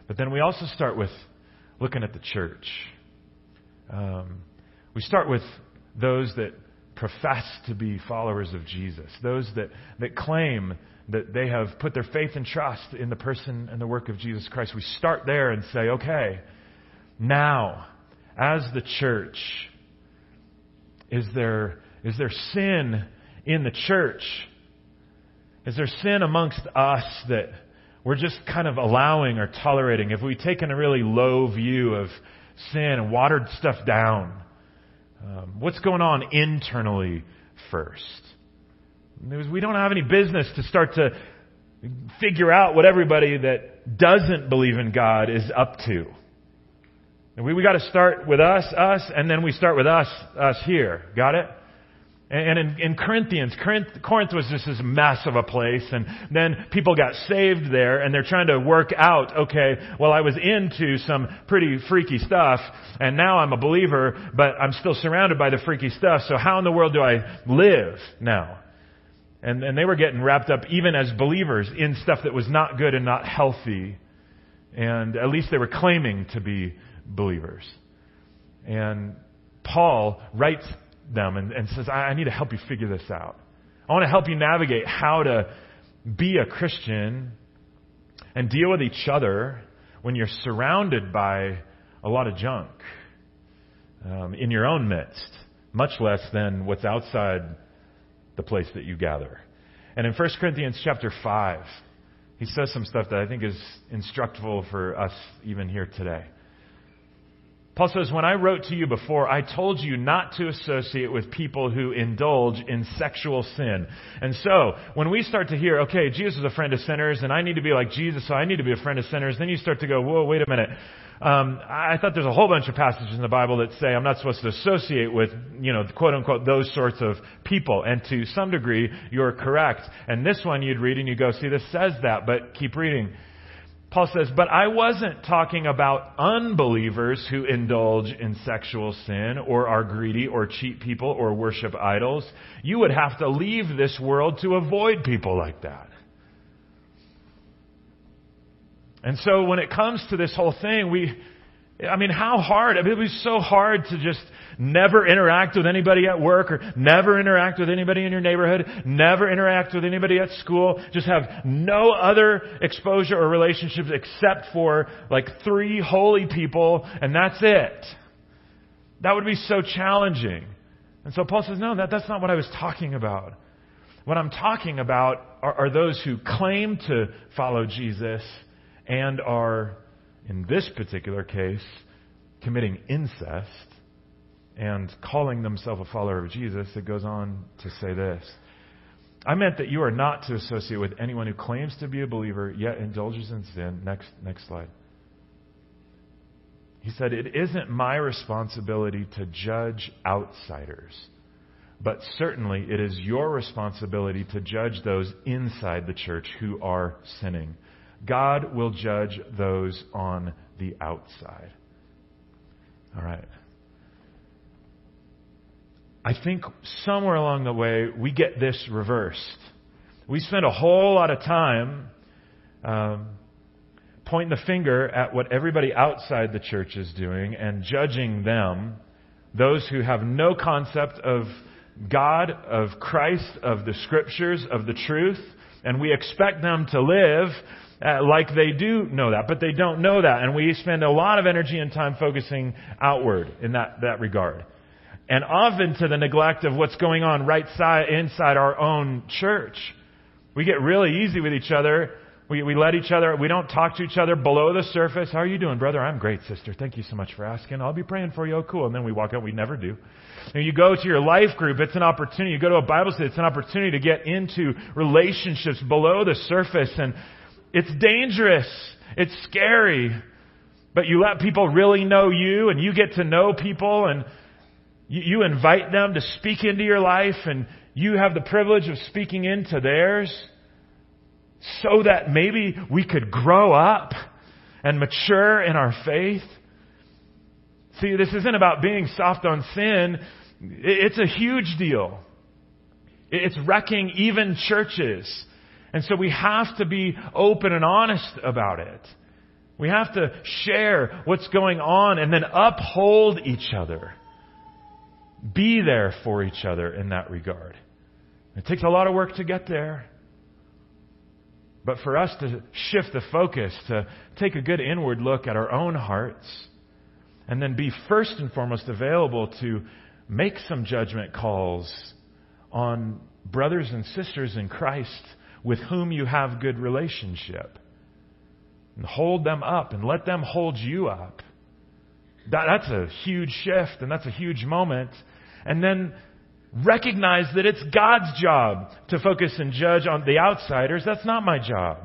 But 0.09 0.17
then 0.17 0.31
we 0.33 0.41
also 0.41 0.67
start 0.75 0.97
with 0.97 1.11
looking 1.79 2.03
at 2.03 2.13
the 2.13 2.21
church. 2.21 2.67
Um, 3.91 4.43
we 4.95 5.03
start 5.03 5.29
with 5.29 5.43
those 6.01 6.33
that 6.37 6.53
profess 6.97 7.45
to 7.67 7.75
be 7.75 8.01
followers 8.09 8.53
of 8.55 8.67
Jesus, 8.67 9.11
those 9.23 9.49
that, 9.55 9.71
that 10.01 10.17
claim 10.17 10.75
that 11.09 11.33
they 11.33 11.49
have 11.49 11.79
put 11.79 11.95
their 11.95 12.07
faith 12.13 12.33
and 12.35 12.45
trust 12.45 12.95
in 12.99 13.11
the 13.11 13.17
person 13.17 13.69
and 13.71 13.81
the 13.81 13.87
work 13.87 14.09
of 14.09 14.19
Jesus 14.19 14.49
Christ. 14.51 14.75
We 14.75 14.81
start 14.99 15.23
there 15.25 15.51
and 15.53 15.63
say, 15.73 15.81
okay, 15.81 16.41
now, 17.19 17.87
as 18.37 18.63
the 18.75 18.83
church, 18.99 19.37
is 21.11 21.25
there, 21.35 21.81
is 22.03 22.19
there 22.19 22.31
sin 22.53 23.05
in 23.45 23.63
the 23.63 23.71
church? 23.87 24.23
Is 25.65 25.77
there 25.77 25.87
sin 26.03 26.23
amongst 26.23 26.61
us 26.75 27.05
that 27.29 27.51
we're 28.05 28.17
just 28.17 28.39
kind 28.47 28.69
of 28.69 28.77
allowing 28.77 29.39
or 29.39 29.51
tolerating, 29.63 30.13
if 30.13 30.23
we've 30.23 30.39
taken 30.39 30.71
a 30.71 30.77
really 30.77 31.03
low 31.03 31.49
view 31.53 31.95
of 31.95 32.09
sin 32.73 32.83
and 32.83 33.11
watered 33.11 33.49
stuff 33.59 33.85
down, 33.85 34.43
um, 35.25 35.57
what's 35.59 35.79
going 35.81 36.01
on 36.01 36.25
internally 36.33 37.25
first? 37.71 38.03
We 39.51 39.61
don't 39.61 39.75
have 39.75 39.93
any 39.93 40.03
business 40.03 40.47
to 40.57 40.63
start 40.65 40.95
to 40.95 41.11
figure 42.21 42.53
out 42.53 42.75
what 42.75 42.85
everybody 42.85 43.39
that 43.39 43.97
doesn't 43.97 44.49
believe 44.49 44.79
in 44.79 44.93
God 44.93 45.31
is 45.31 45.51
up 45.57 45.79
to. 45.87 46.07
And 47.37 47.45
we, 47.45 47.55
we 47.55 47.63
got 47.63 47.73
to 47.73 47.81
start 47.91 48.27
with 48.27 48.41
us, 48.41 48.65
us, 48.77 49.03
and 49.15 49.31
then 49.31 49.43
we 49.43 49.53
start 49.53 49.77
with 49.77 49.87
us, 49.87 50.09
us 50.39 50.57
here. 50.65 51.03
Got 51.15 51.35
it? 51.35 51.47
And 52.29 52.59
in, 52.59 52.81
in 52.81 52.95
Corinthians, 52.97 53.55
Corinth, 53.63 54.33
was 54.33 54.49
just 54.51 54.67
this 54.67 54.81
of 55.27 55.37
a 55.37 55.45
place, 55.45 55.85
and 55.93 56.07
then 56.33 56.67
people 56.73 56.97
got 56.97 57.15
saved 57.29 57.71
there, 57.73 58.03
and 58.03 58.13
they're 58.13 58.25
trying 58.25 58.49
to 58.49 58.59
work 58.59 58.93
out, 58.97 59.37
okay, 59.37 59.75
well, 60.01 60.13
I 60.13 60.23
was 60.23 60.37
into 60.37 60.99
some 60.99 61.29
pretty 61.47 61.79
freaky 61.89 62.19
stuff, 62.19 62.59
and 62.99 63.17
now 63.17 63.39
I'm 63.39 63.53
a 63.53 63.57
believer, 63.57 64.31
but 64.35 64.61
I'm 64.61 64.73
still 64.73 64.95
surrounded 64.95 65.39
by 65.39 65.51
the 65.51 65.59
freaky 65.65 65.89
stuff, 65.89 66.23
so 66.27 66.37
how 66.37 66.59
in 66.59 66.65
the 66.65 66.73
world 66.73 66.95
do 66.95 67.01
I 67.01 67.39
live 67.47 67.99
now? 68.21 68.59
And, 69.41 69.63
and 69.63 69.79
they 69.79 69.85
were 69.85 69.95
getting 69.95 70.21
wrapped 70.21 70.51
up, 70.51 70.63
even 70.69 70.97
as 70.97 71.13
believers, 71.17 71.71
in 71.79 71.95
stuff 72.03 72.21
that 72.25 72.35
was 72.35 72.49
not 72.49 72.77
good 72.77 72.95
and 72.95 73.05
not 73.05 73.25
healthy, 73.25 73.99
and 74.75 75.15
at 75.15 75.29
least 75.29 75.53
they 75.53 75.59
were 75.59 75.69
claiming 75.69 76.27
to 76.33 76.41
be 76.41 76.75
believers. 77.07 77.63
And 78.67 79.15
Paul 79.63 80.21
writes 80.35 80.67
them 81.13 81.37
and, 81.37 81.53
and 81.53 81.69
says, 81.71 81.89
I, 81.89 82.09
I 82.09 82.15
need 82.15 82.25
to 82.25 82.31
help 82.31 82.53
you 82.53 82.59
figure 82.69 82.89
this 82.89 83.11
out. 83.11 83.39
I 83.89 83.93
want 83.93 84.05
to 84.05 84.11
help 84.11 84.29
you 84.29 84.37
navigate 84.37 84.87
how 84.87 85.23
to 85.23 85.55
be 86.17 86.39
a 86.39 86.47
Christian 86.47 87.33
and 88.35 88.51
deal 88.51 88.71
with 88.71 88.83
each 88.83 89.09
other 89.11 89.63
when 90.03 90.15
you're 90.15 90.29
surrounded 90.43 91.13
by 91.13 91.59
a 92.03 92.09
lot 92.09 92.27
of 92.27 92.37
junk 92.37 92.71
um, 94.05 94.35
in 94.35 94.51
your 94.51 94.67
own 94.67 94.89
midst, 94.89 95.31
much 95.73 96.01
less 96.01 96.21
than 96.33 96.67
what's 96.67 96.85
outside 96.85 97.43
the 98.37 98.43
place 98.43 98.67
that 98.75 98.85
you 98.85 98.97
gather. 98.97 99.41
And 99.97 100.07
in 100.07 100.13
1 100.13 100.29
Corinthians 100.39 100.81
chapter 100.85 101.11
5, 101.23 101.65
he 102.39 102.45
says 102.45 102.73
some 102.73 102.85
stuff 102.85 103.07
that 103.11 103.19
I 103.19 103.27
think 103.27 103.43
is 103.43 103.59
instructful 103.91 104.67
for 104.71 104.99
us 104.99 105.13
even 105.45 105.69
here 105.69 105.87
today. 105.97 106.27
Paul 107.77 107.91
says, 107.93 108.11
When 108.11 108.25
I 108.25 108.33
wrote 108.33 108.65
to 108.65 108.75
you 108.75 108.87
before, 108.87 109.29
I 109.29 109.43
told 109.43 109.81
you 109.81 109.99
not 109.99 110.33
to 110.39 110.49
associate 110.49 111.13
with 111.13 111.31
people 111.31 111.71
who 111.71 111.93
indulge 111.93 112.57
in 112.67 112.87
sexual 112.97 113.43
sin. 113.55 113.87
And 114.23 114.35
so, 114.37 114.73
when 114.95 115.11
we 115.11 115.23
start 115.23 115.49
to 115.49 115.59
hear, 115.59 115.81
okay, 115.81 116.09
Jesus 116.09 116.39
is 116.39 116.45
a 116.45 116.51
friend 116.51 116.73
of 116.73 116.81
sinners, 116.81 117.21
and 117.23 117.31
I 117.31 117.43
need 117.43 117.57
to 117.57 117.63
be 117.63 117.73
like 117.73 117.91
Jesus, 117.91 118.27
so 118.27 118.35
I 118.35 118.47
need 118.47 118.57
to 118.57 118.65
be 118.65 118.73
a 118.73 118.83
friend 118.83 118.99
of 118.99 119.05
sinners, 119.05 119.37
then 119.39 119.51
you 119.51 119.59
start 119.59 119.81
to 119.81 119.87
go, 119.87 120.01
whoa, 120.01 120.25
wait 120.25 120.41
a 120.41 120.49
minute. 120.49 120.71
Um, 121.21 121.61
I 121.69 121.99
thought 122.01 122.15
there's 122.15 122.27
a 122.27 122.33
whole 122.33 122.49
bunch 122.49 122.69
of 122.69 122.75
passages 122.75 123.15
in 123.15 123.23
the 123.23 123.29
Bible 123.29 123.59
that 123.59 123.73
say 123.79 123.89
I'm 123.89 124.03
not 124.03 124.19
supposed 124.19 124.41
to 124.43 124.49
associate 124.49 125.13
with, 125.13 125.31
you 125.61 125.73
know, 125.73 125.85
quote 125.95 126.15
unquote, 126.15 126.47
those 126.47 126.73
sorts 126.75 126.99
of 127.01 127.17
people. 127.45 127.85
And 127.85 128.03
to 128.11 128.25
some 128.27 128.51
degree, 128.51 128.91
you're 129.11 129.33
correct. 129.33 129.83
And 130.09 130.25
this 130.25 130.41
one 130.45 130.63
you'd 130.63 130.79
read 130.79 130.99
and 130.99 131.09
you 131.09 131.17
go, 131.17 131.31
see, 131.33 131.49
this 131.49 131.65
says 131.73 131.93
that, 132.03 132.27
but 132.27 132.55
keep 132.55 132.77
reading. 132.77 133.15
Paul 133.97 134.11
says, 134.13 134.29
but 134.37 134.49
I 134.51 134.67
wasn't 134.67 135.25
talking 135.25 135.67
about 135.67 136.13
unbelievers 136.19 137.27
who 137.31 137.45
indulge 137.45 138.13
in 138.13 138.37
sexual 138.45 138.95
sin 139.07 139.39
or 139.39 139.69
are 139.69 139.85
greedy 139.85 140.27
or 140.27 140.47
cheat 140.47 140.81
people 140.81 141.09
or 141.09 141.33
worship 141.33 141.75
idols. 141.75 142.23
You 142.63 142.81
would 142.81 142.91
have 142.91 143.17
to 143.21 143.31
leave 143.31 143.75
this 143.75 143.99
world 143.99 144.41
to 144.43 144.57
avoid 144.57 145.03
people 145.03 145.39
like 145.39 145.63
that. 145.63 145.89
And 149.03 149.17
so 149.17 149.45
when 149.45 149.61
it 149.61 149.71
comes 149.71 150.05
to 150.11 150.19
this 150.19 150.37
whole 150.37 150.55
thing, 150.61 150.91
we, 150.91 151.19
I 151.83 151.97
mean, 151.97 152.11
how 152.11 152.37
hard? 152.37 152.77
I 152.77 152.83
mean, 152.83 152.93
it 152.93 152.99
was 152.99 153.23
so 153.25 153.39
hard 153.39 153.87
to 153.87 153.97
just 153.97 154.21
never 154.59 155.07
interact 155.07 155.57
with 155.57 155.67
anybody 155.67 156.07
at 156.07 156.21
work 156.21 156.51
or 156.51 156.61
never 156.77 157.21
interact 157.21 157.59
with 157.59 157.69
anybody 157.69 158.05
in 158.05 158.13
your 158.13 158.21
neighborhood, 158.21 158.85
never 158.85 159.31
interact 159.31 159.75
with 159.75 159.85
anybody 159.85 160.19
at 160.19 160.31
school, 160.41 160.83
just 160.93 161.07
have 161.07 161.45
no 161.45 161.91
other 161.91 162.43
exposure 162.61 163.17
or 163.17 163.29
relationships 163.29 163.89
except 163.93 164.53
for 164.53 164.89
like 165.11 165.27
three 165.45 165.81
holy 165.81 166.27
people 166.27 166.89
and 167.01 167.15
that's 167.15 167.39
it. 167.41 167.87
That 169.03 169.15
would 169.15 169.27
be 169.27 169.35
so 169.35 169.61
challenging. 169.63 170.47
And 171.05 171.13
so 171.15 171.25
Paul 171.25 171.43
says, 171.43 171.59
no, 171.59 171.77
that, 171.77 171.91
that's 171.91 172.09
not 172.09 172.21
what 172.21 172.31
I 172.31 172.35
was 172.35 172.49
talking 172.59 172.95
about. 172.95 173.35
What 174.05 174.17
I'm 174.17 174.31
talking 174.31 174.79
about 174.79 175.39
are, 175.43 175.53
are 175.53 175.71
those 175.71 176.01
who 176.05 176.17
claim 176.19 176.79
to 176.89 177.07
follow 177.37 177.67
Jesus 177.67 178.23
and 178.87 179.21
are 179.21 179.77
in 180.29 180.47
this 180.49 180.69
particular 180.77 181.23
case, 181.23 181.63
committing 182.43 182.79
incest 182.89 183.49
and 184.57 184.91
calling 185.03 185.43
themselves 185.43 185.81
a 185.81 185.93
follower 185.93 186.25
of 186.25 186.31
Jesus, 186.31 186.69
it 186.75 186.85
goes 186.85 187.05
on 187.05 187.45
to 187.63 187.71
say 187.81 187.93
this. 187.95 188.25
I 189.27 189.35
meant 189.35 189.59
that 189.59 189.69
you 189.69 189.83
are 189.83 189.91
not 189.91 190.23
to 190.29 190.35
associate 190.35 190.77
with 190.77 190.93
anyone 191.01 191.27
who 191.27 191.35
claims 191.35 191.77
to 191.81 191.89
be 191.89 192.01
a 192.01 192.07
believer 192.07 192.55
yet 192.57 192.79
indulges 192.79 193.31
in 193.31 193.45
sin. 193.55 193.83
Next, 193.85 194.09
next 194.23 194.47
slide. 194.47 194.69
He 196.81 196.93
said, 196.93 197.13
It 197.13 197.35
isn't 197.35 197.69
my 197.69 197.97
responsibility 197.97 199.07
to 199.17 199.27
judge 199.27 199.91
outsiders, 200.07 200.95
but 201.83 201.99
certainly 202.17 202.65
it 202.71 202.79
is 202.79 202.97
your 203.01 203.29
responsibility 203.29 204.25
to 204.33 204.41
judge 204.41 204.81
those 204.85 205.13
inside 205.25 205.89
the 205.89 205.95
church 205.95 206.29
who 206.39 206.63
are 206.63 206.95
sinning. 207.21 207.57
God 208.07 208.55
will 208.55 208.71
judge 208.71 209.19
those 209.37 209.83
on 209.93 210.33
the 210.61 210.77
outside. 210.81 211.51
All 212.97 213.03
right. 213.03 213.25
I 216.07 216.13
think 216.23 216.45
somewhere 216.85 217.17
along 217.17 217.43
the 217.43 217.53
way 217.53 217.89
we 217.89 218.13
get 218.13 218.39
this 218.39 218.69
reversed. 218.71 219.39
We 220.07 220.21
spend 220.21 220.45
a 220.45 220.53
whole 220.53 220.95
lot 220.95 221.11
of 221.11 221.19
time 221.19 221.89
um, 222.63 223.09
pointing 224.05 224.29
the 224.29 224.41
finger 224.47 224.89
at 224.89 225.13
what 225.13 225.33
everybody 225.33 225.75
outside 225.75 226.33
the 226.33 226.39
church 226.39 226.77
is 226.77 226.93
doing 226.97 227.35
and 227.35 227.65
judging 227.65 228.23
them, 228.23 228.77
those 229.35 229.67
who 229.69 229.81
have 229.81 230.05
no 230.05 230.37
concept 230.37 231.01
of 231.01 231.25
God, 231.91 232.31
of 232.31 232.79
Christ, 232.79 233.39
of 233.43 233.65
the 233.65 233.75
scriptures, 233.83 234.47
of 234.53 234.65
the 234.65 234.75
truth, 234.87 235.19
and 235.65 235.81
we 235.81 235.93
expect 235.93 236.41
them 236.41 236.69
to 236.71 236.83
live 236.83 237.31
uh, 237.85 238.05
like 238.09 238.29
they 238.29 238.53
do 238.57 238.85
know 238.85 239.11
that, 239.11 239.25
but 239.27 239.41
they 239.41 239.51
don't 239.51 239.83
know 239.83 240.01
that. 240.03 240.23
And 240.23 240.37
we 240.37 240.55
spend 240.55 240.85
a 240.85 240.91
lot 240.91 241.19
of 241.19 241.27
energy 241.27 241.59
and 241.59 241.73
time 241.73 241.97
focusing 241.99 242.55
outward 242.81 243.33
in 243.43 243.51
that, 243.53 243.81
that 243.81 243.99
regard. 243.99 244.45
And 245.09 245.25
often 245.25 245.75
to 245.75 245.89
the 245.89 245.97
neglect 245.97 246.45
of 246.45 246.55
what's 246.55 246.77
going 246.77 247.05
on 247.05 247.27
right 247.27 247.47
side, 247.57 247.89
inside 247.89 248.37
our 248.37 248.59
own 248.59 249.05
church. 249.21 249.57
We 250.35 250.45
get 250.45 250.61
really 250.61 251.05
easy 251.05 251.21
with 251.21 251.33
each 251.33 251.51
other. 251.51 251.93
We, 252.29 252.43
we 252.43 252.57
let 252.57 252.75
each 252.75 252.91
other, 252.91 253.15
we 253.15 253.29
don't 253.29 253.47
talk 253.47 253.77
to 253.77 253.85
each 253.85 253.97
other 253.97 254.17
below 254.17 254.53
the 254.53 254.65
surface. 254.73 255.11
How 255.13 255.21
are 255.21 255.27
you 255.27 255.39
doing, 255.39 255.59
brother? 255.59 255.79
I'm 255.79 256.01
great, 256.01 256.21
sister. 256.27 256.53
Thank 256.59 256.77
you 256.77 256.83
so 256.83 256.97
much 256.97 257.15
for 257.15 257.25
asking. 257.25 257.63
I'll 257.63 257.73
be 257.73 257.85
praying 257.85 258.13
for 258.17 258.27
you. 258.27 258.35
Oh, 258.35 258.43
cool. 258.43 258.67
And 258.67 258.75
then 258.75 258.83
we 258.83 258.91
walk 258.91 259.15
out. 259.15 259.23
We 259.23 259.31
never 259.31 259.57
do. 259.57 259.77
And 260.35 260.45
you 260.45 260.53
go 260.53 260.75
to 260.75 260.83
your 260.83 260.99
life 260.99 261.37
group, 261.37 261.61
it's 261.61 261.77
an 261.77 261.85
opportunity. 261.85 262.33
You 262.33 262.41
go 262.41 262.49
to 262.49 262.57
a 262.57 262.63
Bible 262.63 262.91
study, 262.91 263.07
it's 263.07 263.19
an 263.19 263.25
opportunity 263.25 263.71
to 263.73 263.79
get 263.79 264.09
into 264.09 264.55
relationships 264.75 265.63
below 265.69 266.05
the 266.05 266.17
surface. 266.27 266.73
And 266.77 266.95
it's 267.53 267.71
dangerous. 267.79 268.49
It's 268.97 269.13
scary. 269.23 269.91
But 270.75 270.87
you 270.87 271.01
let 271.01 271.21
people 271.21 271.49
really 271.49 271.85
know 271.85 272.11
you 272.11 272.49
and 272.49 272.61
you 272.61 272.75
get 272.75 272.95
to 272.95 273.05
know 273.05 273.35
people 273.35 273.87
and 273.87 274.05
you, 274.89 275.03
you 275.03 275.23
invite 275.25 275.73
them 275.73 275.95
to 275.95 276.01
speak 276.19 276.45
into 276.45 276.65
your 276.65 276.81
life 276.81 277.17
and 277.25 277.47
you 277.75 277.95
have 277.95 278.15
the 278.15 278.21
privilege 278.21 278.69
of 278.69 278.79
speaking 278.89 279.25
into 279.25 279.61
theirs 279.61 280.15
so 281.63 281.83
that 281.85 282.11
maybe 282.11 282.57
we 282.71 282.85
could 282.85 283.11
grow 283.11 283.53
up 283.53 283.93
and 284.65 284.79
mature 284.81 285.43
in 285.43 285.57
our 285.57 285.75
faith. 285.85 286.23
See, 287.81 287.95
this 287.97 288.13
isn't 288.15 288.35
about 288.35 288.63
being 288.63 288.89
soft 288.97 289.25
on 289.27 289.45
sin. 289.55 289.99
It's 290.41 290.99
a 290.99 291.07
huge 291.07 291.57
deal. 291.59 292.01
It's 293.11 293.37
wrecking 293.47 293.93
even 293.97 294.37
churches. 294.49 295.25
And 295.73 295.85
so 295.85 295.95
we 295.95 296.11
have 296.11 296.57
to 296.59 296.65
be 296.65 296.97
open 297.15 297.53
and 297.53 297.65
honest 297.65 298.19
about 298.25 298.61
it. 298.61 298.81
We 299.59 299.69
have 299.69 299.93
to 299.95 300.13
share 300.45 301.03
what's 301.05 301.29
going 301.29 301.61
on 301.61 301.99
and 301.99 302.13
then 302.13 302.25
uphold 302.25 303.21
each 303.25 303.53
other. 303.57 303.93
Be 305.35 305.61
there 305.63 305.95
for 306.05 306.23
each 306.23 306.45
other 306.45 306.73
in 306.73 306.91
that 306.91 307.11
regard. 307.11 307.57
It 308.37 308.45
takes 308.45 308.63
a 308.63 308.69
lot 308.69 308.87
of 308.87 308.95
work 308.95 309.17
to 309.17 309.25
get 309.25 309.47
there. 309.49 309.87
But 311.65 311.79
for 311.83 311.97
us 311.97 312.15
to 312.21 312.43
shift 312.71 312.93
the 312.93 313.01
focus, 313.11 313.53
to 313.69 313.87
take 314.17 314.37
a 314.37 314.41
good 314.43 314.61
inward 314.61 315.01
look 315.01 315.27
at 315.27 315.35
our 315.37 315.51
own 315.51 315.75
hearts, 315.75 316.27
and 317.27 317.43
then 317.43 317.57
be 317.57 317.73
first 317.89 318.15
and 318.19 318.31
foremost 318.33 318.69
available 318.69 319.29
to 319.41 319.63
make 320.09 320.35
some 320.49 320.65
judgment 320.65 321.13
calls 321.13 321.93
on 322.53 323.01
brothers 323.25 323.69
and 323.73 323.85
sisters 323.87 324.37
in 324.37 324.49
Christ 324.49 325.03
with 325.43 325.59
whom 325.59 325.91
you 325.91 326.05
have 326.05 326.41
good 326.41 326.59
relationship. 326.59 327.59
And 328.77 328.85
hold 328.85 329.25
them 329.25 329.43
up 329.43 329.73
and 329.73 329.85
let 329.85 330.05
them 330.05 330.23
hold 330.23 330.57
you 330.59 330.87
up. 330.89 331.23
That, 332.31 332.45
that's 332.47 332.71
a 332.71 332.87
huge 333.05 333.31
shift 333.43 333.81
and 333.81 333.91
that's 333.91 334.07
a 334.07 334.11
huge 334.11 334.45
moment. 334.45 334.91
And 335.47 335.63
then 335.63 335.95
recognize 336.65 337.27
that 337.35 337.47
it's 337.47 337.63
God's 337.75 338.21
job 338.21 338.71
to 338.89 338.99
focus 338.99 339.35
and 339.39 339.53
judge 339.53 339.87
on 339.87 340.05
the 340.05 340.19
outsiders. 340.19 340.83
That's 340.85 341.05
not 341.05 341.23
my 341.25 341.39
job. 341.39 341.79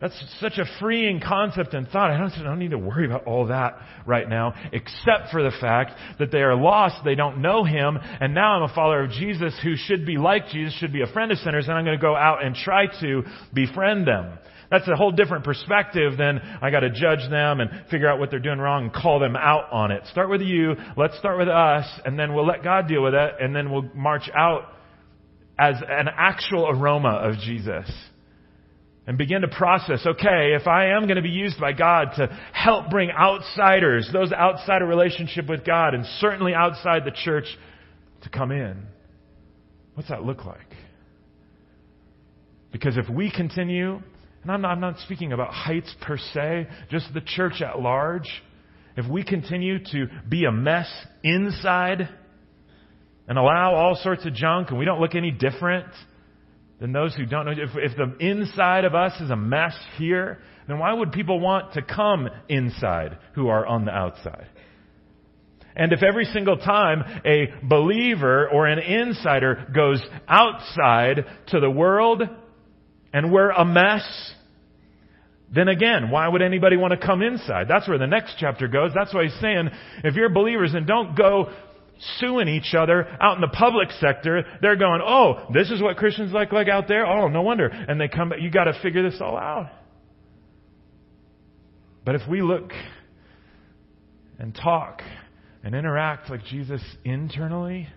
That's 0.00 0.14
such 0.40 0.58
a 0.58 0.64
freeing 0.78 1.20
concept 1.20 1.74
and 1.74 1.88
thought. 1.88 2.12
I 2.12 2.18
don't, 2.18 2.30
I 2.32 2.42
don't, 2.44 2.60
need 2.60 2.70
to 2.70 2.78
worry 2.78 3.06
about 3.06 3.24
all 3.24 3.48
that 3.48 3.78
right 4.06 4.28
now, 4.28 4.54
except 4.72 5.32
for 5.32 5.42
the 5.42 5.50
fact 5.60 5.92
that 6.20 6.30
they 6.30 6.38
are 6.38 6.54
lost, 6.54 7.04
they 7.04 7.16
don't 7.16 7.42
know 7.42 7.64
Him, 7.64 7.98
and 8.20 8.32
now 8.32 8.52
I'm 8.52 8.70
a 8.70 8.72
follower 8.72 9.02
of 9.02 9.10
Jesus 9.10 9.58
who 9.60 9.74
should 9.76 10.06
be 10.06 10.16
like 10.16 10.48
Jesus, 10.50 10.72
should 10.74 10.92
be 10.92 11.02
a 11.02 11.12
friend 11.12 11.32
of 11.32 11.38
sinners, 11.38 11.66
and 11.66 11.76
I'm 11.76 11.84
going 11.84 11.98
to 11.98 12.00
go 12.00 12.14
out 12.14 12.44
and 12.44 12.54
try 12.54 12.86
to 13.00 13.24
befriend 13.52 14.06
them. 14.06 14.38
That's 14.70 14.86
a 14.86 14.96
whole 14.96 15.12
different 15.12 15.44
perspective 15.44 16.18
than 16.18 16.40
I 16.60 16.70
got 16.70 16.80
to 16.80 16.90
judge 16.90 17.28
them 17.30 17.60
and 17.60 17.70
figure 17.90 18.08
out 18.08 18.18
what 18.18 18.30
they're 18.30 18.38
doing 18.38 18.58
wrong 18.58 18.84
and 18.84 18.92
call 18.92 19.18
them 19.18 19.34
out 19.34 19.72
on 19.72 19.90
it. 19.90 20.06
Start 20.10 20.28
with 20.28 20.42
you. 20.42 20.74
Let's 20.96 21.16
start 21.18 21.38
with 21.38 21.48
us, 21.48 21.86
and 22.04 22.18
then 22.18 22.34
we'll 22.34 22.46
let 22.46 22.62
God 22.62 22.86
deal 22.86 23.02
with 23.02 23.14
it, 23.14 23.34
and 23.40 23.56
then 23.56 23.70
we'll 23.70 23.88
march 23.94 24.28
out 24.36 24.72
as 25.58 25.76
an 25.88 26.08
actual 26.14 26.68
aroma 26.68 27.14
of 27.22 27.38
Jesus. 27.38 27.90
And 29.06 29.16
begin 29.16 29.40
to 29.40 29.48
process, 29.48 30.04
okay, 30.06 30.52
if 30.54 30.66
I 30.66 30.88
am 30.88 31.04
going 31.06 31.16
to 31.16 31.22
be 31.22 31.30
used 31.30 31.58
by 31.58 31.72
God 31.72 32.08
to 32.16 32.26
help 32.52 32.90
bring 32.90 33.10
outsiders, 33.10 34.10
those 34.12 34.32
outside 34.32 34.82
a 34.82 34.84
relationship 34.84 35.48
with 35.48 35.64
God, 35.64 35.94
and 35.94 36.04
certainly 36.20 36.52
outside 36.52 37.06
the 37.06 37.16
church, 37.24 37.46
to 38.24 38.28
come 38.28 38.52
in, 38.52 38.86
what's 39.94 40.10
that 40.10 40.24
look 40.24 40.44
like? 40.44 40.60
Because 42.70 42.98
if 42.98 43.08
we 43.08 43.30
continue 43.30 44.02
I'm 44.50 44.62
not, 44.62 44.70
I'm 44.70 44.80
not 44.80 44.98
speaking 45.00 45.32
about 45.32 45.52
heights 45.52 45.94
per 46.00 46.16
se, 46.16 46.68
just 46.90 47.12
the 47.12 47.20
church 47.20 47.60
at 47.60 47.80
large. 47.80 48.28
If 48.96 49.08
we 49.08 49.22
continue 49.22 49.78
to 49.92 50.06
be 50.28 50.44
a 50.44 50.52
mess 50.52 50.88
inside 51.22 52.08
and 53.28 53.38
allow 53.38 53.74
all 53.74 53.94
sorts 54.02 54.24
of 54.26 54.34
junk 54.34 54.70
and 54.70 54.78
we 54.78 54.84
don't 54.84 55.00
look 55.00 55.14
any 55.14 55.30
different 55.30 55.86
than 56.80 56.92
those 56.92 57.14
who 57.14 57.26
don't 57.26 57.46
know, 57.46 57.52
if, 57.52 57.70
if 57.74 57.96
the 57.96 58.16
inside 58.24 58.84
of 58.84 58.94
us 58.94 59.20
is 59.20 59.30
a 59.30 59.36
mess 59.36 59.74
here, 59.98 60.38
then 60.66 60.78
why 60.78 60.92
would 60.92 61.12
people 61.12 61.40
want 61.40 61.74
to 61.74 61.82
come 61.82 62.28
inside 62.48 63.18
who 63.34 63.48
are 63.48 63.66
on 63.66 63.84
the 63.84 63.90
outside? 63.90 64.48
And 65.76 65.92
if 65.92 66.02
every 66.02 66.24
single 66.24 66.56
time 66.56 67.04
a 67.24 67.46
believer 67.62 68.48
or 68.48 68.66
an 68.66 68.78
insider 68.78 69.66
goes 69.74 70.02
outside 70.26 71.24
to 71.48 71.60
the 71.60 71.70
world 71.70 72.22
and 73.12 73.32
we're 73.32 73.50
a 73.50 73.64
mess, 73.64 74.34
then 75.54 75.68
again, 75.68 76.10
why 76.10 76.28
would 76.28 76.42
anybody 76.42 76.76
want 76.76 76.98
to 76.98 77.06
come 77.06 77.22
inside? 77.22 77.66
That's 77.68 77.88
where 77.88 77.98
the 77.98 78.06
next 78.06 78.36
chapter 78.38 78.68
goes. 78.68 78.92
That's 78.94 79.14
why 79.14 79.24
he's 79.24 79.40
saying, 79.40 79.70
if 80.04 80.14
you're 80.14 80.28
believers 80.28 80.74
and 80.74 80.86
don't 80.86 81.16
go 81.16 81.50
suing 82.18 82.48
each 82.48 82.74
other 82.74 83.06
out 83.20 83.36
in 83.36 83.40
the 83.40 83.48
public 83.48 83.90
sector, 83.92 84.44
they're 84.60 84.76
going, 84.76 85.00
oh, 85.04 85.46
this 85.52 85.70
is 85.70 85.80
what 85.80 85.96
Christians 85.96 86.32
like 86.32 86.52
like 86.52 86.68
out 86.68 86.86
there? 86.86 87.06
Oh, 87.06 87.28
no 87.28 87.42
wonder. 87.42 87.66
And 87.66 88.00
they 88.00 88.08
come, 88.08 88.32
you 88.38 88.50
gotta 88.50 88.78
figure 88.82 89.08
this 89.08 89.20
all 89.20 89.36
out. 89.36 89.70
But 92.04 92.14
if 92.14 92.22
we 92.28 92.42
look 92.42 92.72
and 94.38 94.54
talk 94.54 95.02
and 95.64 95.74
interact 95.74 96.30
like 96.30 96.44
Jesus 96.44 96.82
internally, 97.04 97.88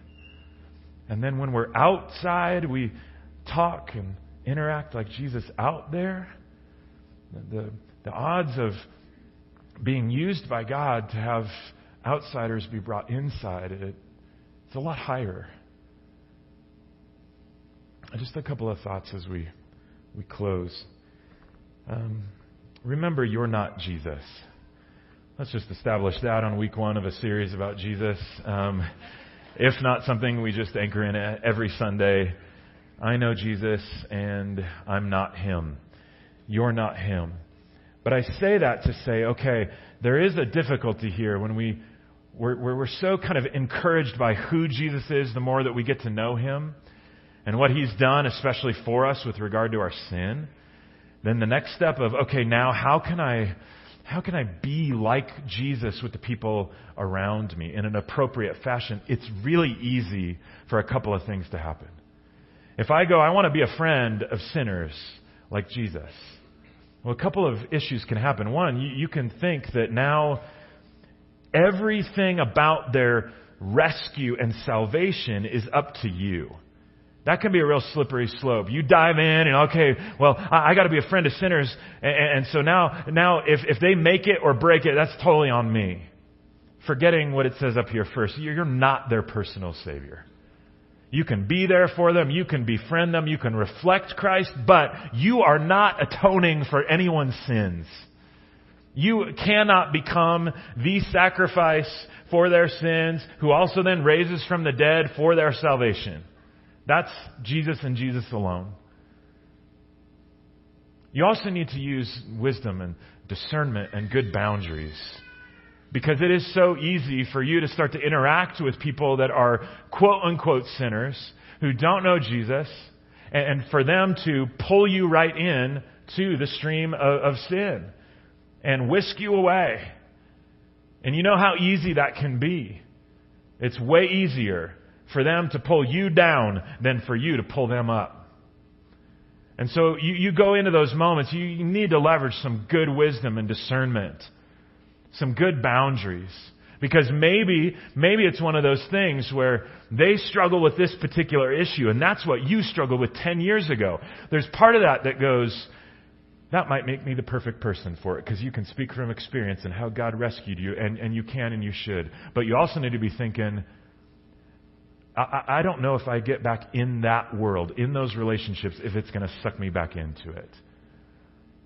and 1.09 1.23
then 1.23 1.37
when 1.37 1.51
we're 1.51 1.75
outside, 1.75 2.69
we 2.69 2.91
talk 3.53 3.91
and 3.93 4.15
interact 4.45 4.95
like 4.95 5.09
Jesus 5.09 5.43
out 5.59 5.91
there, 5.91 6.29
the, 7.51 7.69
the 8.03 8.11
odds 8.11 8.51
of 8.57 8.71
being 9.83 10.09
used 10.09 10.49
by 10.49 10.63
God 10.63 11.09
to 11.09 11.15
have 11.15 11.45
outsiders 12.05 12.67
be 12.71 12.79
brought 12.79 13.09
inside, 13.09 13.71
it, 13.71 13.95
it's 14.67 14.75
a 14.75 14.79
lot 14.79 14.97
higher. 14.97 15.47
Just 18.17 18.35
a 18.35 18.41
couple 18.41 18.69
of 18.69 18.79
thoughts 18.79 19.11
as 19.15 19.27
we, 19.27 19.47
we 20.15 20.23
close. 20.23 20.83
Um, 21.89 22.23
remember, 22.83 23.23
you're 23.23 23.47
not 23.47 23.79
Jesus. 23.79 24.21
Let's 25.39 25.51
just 25.51 25.71
establish 25.71 26.15
that 26.21 26.43
on 26.43 26.57
week 26.57 26.75
one 26.75 26.97
of 26.97 27.05
a 27.05 27.11
series 27.13 27.53
about 27.53 27.77
Jesus. 27.77 28.19
Um, 28.45 28.87
if 29.55 29.73
not 29.81 30.03
something 30.03 30.41
we 30.41 30.51
just 30.51 30.75
anchor 30.75 31.03
in 31.03 31.15
every 31.43 31.69
Sunday 31.79 32.33
I 33.01 33.17
know 33.17 33.33
Jesus 33.33 33.81
and 34.11 34.63
I'm 34.85 35.09
not 35.09 35.35
him. 35.35 35.77
You're 36.51 36.73
not 36.73 36.97
him. 36.97 37.31
But 38.03 38.11
I 38.11 38.23
say 38.23 38.57
that 38.57 38.83
to 38.83 38.93
say, 39.05 39.23
okay, 39.23 39.69
there 40.03 40.21
is 40.21 40.37
a 40.37 40.43
difficulty 40.43 41.09
here 41.09 41.39
when 41.39 41.55
we, 41.55 41.79
we're, 42.37 42.75
we're 42.75 42.87
so 42.87 43.17
kind 43.17 43.37
of 43.37 43.45
encouraged 43.53 44.19
by 44.19 44.33
who 44.33 44.67
Jesus 44.67 45.03
is 45.09 45.33
the 45.33 45.39
more 45.39 45.63
that 45.63 45.71
we 45.71 45.83
get 45.83 46.01
to 46.01 46.09
know 46.09 46.35
him 46.35 46.75
and 47.45 47.57
what 47.57 47.71
he's 47.71 47.89
done, 47.97 48.25
especially 48.25 48.73
for 48.83 49.05
us 49.05 49.23
with 49.25 49.39
regard 49.39 49.71
to 49.71 49.79
our 49.79 49.93
sin. 50.09 50.49
Then 51.23 51.39
the 51.39 51.45
next 51.45 51.73
step 51.77 51.99
of, 51.99 52.13
okay, 52.25 52.43
now 52.43 52.73
how 52.73 52.99
can 52.99 53.21
I, 53.21 53.55
how 54.03 54.19
can 54.19 54.35
I 54.35 54.43
be 54.43 54.91
like 54.93 55.29
Jesus 55.47 56.01
with 56.03 56.11
the 56.11 56.19
people 56.19 56.71
around 56.97 57.57
me 57.57 57.73
in 57.73 57.85
an 57.85 57.95
appropriate 57.95 58.57
fashion? 58.61 58.99
It's 59.07 59.25
really 59.41 59.77
easy 59.79 60.37
for 60.69 60.79
a 60.79 60.83
couple 60.83 61.15
of 61.15 61.25
things 61.25 61.45
to 61.51 61.57
happen. 61.57 61.87
If 62.77 62.91
I 62.91 63.05
go, 63.05 63.21
I 63.21 63.29
want 63.29 63.45
to 63.45 63.51
be 63.51 63.61
a 63.61 63.77
friend 63.77 64.23
of 64.23 64.39
sinners 64.53 64.91
like 65.49 65.69
Jesus, 65.69 66.09
well, 67.03 67.13
a 67.13 67.17
couple 67.17 67.51
of 67.51 67.73
issues 67.73 68.05
can 68.05 68.17
happen. 68.17 68.51
One, 68.51 68.79
you, 68.79 68.89
you 68.89 69.07
can 69.07 69.31
think 69.41 69.65
that 69.73 69.91
now 69.91 70.41
everything 71.53 72.39
about 72.39 72.93
their 72.93 73.31
rescue 73.59 74.35
and 74.39 74.53
salvation 74.65 75.45
is 75.45 75.63
up 75.73 75.95
to 76.01 76.09
you. 76.09 76.51
That 77.25 77.41
can 77.41 77.51
be 77.51 77.59
a 77.59 77.65
real 77.65 77.83
slippery 77.93 78.27
slope. 78.39 78.67
You 78.69 78.81
dive 78.81 79.19
in 79.19 79.47
and 79.47 79.55
okay, 79.69 79.91
well, 80.19 80.35
I, 80.37 80.71
I 80.71 80.75
got 80.75 80.83
to 80.83 80.89
be 80.89 80.97
a 80.97 81.07
friend 81.07 81.27
of 81.27 81.33
sinners, 81.33 81.73
and, 82.01 82.37
and 82.37 82.47
so 82.51 82.61
now, 82.61 83.05
now 83.11 83.41
if 83.45 83.59
if 83.67 83.79
they 83.79 83.93
make 83.93 84.25
it 84.25 84.37
or 84.43 84.55
break 84.55 84.85
it, 84.85 84.93
that's 84.95 85.13
totally 85.23 85.49
on 85.49 85.71
me. 85.71 86.03
Forgetting 86.87 87.31
what 87.31 87.45
it 87.45 87.53
says 87.59 87.77
up 87.77 87.89
here 87.89 88.05
first, 88.15 88.39
you're 88.39 88.65
not 88.65 89.09
their 89.09 89.21
personal 89.21 89.75
savior. 89.85 90.25
You 91.11 91.25
can 91.25 91.45
be 91.45 91.67
there 91.67 91.89
for 91.93 92.13
them, 92.13 92.29
you 92.29 92.45
can 92.45 92.65
befriend 92.65 93.13
them, 93.13 93.27
you 93.27 93.37
can 93.37 93.53
reflect 93.53 94.15
Christ, 94.15 94.51
but 94.65 94.91
you 95.13 95.41
are 95.41 95.59
not 95.59 96.01
atoning 96.01 96.63
for 96.69 96.85
anyone's 96.85 97.35
sins. 97.45 97.85
You 98.93 99.33
cannot 99.43 99.91
become 99.91 100.51
the 100.77 101.01
sacrifice 101.11 101.89
for 102.29 102.49
their 102.49 102.69
sins, 102.69 103.21
who 103.39 103.51
also 103.51 103.83
then 103.83 104.03
raises 104.03 104.43
from 104.47 104.63
the 104.63 104.71
dead 104.71 105.11
for 105.17 105.35
their 105.35 105.51
salvation. 105.51 106.23
That's 106.87 107.11
Jesus 107.43 107.77
and 107.83 107.97
Jesus 107.97 108.25
alone. 108.31 108.73
You 111.11 111.25
also 111.25 111.49
need 111.49 111.67
to 111.69 111.79
use 111.79 112.21
wisdom 112.39 112.79
and 112.81 112.95
discernment 113.27 113.89
and 113.93 114.09
good 114.09 114.31
boundaries. 114.31 114.97
Because 115.91 116.21
it 116.21 116.31
is 116.31 116.53
so 116.53 116.77
easy 116.77 117.25
for 117.31 117.43
you 117.43 117.59
to 117.61 117.67
start 117.67 117.91
to 117.93 117.99
interact 117.99 118.61
with 118.61 118.79
people 118.79 119.17
that 119.17 119.29
are 119.29 119.67
quote 119.91 120.23
unquote 120.23 120.63
sinners 120.77 121.33
who 121.59 121.73
don't 121.73 122.03
know 122.03 122.17
Jesus 122.17 122.67
and, 123.31 123.63
for 123.69 123.83
them 123.83 124.15
to 124.25 124.47
pull 124.67 124.87
you 124.87 125.07
right 125.07 125.35
in 125.35 125.83
to 126.15 126.37
the 126.37 126.47
stream 126.47 126.93
of, 126.93 127.21
of 127.21 127.35
sin 127.49 127.85
and 128.63 128.89
whisk 128.89 129.19
you 129.19 129.33
away. 129.33 129.81
And 131.03 131.15
you 131.15 131.23
know 131.23 131.37
how 131.37 131.55
easy 131.59 131.93
that 131.93 132.15
can 132.15 132.39
be. 132.39 132.81
It's 133.59 133.79
way 133.79 134.05
easier 134.05 134.73
for 135.13 135.23
them 135.23 135.49
to 135.51 135.59
pull 135.59 135.85
you 135.85 136.09
down 136.09 136.63
than 136.81 137.01
for 137.05 137.15
you 137.15 137.37
to 137.37 137.43
pull 137.43 137.67
them 137.67 137.89
up. 137.89 138.17
And 139.57 139.69
so 139.69 139.95
you, 140.01 140.13
you 140.13 140.31
go 140.31 140.55
into 140.55 140.71
those 140.71 140.93
moments, 140.93 141.31
you, 141.33 141.43
you 141.43 141.63
need 141.63 141.91
to 141.91 141.99
leverage 141.99 142.33
some 142.41 142.65
good 142.69 142.89
wisdom 142.89 143.37
and 143.37 143.47
discernment, 143.47 144.17
some 145.13 145.33
good 145.33 145.61
boundaries. 145.61 146.31
Because 146.79 147.09
maybe, 147.13 147.75
maybe 147.95 148.25
it's 148.25 148.41
one 148.41 148.55
of 148.55 148.63
those 148.63 148.83
things 148.89 149.31
where 149.31 149.67
they 149.91 150.15
struggle 150.17 150.61
with 150.61 150.77
this 150.77 150.93
particular 150.99 151.53
issue, 151.53 151.89
and 151.89 152.01
that's 152.01 152.25
what 152.25 152.43
you 152.43 152.63
struggled 152.63 152.99
with 152.99 153.13
10 153.13 153.39
years 153.39 153.69
ago. 153.69 153.99
There's 154.31 154.47
part 154.51 154.75
of 154.75 154.81
that 154.81 155.03
that 155.03 155.19
goes, 155.21 155.67
that 156.51 156.69
might 156.69 156.87
make 156.87 157.05
me 157.05 157.13
the 157.13 157.21
perfect 157.21 157.61
person 157.61 157.97
for 158.01 158.17
it, 158.17 158.25
because 158.25 158.41
you 158.41 158.51
can 158.51 158.65
speak 158.65 158.93
from 158.93 159.11
experience 159.11 159.61
and 159.63 159.71
how 159.71 159.89
God 159.89 160.19
rescued 160.19 160.57
you, 160.57 160.73
and, 160.75 160.97
and 160.97 161.13
you 161.13 161.21
can 161.21 161.53
and 161.53 161.63
you 161.63 161.71
should. 161.71 162.09
But 162.33 162.47
you 162.47 162.57
also 162.57 162.79
need 162.79 162.93
to 162.93 162.99
be 162.99 163.11
thinking, 163.15 163.63
I, 165.15 165.43
I 165.47 165.61
don't 165.61 165.83
know 165.83 165.93
if 165.93 166.07
I 166.07 166.19
get 166.19 166.41
back 166.41 166.73
in 166.73 167.01
that 167.01 167.35
world, 167.37 167.73
in 167.77 167.93
those 167.93 168.15
relationships, 168.15 168.77
if 168.83 168.95
it's 168.95 169.11
going 169.11 169.21
to 169.21 169.33
suck 169.43 169.59
me 169.59 169.69
back 169.69 169.95
into 169.95 170.31
it. 170.31 170.49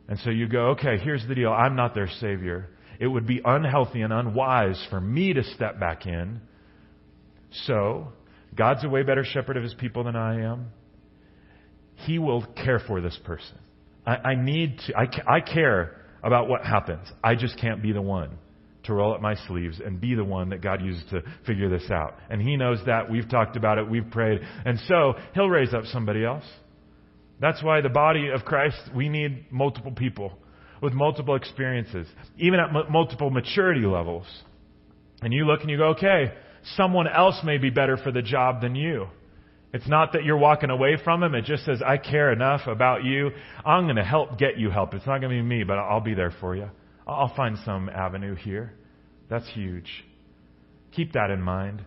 And 0.09 0.19
so 0.19 0.29
you 0.29 0.49
go, 0.49 0.71
okay, 0.71 0.97
here's 0.97 1.25
the 1.25 1.35
deal. 1.35 1.51
I'm 1.51 1.77
not 1.77 1.95
their 1.95 2.09
Savior. 2.19 2.69
It 2.99 3.07
would 3.07 3.27
be 3.27 3.41
unhealthy 3.43 4.01
and 4.01 4.13
unwise 4.13 4.83
for 4.89 4.99
me 4.99 5.33
to 5.33 5.43
step 5.55 5.79
back 5.79 6.05
in. 6.05 6.41
So, 7.65 8.09
God's 8.55 8.83
a 8.83 8.89
way 8.89 9.03
better 9.03 9.23
shepherd 9.23 9.57
of 9.57 9.63
his 9.63 9.73
people 9.73 10.03
than 10.03 10.15
I 10.15 10.41
am. 10.41 10.67
He 12.05 12.19
will 12.19 12.45
care 12.63 12.79
for 12.79 13.01
this 13.01 13.17
person. 13.23 13.57
I, 14.05 14.15
I 14.15 14.35
need 14.35 14.79
to, 14.87 14.97
I, 14.97 15.35
I 15.37 15.39
care 15.41 16.01
about 16.23 16.47
what 16.47 16.65
happens. 16.65 17.07
I 17.23 17.35
just 17.35 17.59
can't 17.59 17.81
be 17.81 17.91
the 17.91 18.01
one 18.01 18.37
to 18.83 18.93
roll 18.93 19.13
up 19.13 19.21
my 19.21 19.35
sleeves 19.47 19.81
and 19.83 19.99
be 19.99 20.15
the 20.15 20.23
one 20.23 20.49
that 20.49 20.61
God 20.61 20.81
uses 20.81 21.03
to 21.09 21.23
figure 21.45 21.69
this 21.69 21.89
out. 21.89 22.15
And 22.29 22.41
He 22.41 22.55
knows 22.55 22.79
that. 22.85 23.09
We've 23.09 23.29
talked 23.29 23.55
about 23.55 23.77
it. 23.77 23.89
We've 23.89 24.09
prayed. 24.09 24.41
And 24.65 24.79
so 24.87 25.13
He'll 25.33 25.49
raise 25.49 25.73
up 25.73 25.85
somebody 25.85 26.23
else. 26.23 26.43
That's 27.39 27.61
why 27.63 27.81
the 27.81 27.89
body 27.89 28.29
of 28.29 28.45
Christ, 28.45 28.77
we 28.95 29.09
need 29.09 29.51
multiple 29.51 29.91
people 29.91 30.33
with 30.85 30.93
multiple 30.93 31.35
experiences, 31.35 32.07
even 32.37 32.59
at 32.59 32.69
m- 32.69 32.91
multiple 32.91 33.29
maturity 33.29 33.85
levels. 33.85 34.25
And 35.21 35.33
you 35.33 35.45
look 35.45 35.61
and 35.61 35.69
you 35.69 35.77
go, 35.77 35.89
okay, 35.89 36.31
someone 36.77 37.07
else 37.07 37.39
may 37.43 37.57
be 37.57 37.69
better 37.69 37.97
for 37.97 38.11
the 38.11 38.21
job 38.21 38.61
than 38.61 38.75
you. 38.75 39.07
It's 39.73 39.87
not 39.87 40.13
that 40.13 40.23
you're 40.23 40.37
walking 40.37 40.69
away 40.69 40.97
from 41.03 41.21
him. 41.21 41.35
It 41.35 41.43
just 41.43 41.65
says, 41.65 41.81
I 41.85 41.97
care 41.97 42.31
enough 42.31 42.61
about 42.67 43.03
you. 43.03 43.31
I'm 43.65 43.85
going 43.85 43.97
to 43.97 44.03
help 44.03 44.37
get 44.37 44.57
you 44.57 44.69
help. 44.69 44.93
It's 44.93 45.05
not 45.05 45.19
going 45.19 45.35
to 45.35 45.41
be 45.41 45.41
me, 45.41 45.63
but 45.63 45.77
I'll 45.77 45.99
be 45.99 46.13
there 46.13 46.33
for 46.39 46.55
you. 46.55 46.69
I'll 47.05 47.35
find 47.35 47.57
some 47.65 47.89
avenue 47.89 48.35
here. 48.35 48.73
That's 49.29 49.47
huge. 49.53 50.05
Keep 50.95 51.13
that 51.13 51.29
in 51.29 51.41
mind. 51.41 51.83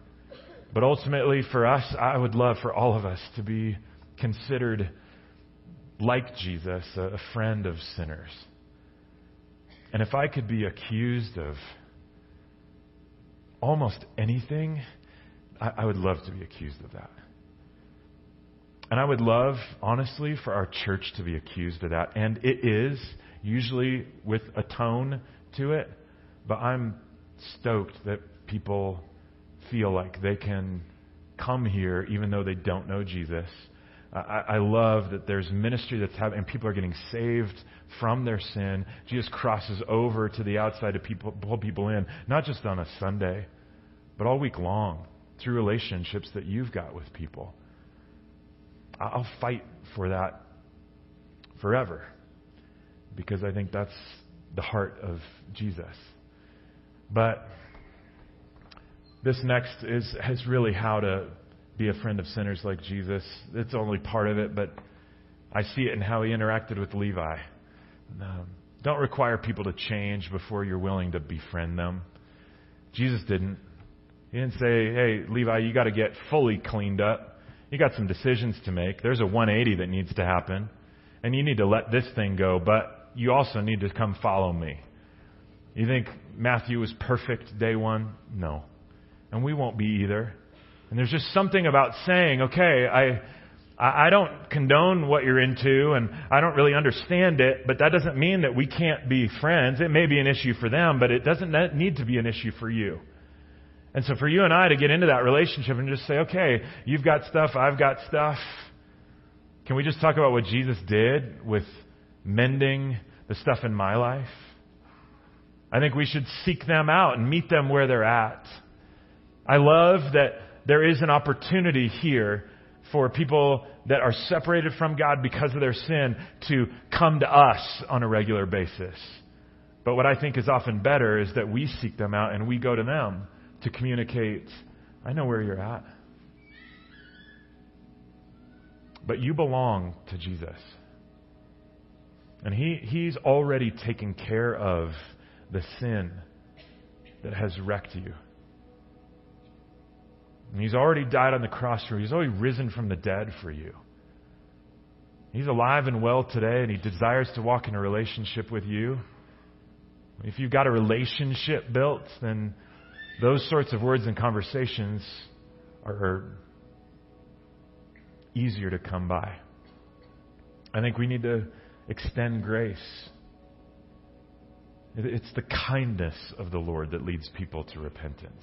But 0.74 0.82
ultimately, 0.82 1.42
for 1.50 1.66
us, 1.66 1.94
I 1.98 2.18
would 2.18 2.34
love 2.34 2.56
for 2.60 2.74
all 2.74 2.94
of 2.94 3.06
us 3.06 3.20
to 3.36 3.42
be 3.42 3.78
considered 4.20 4.90
like 5.98 6.36
Jesus, 6.36 6.84
a 6.96 7.18
friend 7.32 7.64
of 7.64 7.76
sinners. 7.96 8.30
And 9.92 10.02
if 10.02 10.14
I 10.14 10.28
could 10.28 10.46
be 10.46 10.64
accused 10.64 11.38
of 11.38 11.56
almost 13.60 14.04
anything, 14.16 14.82
I, 15.60 15.84
would 15.84 15.96
love 15.96 16.18
to 16.26 16.30
be 16.30 16.42
accused 16.42 16.82
of 16.84 16.92
that. 16.92 17.10
And 18.90 19.00
I 19.00 19.04
would 19.04 19.20
love, 19.20 19.56
honestly, 19.82 20.36
for 20.44 20.54
our 20.54 20.66
church 20.84 21.12
to 21.16 21.22
be 21.22 21.36
accused 21.36 21.82
of 21.82 21.90
that. 21.90 22.12
And 22.16 22.38
it 22.44 22.64
is 22.64 22.98
usually 23.42 24.06
with 24.24 24.42
a 24.56 24.62
tone 24.62 25.20
to 25.56 25.72
it, 25.72 25.90
but 26.46 26.56
I'm 26.56 26.96
stoked 27.58 28.04
that 28.06 28.20
people 28.46 29.00
feel 29.70 29.92
like 29.92 30.22
they 30.22 30.36
can 30.36 30.82
come 31.36 31.64
here 31.64 32.06
even 32.10 32.30
though 32.30 32.42
they 32.42 32.54
don't 32.54 32.88
know 32.88 33.04
Jesus. 33.04 33.48
I, 34.12 34.44
I 34.48 34.58
love 34.58 35.10
that 35.10 35.26
there's 35.26 35.50
ministry 35.50 35.98
that's 35.98 36.16
happening 36.16 36.38
and 36.38 36.46
people 36.46 36.68
are 36.68 36.72
getting 36.72 36.94
saved 37.12 37.54
from 38.00 38.24
their 38.24 38.40
sin. 38.40 38.84
Jesus 39.06 39.28
crosses 39.32 39.82
over 39.88 40.28
to 40.28 40.42
the 40.42 40.58
outside 40.58 40.94
to 40.94 41.00
people, 41.00 41.32
pull 41.32 41.58
people 41.58 41.88
in, 41.88 42.06
not 42.26 42.44
just 42.44 42.64
on 42.64 42.78
a 42.78 42.86
Sunday, 43.00 43.46
but 44.16 44.26
all 44.26 44.38
week 44.38 44.58
long 44.58 45.06
through 45.42 45.54
relationships 45.54 46.28
that 46.34 46.44
you've 46.44 46.72
got 46.72 46.94
with 46.94 47.12
people. 47.12 47.54
I'll 49.00 49.26
fight 49.40 49.64
for 49.94 50.08
that 50.08 50.42
forever 51.60 52.06
because 53.14 53.44
I 53.44 53.52
think 53.52 53.72
that's 53.72 53.92
the 54.54 54.62
heart 54.62 54.98
of 55.02 55.18
Jesus. 55.54 55.94
But 57.10 57.46
this 59.22 59.38
next 59.44 59.82
is, 59.82 60.14
is 60.28 60.46
really 60.46 60.72
how 60.72 61.00
to 61.00 61.28
be 61.76 61.88
a 61.88 61.94
friend 61.94 62.18
of 62.18 62.26
sinners 62.26 62.60
like 62.64 62.82
Jesus. 62.82 63.22
It's 63.54 63.74
only 63.74 63.98
part 63.98 64.28
of 64.28 64.38
it, 64.38 64.54
but 64.54 64.74
I 65.52 65.62
see 65.62 65.82
it 65.82 65.92
in 65.92 66.00
how 66.00 66.22
he 66.22 66.30
interacted 66.30 66.78
with 66.78 66.92
Levi. 66.92 67.38
Um, 68.20 68.48
don't 68.82 68.98
require 68.98 69.38
people 69.38 69.64
to 69.64 69.72
change 69.72 70.30
before 70.30 70.64
you're 70.64 70.78
willing 70.78 71.12
to 71.12 71.20
befriend 71.20 71.78
them. 71.78 72.02
Jesus 72.92 73.20
didn't. 73.28 73.58
He 74.30 74.38
didn't 74.38 74.54
say, 74.54 74.92
hey, 74.92 75.24
Levi, 75.28 75.58
you 75.58 75.72
got 75.72 75.84
to 75.84 75.90
get 75.90 76.10
fully 76.30 76.58
cleaned 76.58 77.00
up. 77.00 77.40
You 77.70 77.78
got 77.78 77.92
some 77.94 78.06
decisions 78.06 78.56
to 78.64 78.72
make. 78.72 79.02
There's 79.02 79.20
a 79.20 79.26
180 79.26 79.76
that 79.76 79.88
needs 79.88 80.12
to 80.14 80.24
happen. 80.24 80.68
And 81.22 81.34
you 81.34 81.42
need 81.42 81.56
to 81.58 81.66
let 81.66 81.90
this 81.90 82.04
thing 82.14 82.36
go, 82.36 82.60
but 82.64 83.10
you 83.14 83.32
also 83.32 83.60
need 83.60 83.80
to 83.80 83.90
come 83.90 84.16
follow 84.22 84.52
me. 84.52 84.80
You 85.74 85.86
think 85.86 86.06
Matthew 86.36 86.80
was 86.80 86.92
perfect 87.00 87.58
day 87.58 87.76
one? 87.76 88.14
No. 88.34 88.64
And 89.32 89.42
we 89.42 89.54
won't 89.54 89.76
be 89.76 90.02
either. 90.02 90.34
And 90.90 90.98
there's 90.98 91.10
just 91.10 91.32
something 91.32 91.66
about 91.66 91.92
saying, 92.06 92.42
okay, 92.42 92.86
I, 92.90 93.20
I 93.80 94.10
don't 94.10 94.50
condone 94.50 95.06
what 95.06 95.22
you're 95.22 95.40
into 95.40 95.92
and 95.92 96.10
I 96.32 96.40
don't 96.40 96.56
really 96.56 96.74
understand 96.74 97.40
it, 97.40 97.66
but 97.66 97.78
that 97.78 97.92
doesn't 97.92 98.16
mean 98.16 98.42
that 98.42 98.56
we 98.56 98.66
can't 98.66 99.08
be 99.08 99.28
friends. 99.40 99.80
It 99.80 99.90
may 99.90 100.06
be 100.06 100.18
an 100.18 100.26
issue 100.26 100.54
for 100.54 100.68
them, 100.68 100.98
but 100.98 101.12
it 101.12 101.24
doesn't 101.24 101.52
need 101.76 101.96
to 101.96 102.04
be 102.04 102.18
an 102.18 102.26
issue 102.26 102.50
for 102.58 102.68
you. 102.68 102.98
And 103.94 104.04
so 104.04 104.16
for 104.16 104.26
you 104.28 104.42
and 104.44 104.52
I 104.52 104.68
to 104.68 104.76
get 104.76 104.90
into 104.90 105.06
that 105.06 105.22
relationship 105.22 105.76
and 105.78 105.88
just 105.88 106.06
say, 106.08 106.14
okay, 106.14 106.62
you've 106.86 107.04
got 107.04 107.24
stuff, 107.26 107.50
I've 107.54 107.78
got 107.78 107.98
stuff. 108.08 108.38
Can 109.66 109.76
we 109.76 109.84
just 109.84 110.00
talk 110.00 110.16
about 110.16 110.32
what 110.32 110.44
Jesus 110.44 110.76
did 110.88 111.46
with 111.46 111.64
mending 112.24 112.98
the 113.28 113.34
stuff 113.36 113.58
in 113.62 113.72
my 113.72 113.96
life. 113.96 114.26
I 115.70 115.80
think 115.80 115.94
we 115.94 116.06
should 116.06 116.26
seek 116.44 116.66
them 116.66 116.88
out 116.88 117.18
and 117.18 117.28
meet 117.28 117.48
them 117.48 117.68
where 117.68 117.86
they're 117.86 118.04
at. 118.04 118.44
I 119.46 119.56
love 119.56 120.12
that 120.14 120.32
there 120.66 120.88
is 120.88 121.00
an 121.02 121.10
opportunity 121.10 121.88
here 121.88 122.50
for 122.92 123.08
people 123.08 123.66
that 123.86 124.00
are 124.00 124.12
separated 124.28 124.72
from 124.78 124.96
God 124.96 125.22
because 125.22 125.54
of 125.54 125.60
their 125.60 125.72
sin 125.72 126.16
to 126.48 126.66
come 126.96 127.20
to 127.20 127.30
us 127.30 127.82
on 127.88 128.02
a 128.02 128.08
regular 128.08 128.46
basis. 128.46 128.94
But 129.84 129.94
what 129.94 130.06
I 130.06 130.18
think 130.20 130.36
is 130.36 130.48
often 130.48 130.80
better 130.80 131.18
is 131.18 131.34
that 131.34 131.48
we 131.48 131.66
seek 131.80 131.96
them 131.96 132.14
out 132.14 132.34
and 132.34 132.46
we 132.46 132.58
go 132.58 132.74
to 132.74 132.82
them 132.82 133.26
to 133.62 133.70
communicate, 133.70 134.46
I 135.04 135.12
know 135.12 135.24
where 135.24 135.42
you're 135.42 135.60
at. 135.60 135.84
But 139.06 139.20
you 139.20 139.32
belong 139.32 139.94
to 140.10 140.18
Jesus. 140.18 140.58
And 142.44 142.54
he, 142.54 142.78
he's 142.82 143.16
already 143.16 143.70
taken 143.70 144.14
care 144.14 144.54
of 144.54 144.90
the 145.50 145.62
sin 145.80 146.12
that 147.24 147.34
has 147.34 147.58
wrecked 147.58 147.94
you. 147.94 148.12
And 150.52 150.60
He's 150.60 150.74
already 150.74 151.04
died 151.04 151.34
on 151.34 151.42
the 151.42 151.48
cross 151.48 151.84
for 151.88 151.96
you. 151.96 152.02
He's 152.02 152.12
already 152.12 152.30
risen 152.30 152.70
from 152.70 152.88
the 152.88 152.96
dead 152.96 153.32
for 153.42 153.50
you. 153.50 153.74
He's 155.32 155.46
alive 155.46 155.86
and 155.86 156.02
well 156.02 156.24
today, 156.24 156.62
and 156.62 156.70
He 156.70 156.76
desires 156.76 157.28
to 157.34 157.42
walk 157.42 157.68
in 157.68 157.74
a 157.74 157.80
relationship 157.80 158.50
with 158.50 158.64
you. 158.64 158.98
If 160.24 160.38
you've 160.38 160.50
got 160.50 160.66
a 160.66 160.70
relationship 160.70 161.72
built, 161.72 162.02
then 162.20 162.54
those 163.20 163.48
sorts 163.48 163.72
of 163.72 163.82
words 163.82 164.06
and 164.06 164.16
conversations 164.16 165.02
are 165.84 166.24
easier 168.34 168.70
to 168.70 168.78
come 168.78 169.08
by. 169.08 169.36
I 170.74 170.80
think 170.80 170.98
we 170.98 171.06
need 171.06 171.22
to 171.22 171.44
extend 171.88 172.42
grace. 172.42 172.78
It's 174.96 175.32
the 175.34 175.42
kindness 175.42 176.14
of 176.38 176.50
the 176.50 176.58
Lord 176.58 176.90
that 176.90 177.04
leads 177.04 177.28
people 177.36 177.64
to 177.64 177.80
repentance. 177.80 178.42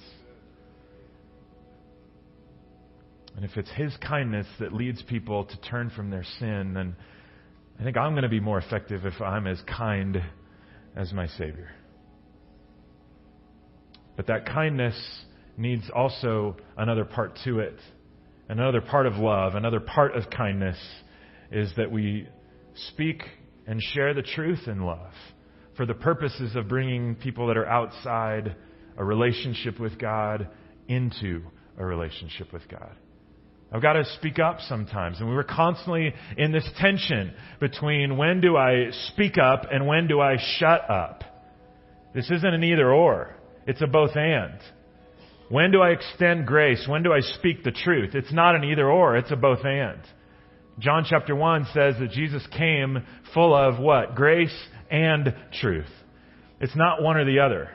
And 3.36 3.44
if 3.44 3.56
it's 3.56 3.70
His 3.72 3.94
kindness 3.98 4.46
that 4.60 4.72
leads 4.72 5.02
people 5.02 5.44
to 5.44 5.60
turn 5.60 5.90
from 5.90 6.10
their 6.10 6.24
sin, 6.38 6.72
then 6.74 6.96
I 7.78 7.84
think 7.84 7.98
I'm 7.98 8.12
going 8.12 8.22
to 8.22 8.30
be 8.30 8.40
more 8.40 8.58
effective 8.58 9.04
if 9.04 9.20
I'm 9.20 9.46
as 9.46 9.60
kind 9.66 10.22
as 10.96 11.12
my 11.12 11.26
Savior. 11.26 11.70
But 14.16 14.28
that 14.28 14.46
kindness 14.46 14.96
needs 15.58 15.84
also 15.94 16.56
another 16.78 17.04
part 17.04 17.38
to 17.44 17.60
it. 17.60 17.78
Another 18.48 18.80
part 18.80 19.06
of 19.06 19.16
love, 19.16 19.54
another 19.54 19.80
part 19.80 20.16
of 20.16 20.30
kindness 20.30 20.78
is 21.52 21.70
that 21.76 21.90
we 21.90 22.26
speak 22.88 23.22
and 23.66 23.82
share 23.82 24.14
the 24.14 24.22
truth 24.22 24.66
in 24.66 24.82
love 24.82 25.12
for 25.76 25.84
the 25.84 25.94
purposes 25.94 26.56
of 26.56 26.68
bringing 26.68 27.16
people 27.16 27.48
that 27.48 27.56
are 27.56 27.66
outside 27.66 28.56
a 28.96 29.04
relationship 29.04 29.78
with 29.78 29.98
God 29.98 30.48
into 30.88 31.42
a 31.76 31.84
relationship 31.84 32.52
with 32.52 32.66
God. 32.68 32.94
I've 33.72 33.82
got 33.82 33.94
to 33.94 34.04
speak 34.16 34.38
up 34.38 34.60
sometimes. 34.60 35.18
And 35.18 35.28
we 35.28 35.34
were 35.34 35.44
constantly 35.44 36.14
in 36.36 36.52
this 36.52 36.68
tension 36.78 37.32
between 37.60 38.16
when 38.16 38.40
do 38.40 38.56
I 38.56 38.90
speak 39.12 39.38
up 39.38 39.66
and 39.70 39.86
when 39.86 40.06
do 40.06 40.20
I 40.20 40.36
shut 40.58 40.88
up. 40.88 41.24
This 42.14 42.30
isn't 42.30 42.54
an 42.54 42.64
either 42.64 42.92
or. 42.92 43.36
It's 43.66 43.82
a 43.82 43.86
both 43.86 44.16
and. 44.16 44.58
When 45.48 45.70
do 45.70 45.80
I 45.80 45.90
extend 45.90 46.46
grace? 46.46 46.86
When 46.88 47.02
do 47.02 47.12
I 47.12 47.20
speak 47.20 47.62
the 47.62 47.72
truth? 47.72 48.14
It's 48.14 48.32
not 48.32 48.56
an 48.56 48.64
either 48.64 48.90
or, 48.90 49.16
it's 49.16 49.30
a 49.30 49.36
both 49.36 49.64
and. 49.64 50.00
John 50.78 51.04
chapter 51.08 51.34
1 51.34 51.66
says 51.72 51.94
that 52.00 52.10
Jesus 52.10 52.46
came 52.56 53.04
full 53.32 53.54
of 53.54 53.78
what? 53.78 54.14
Grace 54.14 54.56
and 54.90 55.34
truth. 55.60 55.90
It's 56.60 56.76
not 56.76 57.02
one 57.02 57.16
or 57.16 57.24
the 57.24 57.40
other. 57.40 57.70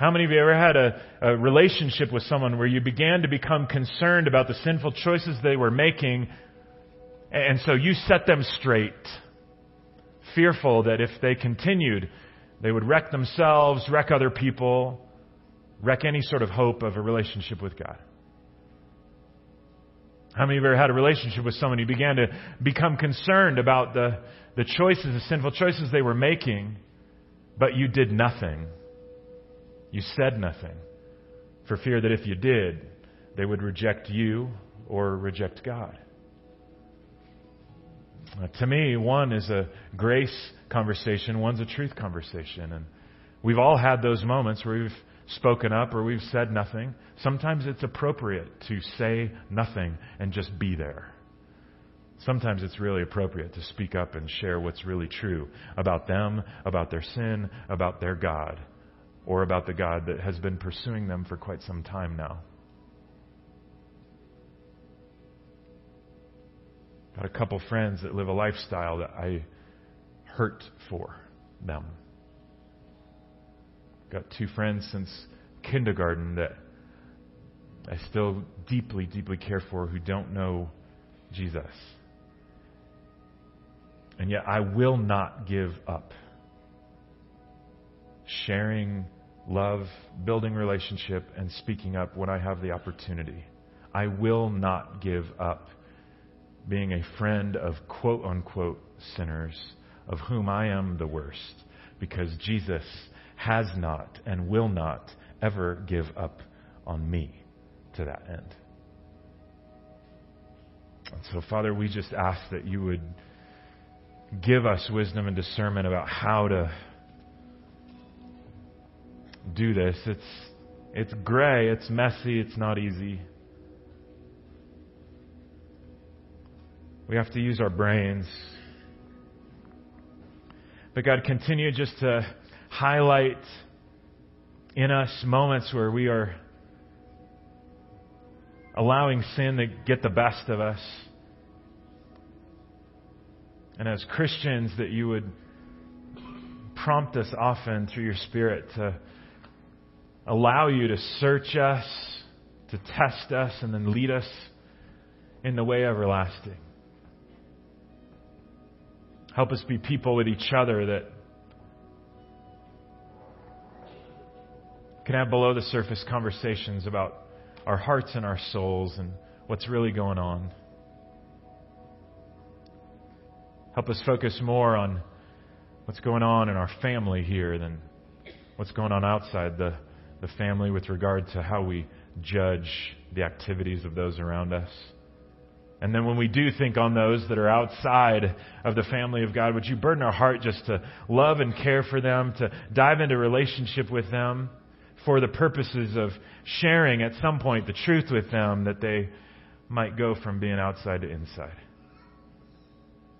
How 0.00 0.10
many 0.10 0.24
of 0.24 0.30
you 0.30 0.40
ever 0.40 0.56
had 0.56 0.76
a, 0.76 1.02
a, 1.20 1.36
relationship 1.36 2.10
with 2.10 2.22
someone 2.22 2.56
where 2.56 2.66
you 2.66 2.80
began 2.80 3.20
to 3.20 3.28
become 3.28 3.66
concerned 3.66 4.28
about 4.28 4.48
the 4.48 4.54
sinful 4.64 4.92
choices 4.92 5.36
they 5.42 5.56
were 5.56 5.70
making, 5.70 6.26
and 7.30 7.60
so 7.66 7.74
you 7.74 7.92
set 8.08 8.26
them 8.26 8.42
straight, 8.58 8.94
fearful 10.34 10.84
that 10.84 11.02
if 11.02 11.10
they 11.20 11.34
continued, 11.34 12.08
they 12.62 12.72
would 12.72 12.82
wreck 12.82 13.10
themselves, 13.10 13.86
wreck 13.90 14.10
other 14.10 14.30
people, 14.30 15.06
wreck 15.82 16.06
any 16.06 16.22
sort 16.22 16.40
of 16.40 16.48
hope 16.48 16.82
of 16.82 16.96
a 16.96 17.00
relationship 17.02 17.60
with 17.60 17.76
God. 17.78 17.98
How 20.32 20.46
many 20.46 20.56
of 20.56 20.62
you 20.62 20.70
ever 20.70 20.78
had 20.78 20.88
a 20.88 20.94
relationship 20.94 21.44
with 21.44 21.56
someone 21.56 21.78
who 21.78 21.84
began 21.84 22.16
to 22.16 22.28
become 22.62 22.96
concerned 22.96 23.58
about 23.58 23.92
the, 23.92 24.20
the 24.56 24.64
choices, 24.64 25.04
the 25.04 25.20
sinful 25.28 25.50
choices 25.50 25.92
they 25.92 26.00
were 26.00 26.14
making, 26.14 26.78
but 27.58 27.74
you 27.74 27.86
did 27.86 28.10
nothing? 28.10 28.66
You 29.90 30.02
said 30.16 30.38
nothing 30.38 30.76
for 31.66 31.76
fear 31.76 32.00
that 32.00 32.12
if 32.12 32.26
you 32.26 32.34
did, 32.34 32.86
they 33.36 33.44
would 33.44 33.62
reject 33.62 34.08
you 34.08 34.48
or 34.88 35.16
reject 35.16 35.62
God. 35.64 35.98
Uh, 38.40 38.46
to 38.58 38.66
me, 38.66 38.96
one 38.96 39.32
is 39.32 39.48
a 39.50 39.68
grace 39.96 40.50
conversation, 40.68 41.40
one's 41.40 41.60
a 41.60 41.66
truth 41.66 41.94
conversation. 41.96 42.72
And 42.72 42.84
we've 43.42 43.58
all 43.58 43.76
had 43.76 44.02
those 44.02 44.24
moments 44.24 44.64
where 44.64 44.82
we've 44.82 44.92
spoken 45.36 45.72
up 45.72 45.94
or 45.94 46.04
we've 46.04 46.20
said 46.30 46.52
nothing. 46.52 46.94
Sometimes 47.22 47.66
it's 47.66 47.82
appropriate 47.82 48.48
to 48.68 48.80
say 48.98 49.32
nothing 49.48 49.96
and 50.18 50.32
just 50.32 50.56
be 50.58 50.74
there. 50.76 51.12
Sometimes 52.24 52.62
it's 52.62 52.78
really 52.78 53.02
appropriate 53.02 53.54
to 53.54 53.62
speak 53.62 53.94
up 53.94 54.14
and 54.14 54.28
share 54.28 54.60
what's 54.60 54.84
really 54.84 55.08
true 55.08 55.48
about 55.76 56.06
them, 56.06 56.42
about 56.66 56.90
their 56.90 57.02
sin, 57.02 57.48
about 57.68 58.00
their 58.00 58.14
God, 58.14 58.60
or 59.26 59.42
about 59.42 59.66
the 59.66 59.72
God 59.72 60.06
that 60.06 60.20
has 60.20 60.38
been 60.38 60.56
pursuing 60.56 61.08
them 61.08 61.24
for 61.24 61.36
quite 61.36 61.62
some 61.62 61.82
time 61.82 62.16
now. 62.16 62.40
Got 67.16 67.24
a 67.24 67.28
couple 67.28 67.60
friends 67.68 68.02
that 68.02 68.14
live 68.14 68.28
a 68.28 68.32
lifestyle 68.32 68.98
that 68.98 69.10
I 69.10 69.44
hurt 70.24 70.64
for 70.88 71.16
them. 71.64 71.84
Got 74.10 74.24
two 74.36 74.46
friends 74.48 74.88
since 74.90 75.08
kindergarten 75.62 76.36
that 76.36 76.52
I 77.88 77.96
still 78.08 78.42
deeply, 78.68 79.06
deeply 79.06 79.36
care 79.36 79.60
for 79.70 79.86
who 79.86 79.98
don't 79.98 80.32
know 80.32 80.70
Jesus. 81.32 81.66
And 84.18 84.30
yet 84.30 84.44
I 84.46 84.60
will 84.60 84.96
not 84.96 85.46
give 85.46 85.72
up 85.86 86.12
sharing 88.46 89.04
love, 89.48 89.86
building 90.24 90.54
relationship, 90.54 91.28
and 91.36 91.50
speaking 91.52 91.96
up 91.96 92.16
when 92.16 92.28
I 92.28 92.38
have 92.38 92.60
the 92.62 92.70
opportunity. 92.70 93.44
I 93.92 94.06
will 94.06 94.50
not 94.50 95.02
give 95.02 95.24
up 95.38 95.68
being 96.68 96.92
a 96.92 97.02
friend 97.18 97.56
of 97.56 97.74
quote 97.88 98.24
unquote 98.24 98.80
sinners, 99.16 99.58
of 100.08 100.18
whom 100.20 100.48
I 100.48 100.68
am 100.68 100.98
the 100.98 101.06
worst, 101.06 101.64
because 101.98 102.30
Jesus 102.38 102.84
has 103.36 103.66
not 103.76 104.18
and 104.26 104.48
will 104.48 104.68
not 104.68 105.10
ever 105.42 105.82
give 105.86 106.06
up 106.16 106.40
on 106.86 107.10
me 107.10 107.34
to 107.96 108.04
that 108.04 108.22
end. 108.28 108.54
And 111.12 111.20
so, 111.32 111.40
Father, 111.48 111.74
we 111.74 111.88
just 111.88 112.12
ask 112.12 112.40
that 112.52 112.66
you 112.66 112.82
would 112.82 113.02
give 114.42 114.64
us 114.64 114.88
wisdom 114.92 115.26
and 115.26 115.34
discernment 115.34 115.86
about 115.86 116.08
how 116.08 116.46
to 116.48 116.70
do 119.54 119.74
this. 119.74 119.96
It's, 120.06 120.20
it's 120.94 121.14
gray, 121.24 121.68
it's 121.68 121.88
messy, 121.90 122.40
it's 122.40 122.56
not 122.56 122.78
easy. 122.78 123.20
We 127.08 127.16
have 127.16 127.30
to 127.32 127.40
use 127.40 127.60
our 127.60 127.70
brains. 127.70 128.26
But 130.94 131.04
God, 131.04 131.24
continue 131.24 131.72
just 131.72 131.98
to 132.00 132.26
highlight 132.68 133.38
in 134.76 134.90
us 134.90 135.10
moments 135.26 135.72
where 135.74 135.90
we 135.90 136.06
are 136.06 136.34
allowing 138.76 139.22
sin 139.36 139.56
to 139.56 139.66
get 139.86 140.02
the 140.02 140.08
best 140.08 140.48
of 140.48 140.60
us. 140.60 140.80
And 143.78 143.88
as 143.88 144.04
Christians, 144.10 144.70
that 144.78 144.90
you 144.90 145.08
would 145.08 145.30
prompt 146.76 147.16
us 147.16 147.28
often 147.36 147.86
through 147.86 148.04
your 148.04 148.14
Spirit 148.28 148.66
to 148.76 148.94
allow 150.26 150.68
you 150.68 150.88
to 150.88 150.96
search 151.18 151.56
us, 151.56 151.84
to 152.70 152.78
test 152.78 153.32
us, 153.32 153.52
and 153.62 153.72
then 153.72 153.92
lead 153.92 154.10
us 154.10 154.28
in 155.44 155.56
the 155.56 155.64
way 155.64 155.84
everlasting. 155.84 156.56
Help 159.34 159.52
us 159.52 159.62
be 159.68 159.78
people 159.78 160.14
with 160.16 160.28
each 160.28 160.52
other 160.56 160.86
that 160.86 161.04
can 165.06 165.14
have 165.14 165.30
below 165.30 165.54
the 165.54 165.62
surface 165.62 166.04
conversations 166.08 166.86
about 166.86 167.24
our 167.66 167.76
hearts 167.76 168.10
and 168.14 168.24
our 168.24 168.38
souls 168.52 168.96
and 168.98 169.12
what's 169.46 169.68
really 169.68 169.92
going 169.92 170.18
on. 170.18 170.52
Help 173.74 173.88
us 173.88 174.02
focus 174.04 174.38
more 174.42 174.76
on 174.76 175.00
what's 175.84 176.00
going 176.00 176.22
on 176.22 176.48
in 176.48 176.56
our 176.56 176.70
family 176.82 177.22
here 177.22 177.58
than 177.58 177.78
what's 178.56 178.72
going 178.72 178.92
on 178.92 179.04
outside 179.04 179.56
the, 179.56 179.74
the 180.20 180.28
family 180.38 180.70
with 180.70 180.88
regard 180.88 181.26
to 181.32 181.42
how 181.42 181.62
we 181.62 181.86
judge 182.22 182.68
the 183.14 183.22
activities 183.22 183.84
of 183.84 183.94
those 183.94 184.18
around 184.18 184.52
us. 184.52 184.70
And 185.80 185.94
then 185.94 186.04
when 186.04 186.18
we 186.18 186.28
do 186.28 186.50
think 186.50 186.76
on 186.76 186.94
those 186.94 187.26
that 187.28 187.38
are 187.38 187.48
outside 187.48 188.36
of 188.64 188.74
the 188.74 188.82
family 188.82 189.22
of 189.22 189.34
God, 189.34 189.54
would 189.54 189.64
you 189.64 189.76
burden 189.76 190.02
our 190.02 190.12
heart 190.12 190.42
just 190.42 190.66
to 190.66 190.82
love 191.08 191.40
and 191.40 191.54
care 191.56 191.82
for 191.82 192.02
them, 192.02 192.34
to 192.38 192.50
dive 192.72 193.00
into 193.00 193.16
relationship 193.16 193.90
with 193.90 194.10
them 194.10 194.50
for 195.06 195.20
the 195.20 195.28
purposes 195.28 195.96
of 195.96 196.10
sharing 196.44 197.02
at 197.02 197.12
some 197.22 197.38
point 197.38 197.66
the 197.66 197.72
truth 197.72 198.10
with 198.10 198.30
them 198.30 198.64
that 198.64 198.82
they 198.82 199.08
might 199.70 199.96
go 199.96 200.14
from 200.22 200.38
being 200.38 200.58
outside 200.58 201.00
to 201.00 201.08
inside? 201.08 201.56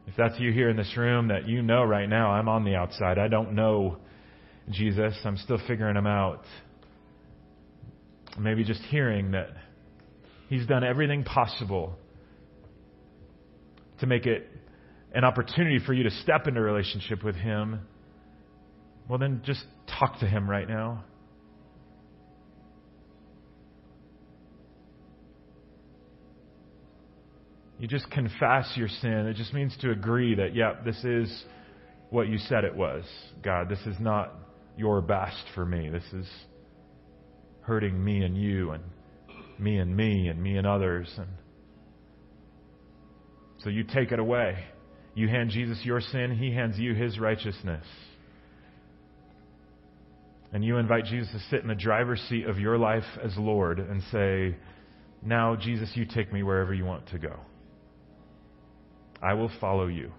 If 0.06 0.16
that's 0.16 0.38
you 0.38 0.52
here 0.52 0.68
in 0.68 0.76
this 0.76 0.94
room 0.98 1.28
that 1.28 1.48
you 1.48 1.62
know 1.62 1.84
right 1.84 2.08
now, 2.08 2.30
I'm 2.32 2.48
on 2.48 2.64
the 2.64 2.74
outside. 2.74 3.16
I 3.16 3.28
don't 3.28 3.54
know 3.54 3.98
Jesus. 4.70 5.14
I'm 5.24 5.36
still 5.38 5.60
figuring 5.66 5.96
him 5.96 6.06
out. 6.06 6.44
Maybe 8.42 8.64
just 8.64 8.82
hearing 8.82 9.32
that 9.32 9.50
He's 10.48 10.66
done 10.66 10.82
everything 10.82 11.22
possible 11.22 11.96
to 14.00 14.06
make 14.06 14.26
it 14.26 14.48
an 15.12 15.24
opportunity 15.24 15.78
for 15.84 15.92
you 15.92 16.04
to 16.04 16.10
step 16.10 16.46
into 16.46 16.60
a 16.60 16.62
relationship 16.62 17.22
with 17.22 17.36
Him, 17.36 17.80
well, 19.08 19.18
then 19.18 19.42
just 19.44 19.64
talk 19.98 20.18
to 20.20 20.26
Him 20.26 20.48
right 20.48 20.68
now. 20.68 21.04
You 27.78 27.88
just 27.88 28.10
confess 28.10 28.70
your 28.76 28.88
sin. 28.88 29.26
It 29.26 29.36
just 29.36 29.54
means 29.54 29.74
to 29.80 29.90
agree 29.90 30.34
that, 30.34 30.54
yep, 30.54 30.84
this 30.84 31.02
is 31.02 31.44
what 32.10 32.28
you 32.28 32.36
said 32.36 32.64
it 32.64 32.74
was. 32.74 33.04
God, 33.42 33.68
this 33.70 33.80
is 33.86 33.96
not 33.98 34.34
your 34.76 35.00
best 35.00 35.42
for 35.54 35.64
me. 35.64 35.88
This 35.88 36.04
is 36.12 36.28
hurting 37.62 38.02
me 38.02 38.22
and 38.22 38.36
you 38.36 38.70
and 38.70 38.82
me 39.58 39.78
and 39.78 39.94
me 39.96 40.28
and 40.28 40.42
me 40.42 40.56
and 40.56 40.66
others. 40.66 41.12
And 41.16 41.28
so 43.58 43.68
you 43.68 43.84
take 43.84 44.12
it 44.12 44.18
away. 44.18 44.64
You 45.14 45.28
hand 45.28 45.50
Jesus 45.50 45.78
your 45.84 46.00
sin, 46.00 46.36
he 46.36 46.52
hands 46.54 46.78
you 46.78 46.94
his 46.94 47.18
righteousness. 47.18 47.84
And 50.52 50.64
you 50.64 50.78
invite 50.78 51.04
Jesus 51.04 51.30
to 51.32 51.38
sit 51.50 51.62
in 51.62 51.68
the 51.68 51.74
driver's 51.74 52.20
seat 52.28 52.46
of 52.46 52.58
your 52.58 52.76
life 52.76 53.04
as 53.22 53.36
Lord 53.36 53.78
and 53.78 54.02
say, 54.10 54.56
Now, 55.22 55.54
Jesus, 55.54 55.90
you 55.94 56.06
take 56.06 56.32
me 56.32 56.42
wherever 56.42 56.74
you 56.74 56.84
want 56.84 57.08
to 57.08 57.18
go. 57.18 57.36
I 59.22 59.34
will 59.34 59.50
follow 59.60 59.86
you. 59.86 60.10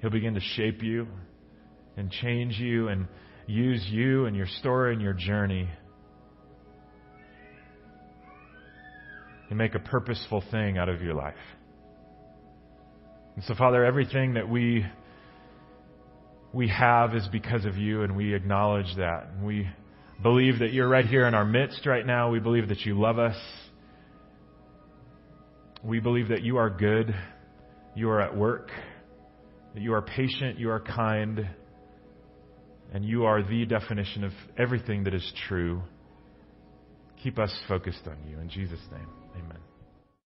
He'll 0.00 0.10
begin 0.10 0.34
to 0.34 0.40
shape 0.40 0.82
you 0.82 1.06
and 1.96 2.10
change 2.10 2.58
you 2.58 2.88
and 2.88 3.06
use 3.46 3.84
you 3.90 4.26
and 4.26 4.36
your 4.36 4.46
story 4.46 4.92
and 4.92 5.02
your 5.02 5.12
journey 5.12 5.68
and 9.48 9.58
make 9.58 9.74
a 9.74 9.78
purposeful 9.78 10.42
thing 10.50 10.78
out 10.78 10.88
of 10.88 11.02
your 11.02 11.14
life. 11.14 11.34
And 13.34 13.44
so, 13.44 13.54
Father, 13.54 13.84
everything 13.84 14.34
that 14.34 14.48
we 14.48 14.86
we 16.52 16.68
have 16.68 17.14
is 17.14 17.26
because 17.32 17.64
of 17.64 17.76
you, 17.78 18.02
and 18.02 18.14
we 18.14 18.34
acknowledge 18.34 18.94
that. 18.96 19.28
And 19.30 19.46
we 19.46 19.68
believe 20.22 20.58
that 20.58 20.72
you're 20.72 20.88
right 20.88 21.06
here 21.06 21.26
in 21.26 21.34
our 21.34 21.44
midst 21.44 21.86
right 21.86 22.04
now. 22.04 22.30
We 22.30 22.40
believe 22.40 22.68
that 22.68 22.80
you 22.80 22.98
love 22.98 23.18
us. 23.18 23.36
We 25.82 25.98
believe 25.98 26.28
that 26.28 26.42
you 26.42 26.58
are 26.58 26.70
good, 26.70 27.12
you 27.96 28.08
are 28.10 28.20
at 28.20 28.36
work, 28.36 28.70
that 29.74 29.82
you 29.82 29.94
are 29.94 30.02
patient, 30.02 30.58
you 30.58 30.70
are 30.70 30.78
kind, 30.78 31.48
and 32.92 33.04
you 33.04 33.24
are 33.24 33.42
the 33.42 33.64
definition 33.64 34.24
of 34.24 34.32
everything 34.58 35.04
that 35.04 35.14
is 35.14 35.32
true. 35.48 35.82
Keep 37.22 37.38
us 37.38 37.54
focused 37.66 38.06
on 38.06 38.16
you. 38.28 38.38
In 38.38 38.48
Jesus' 38.48 38.80
name, 38.90 39.08
amen. 39.36 39.61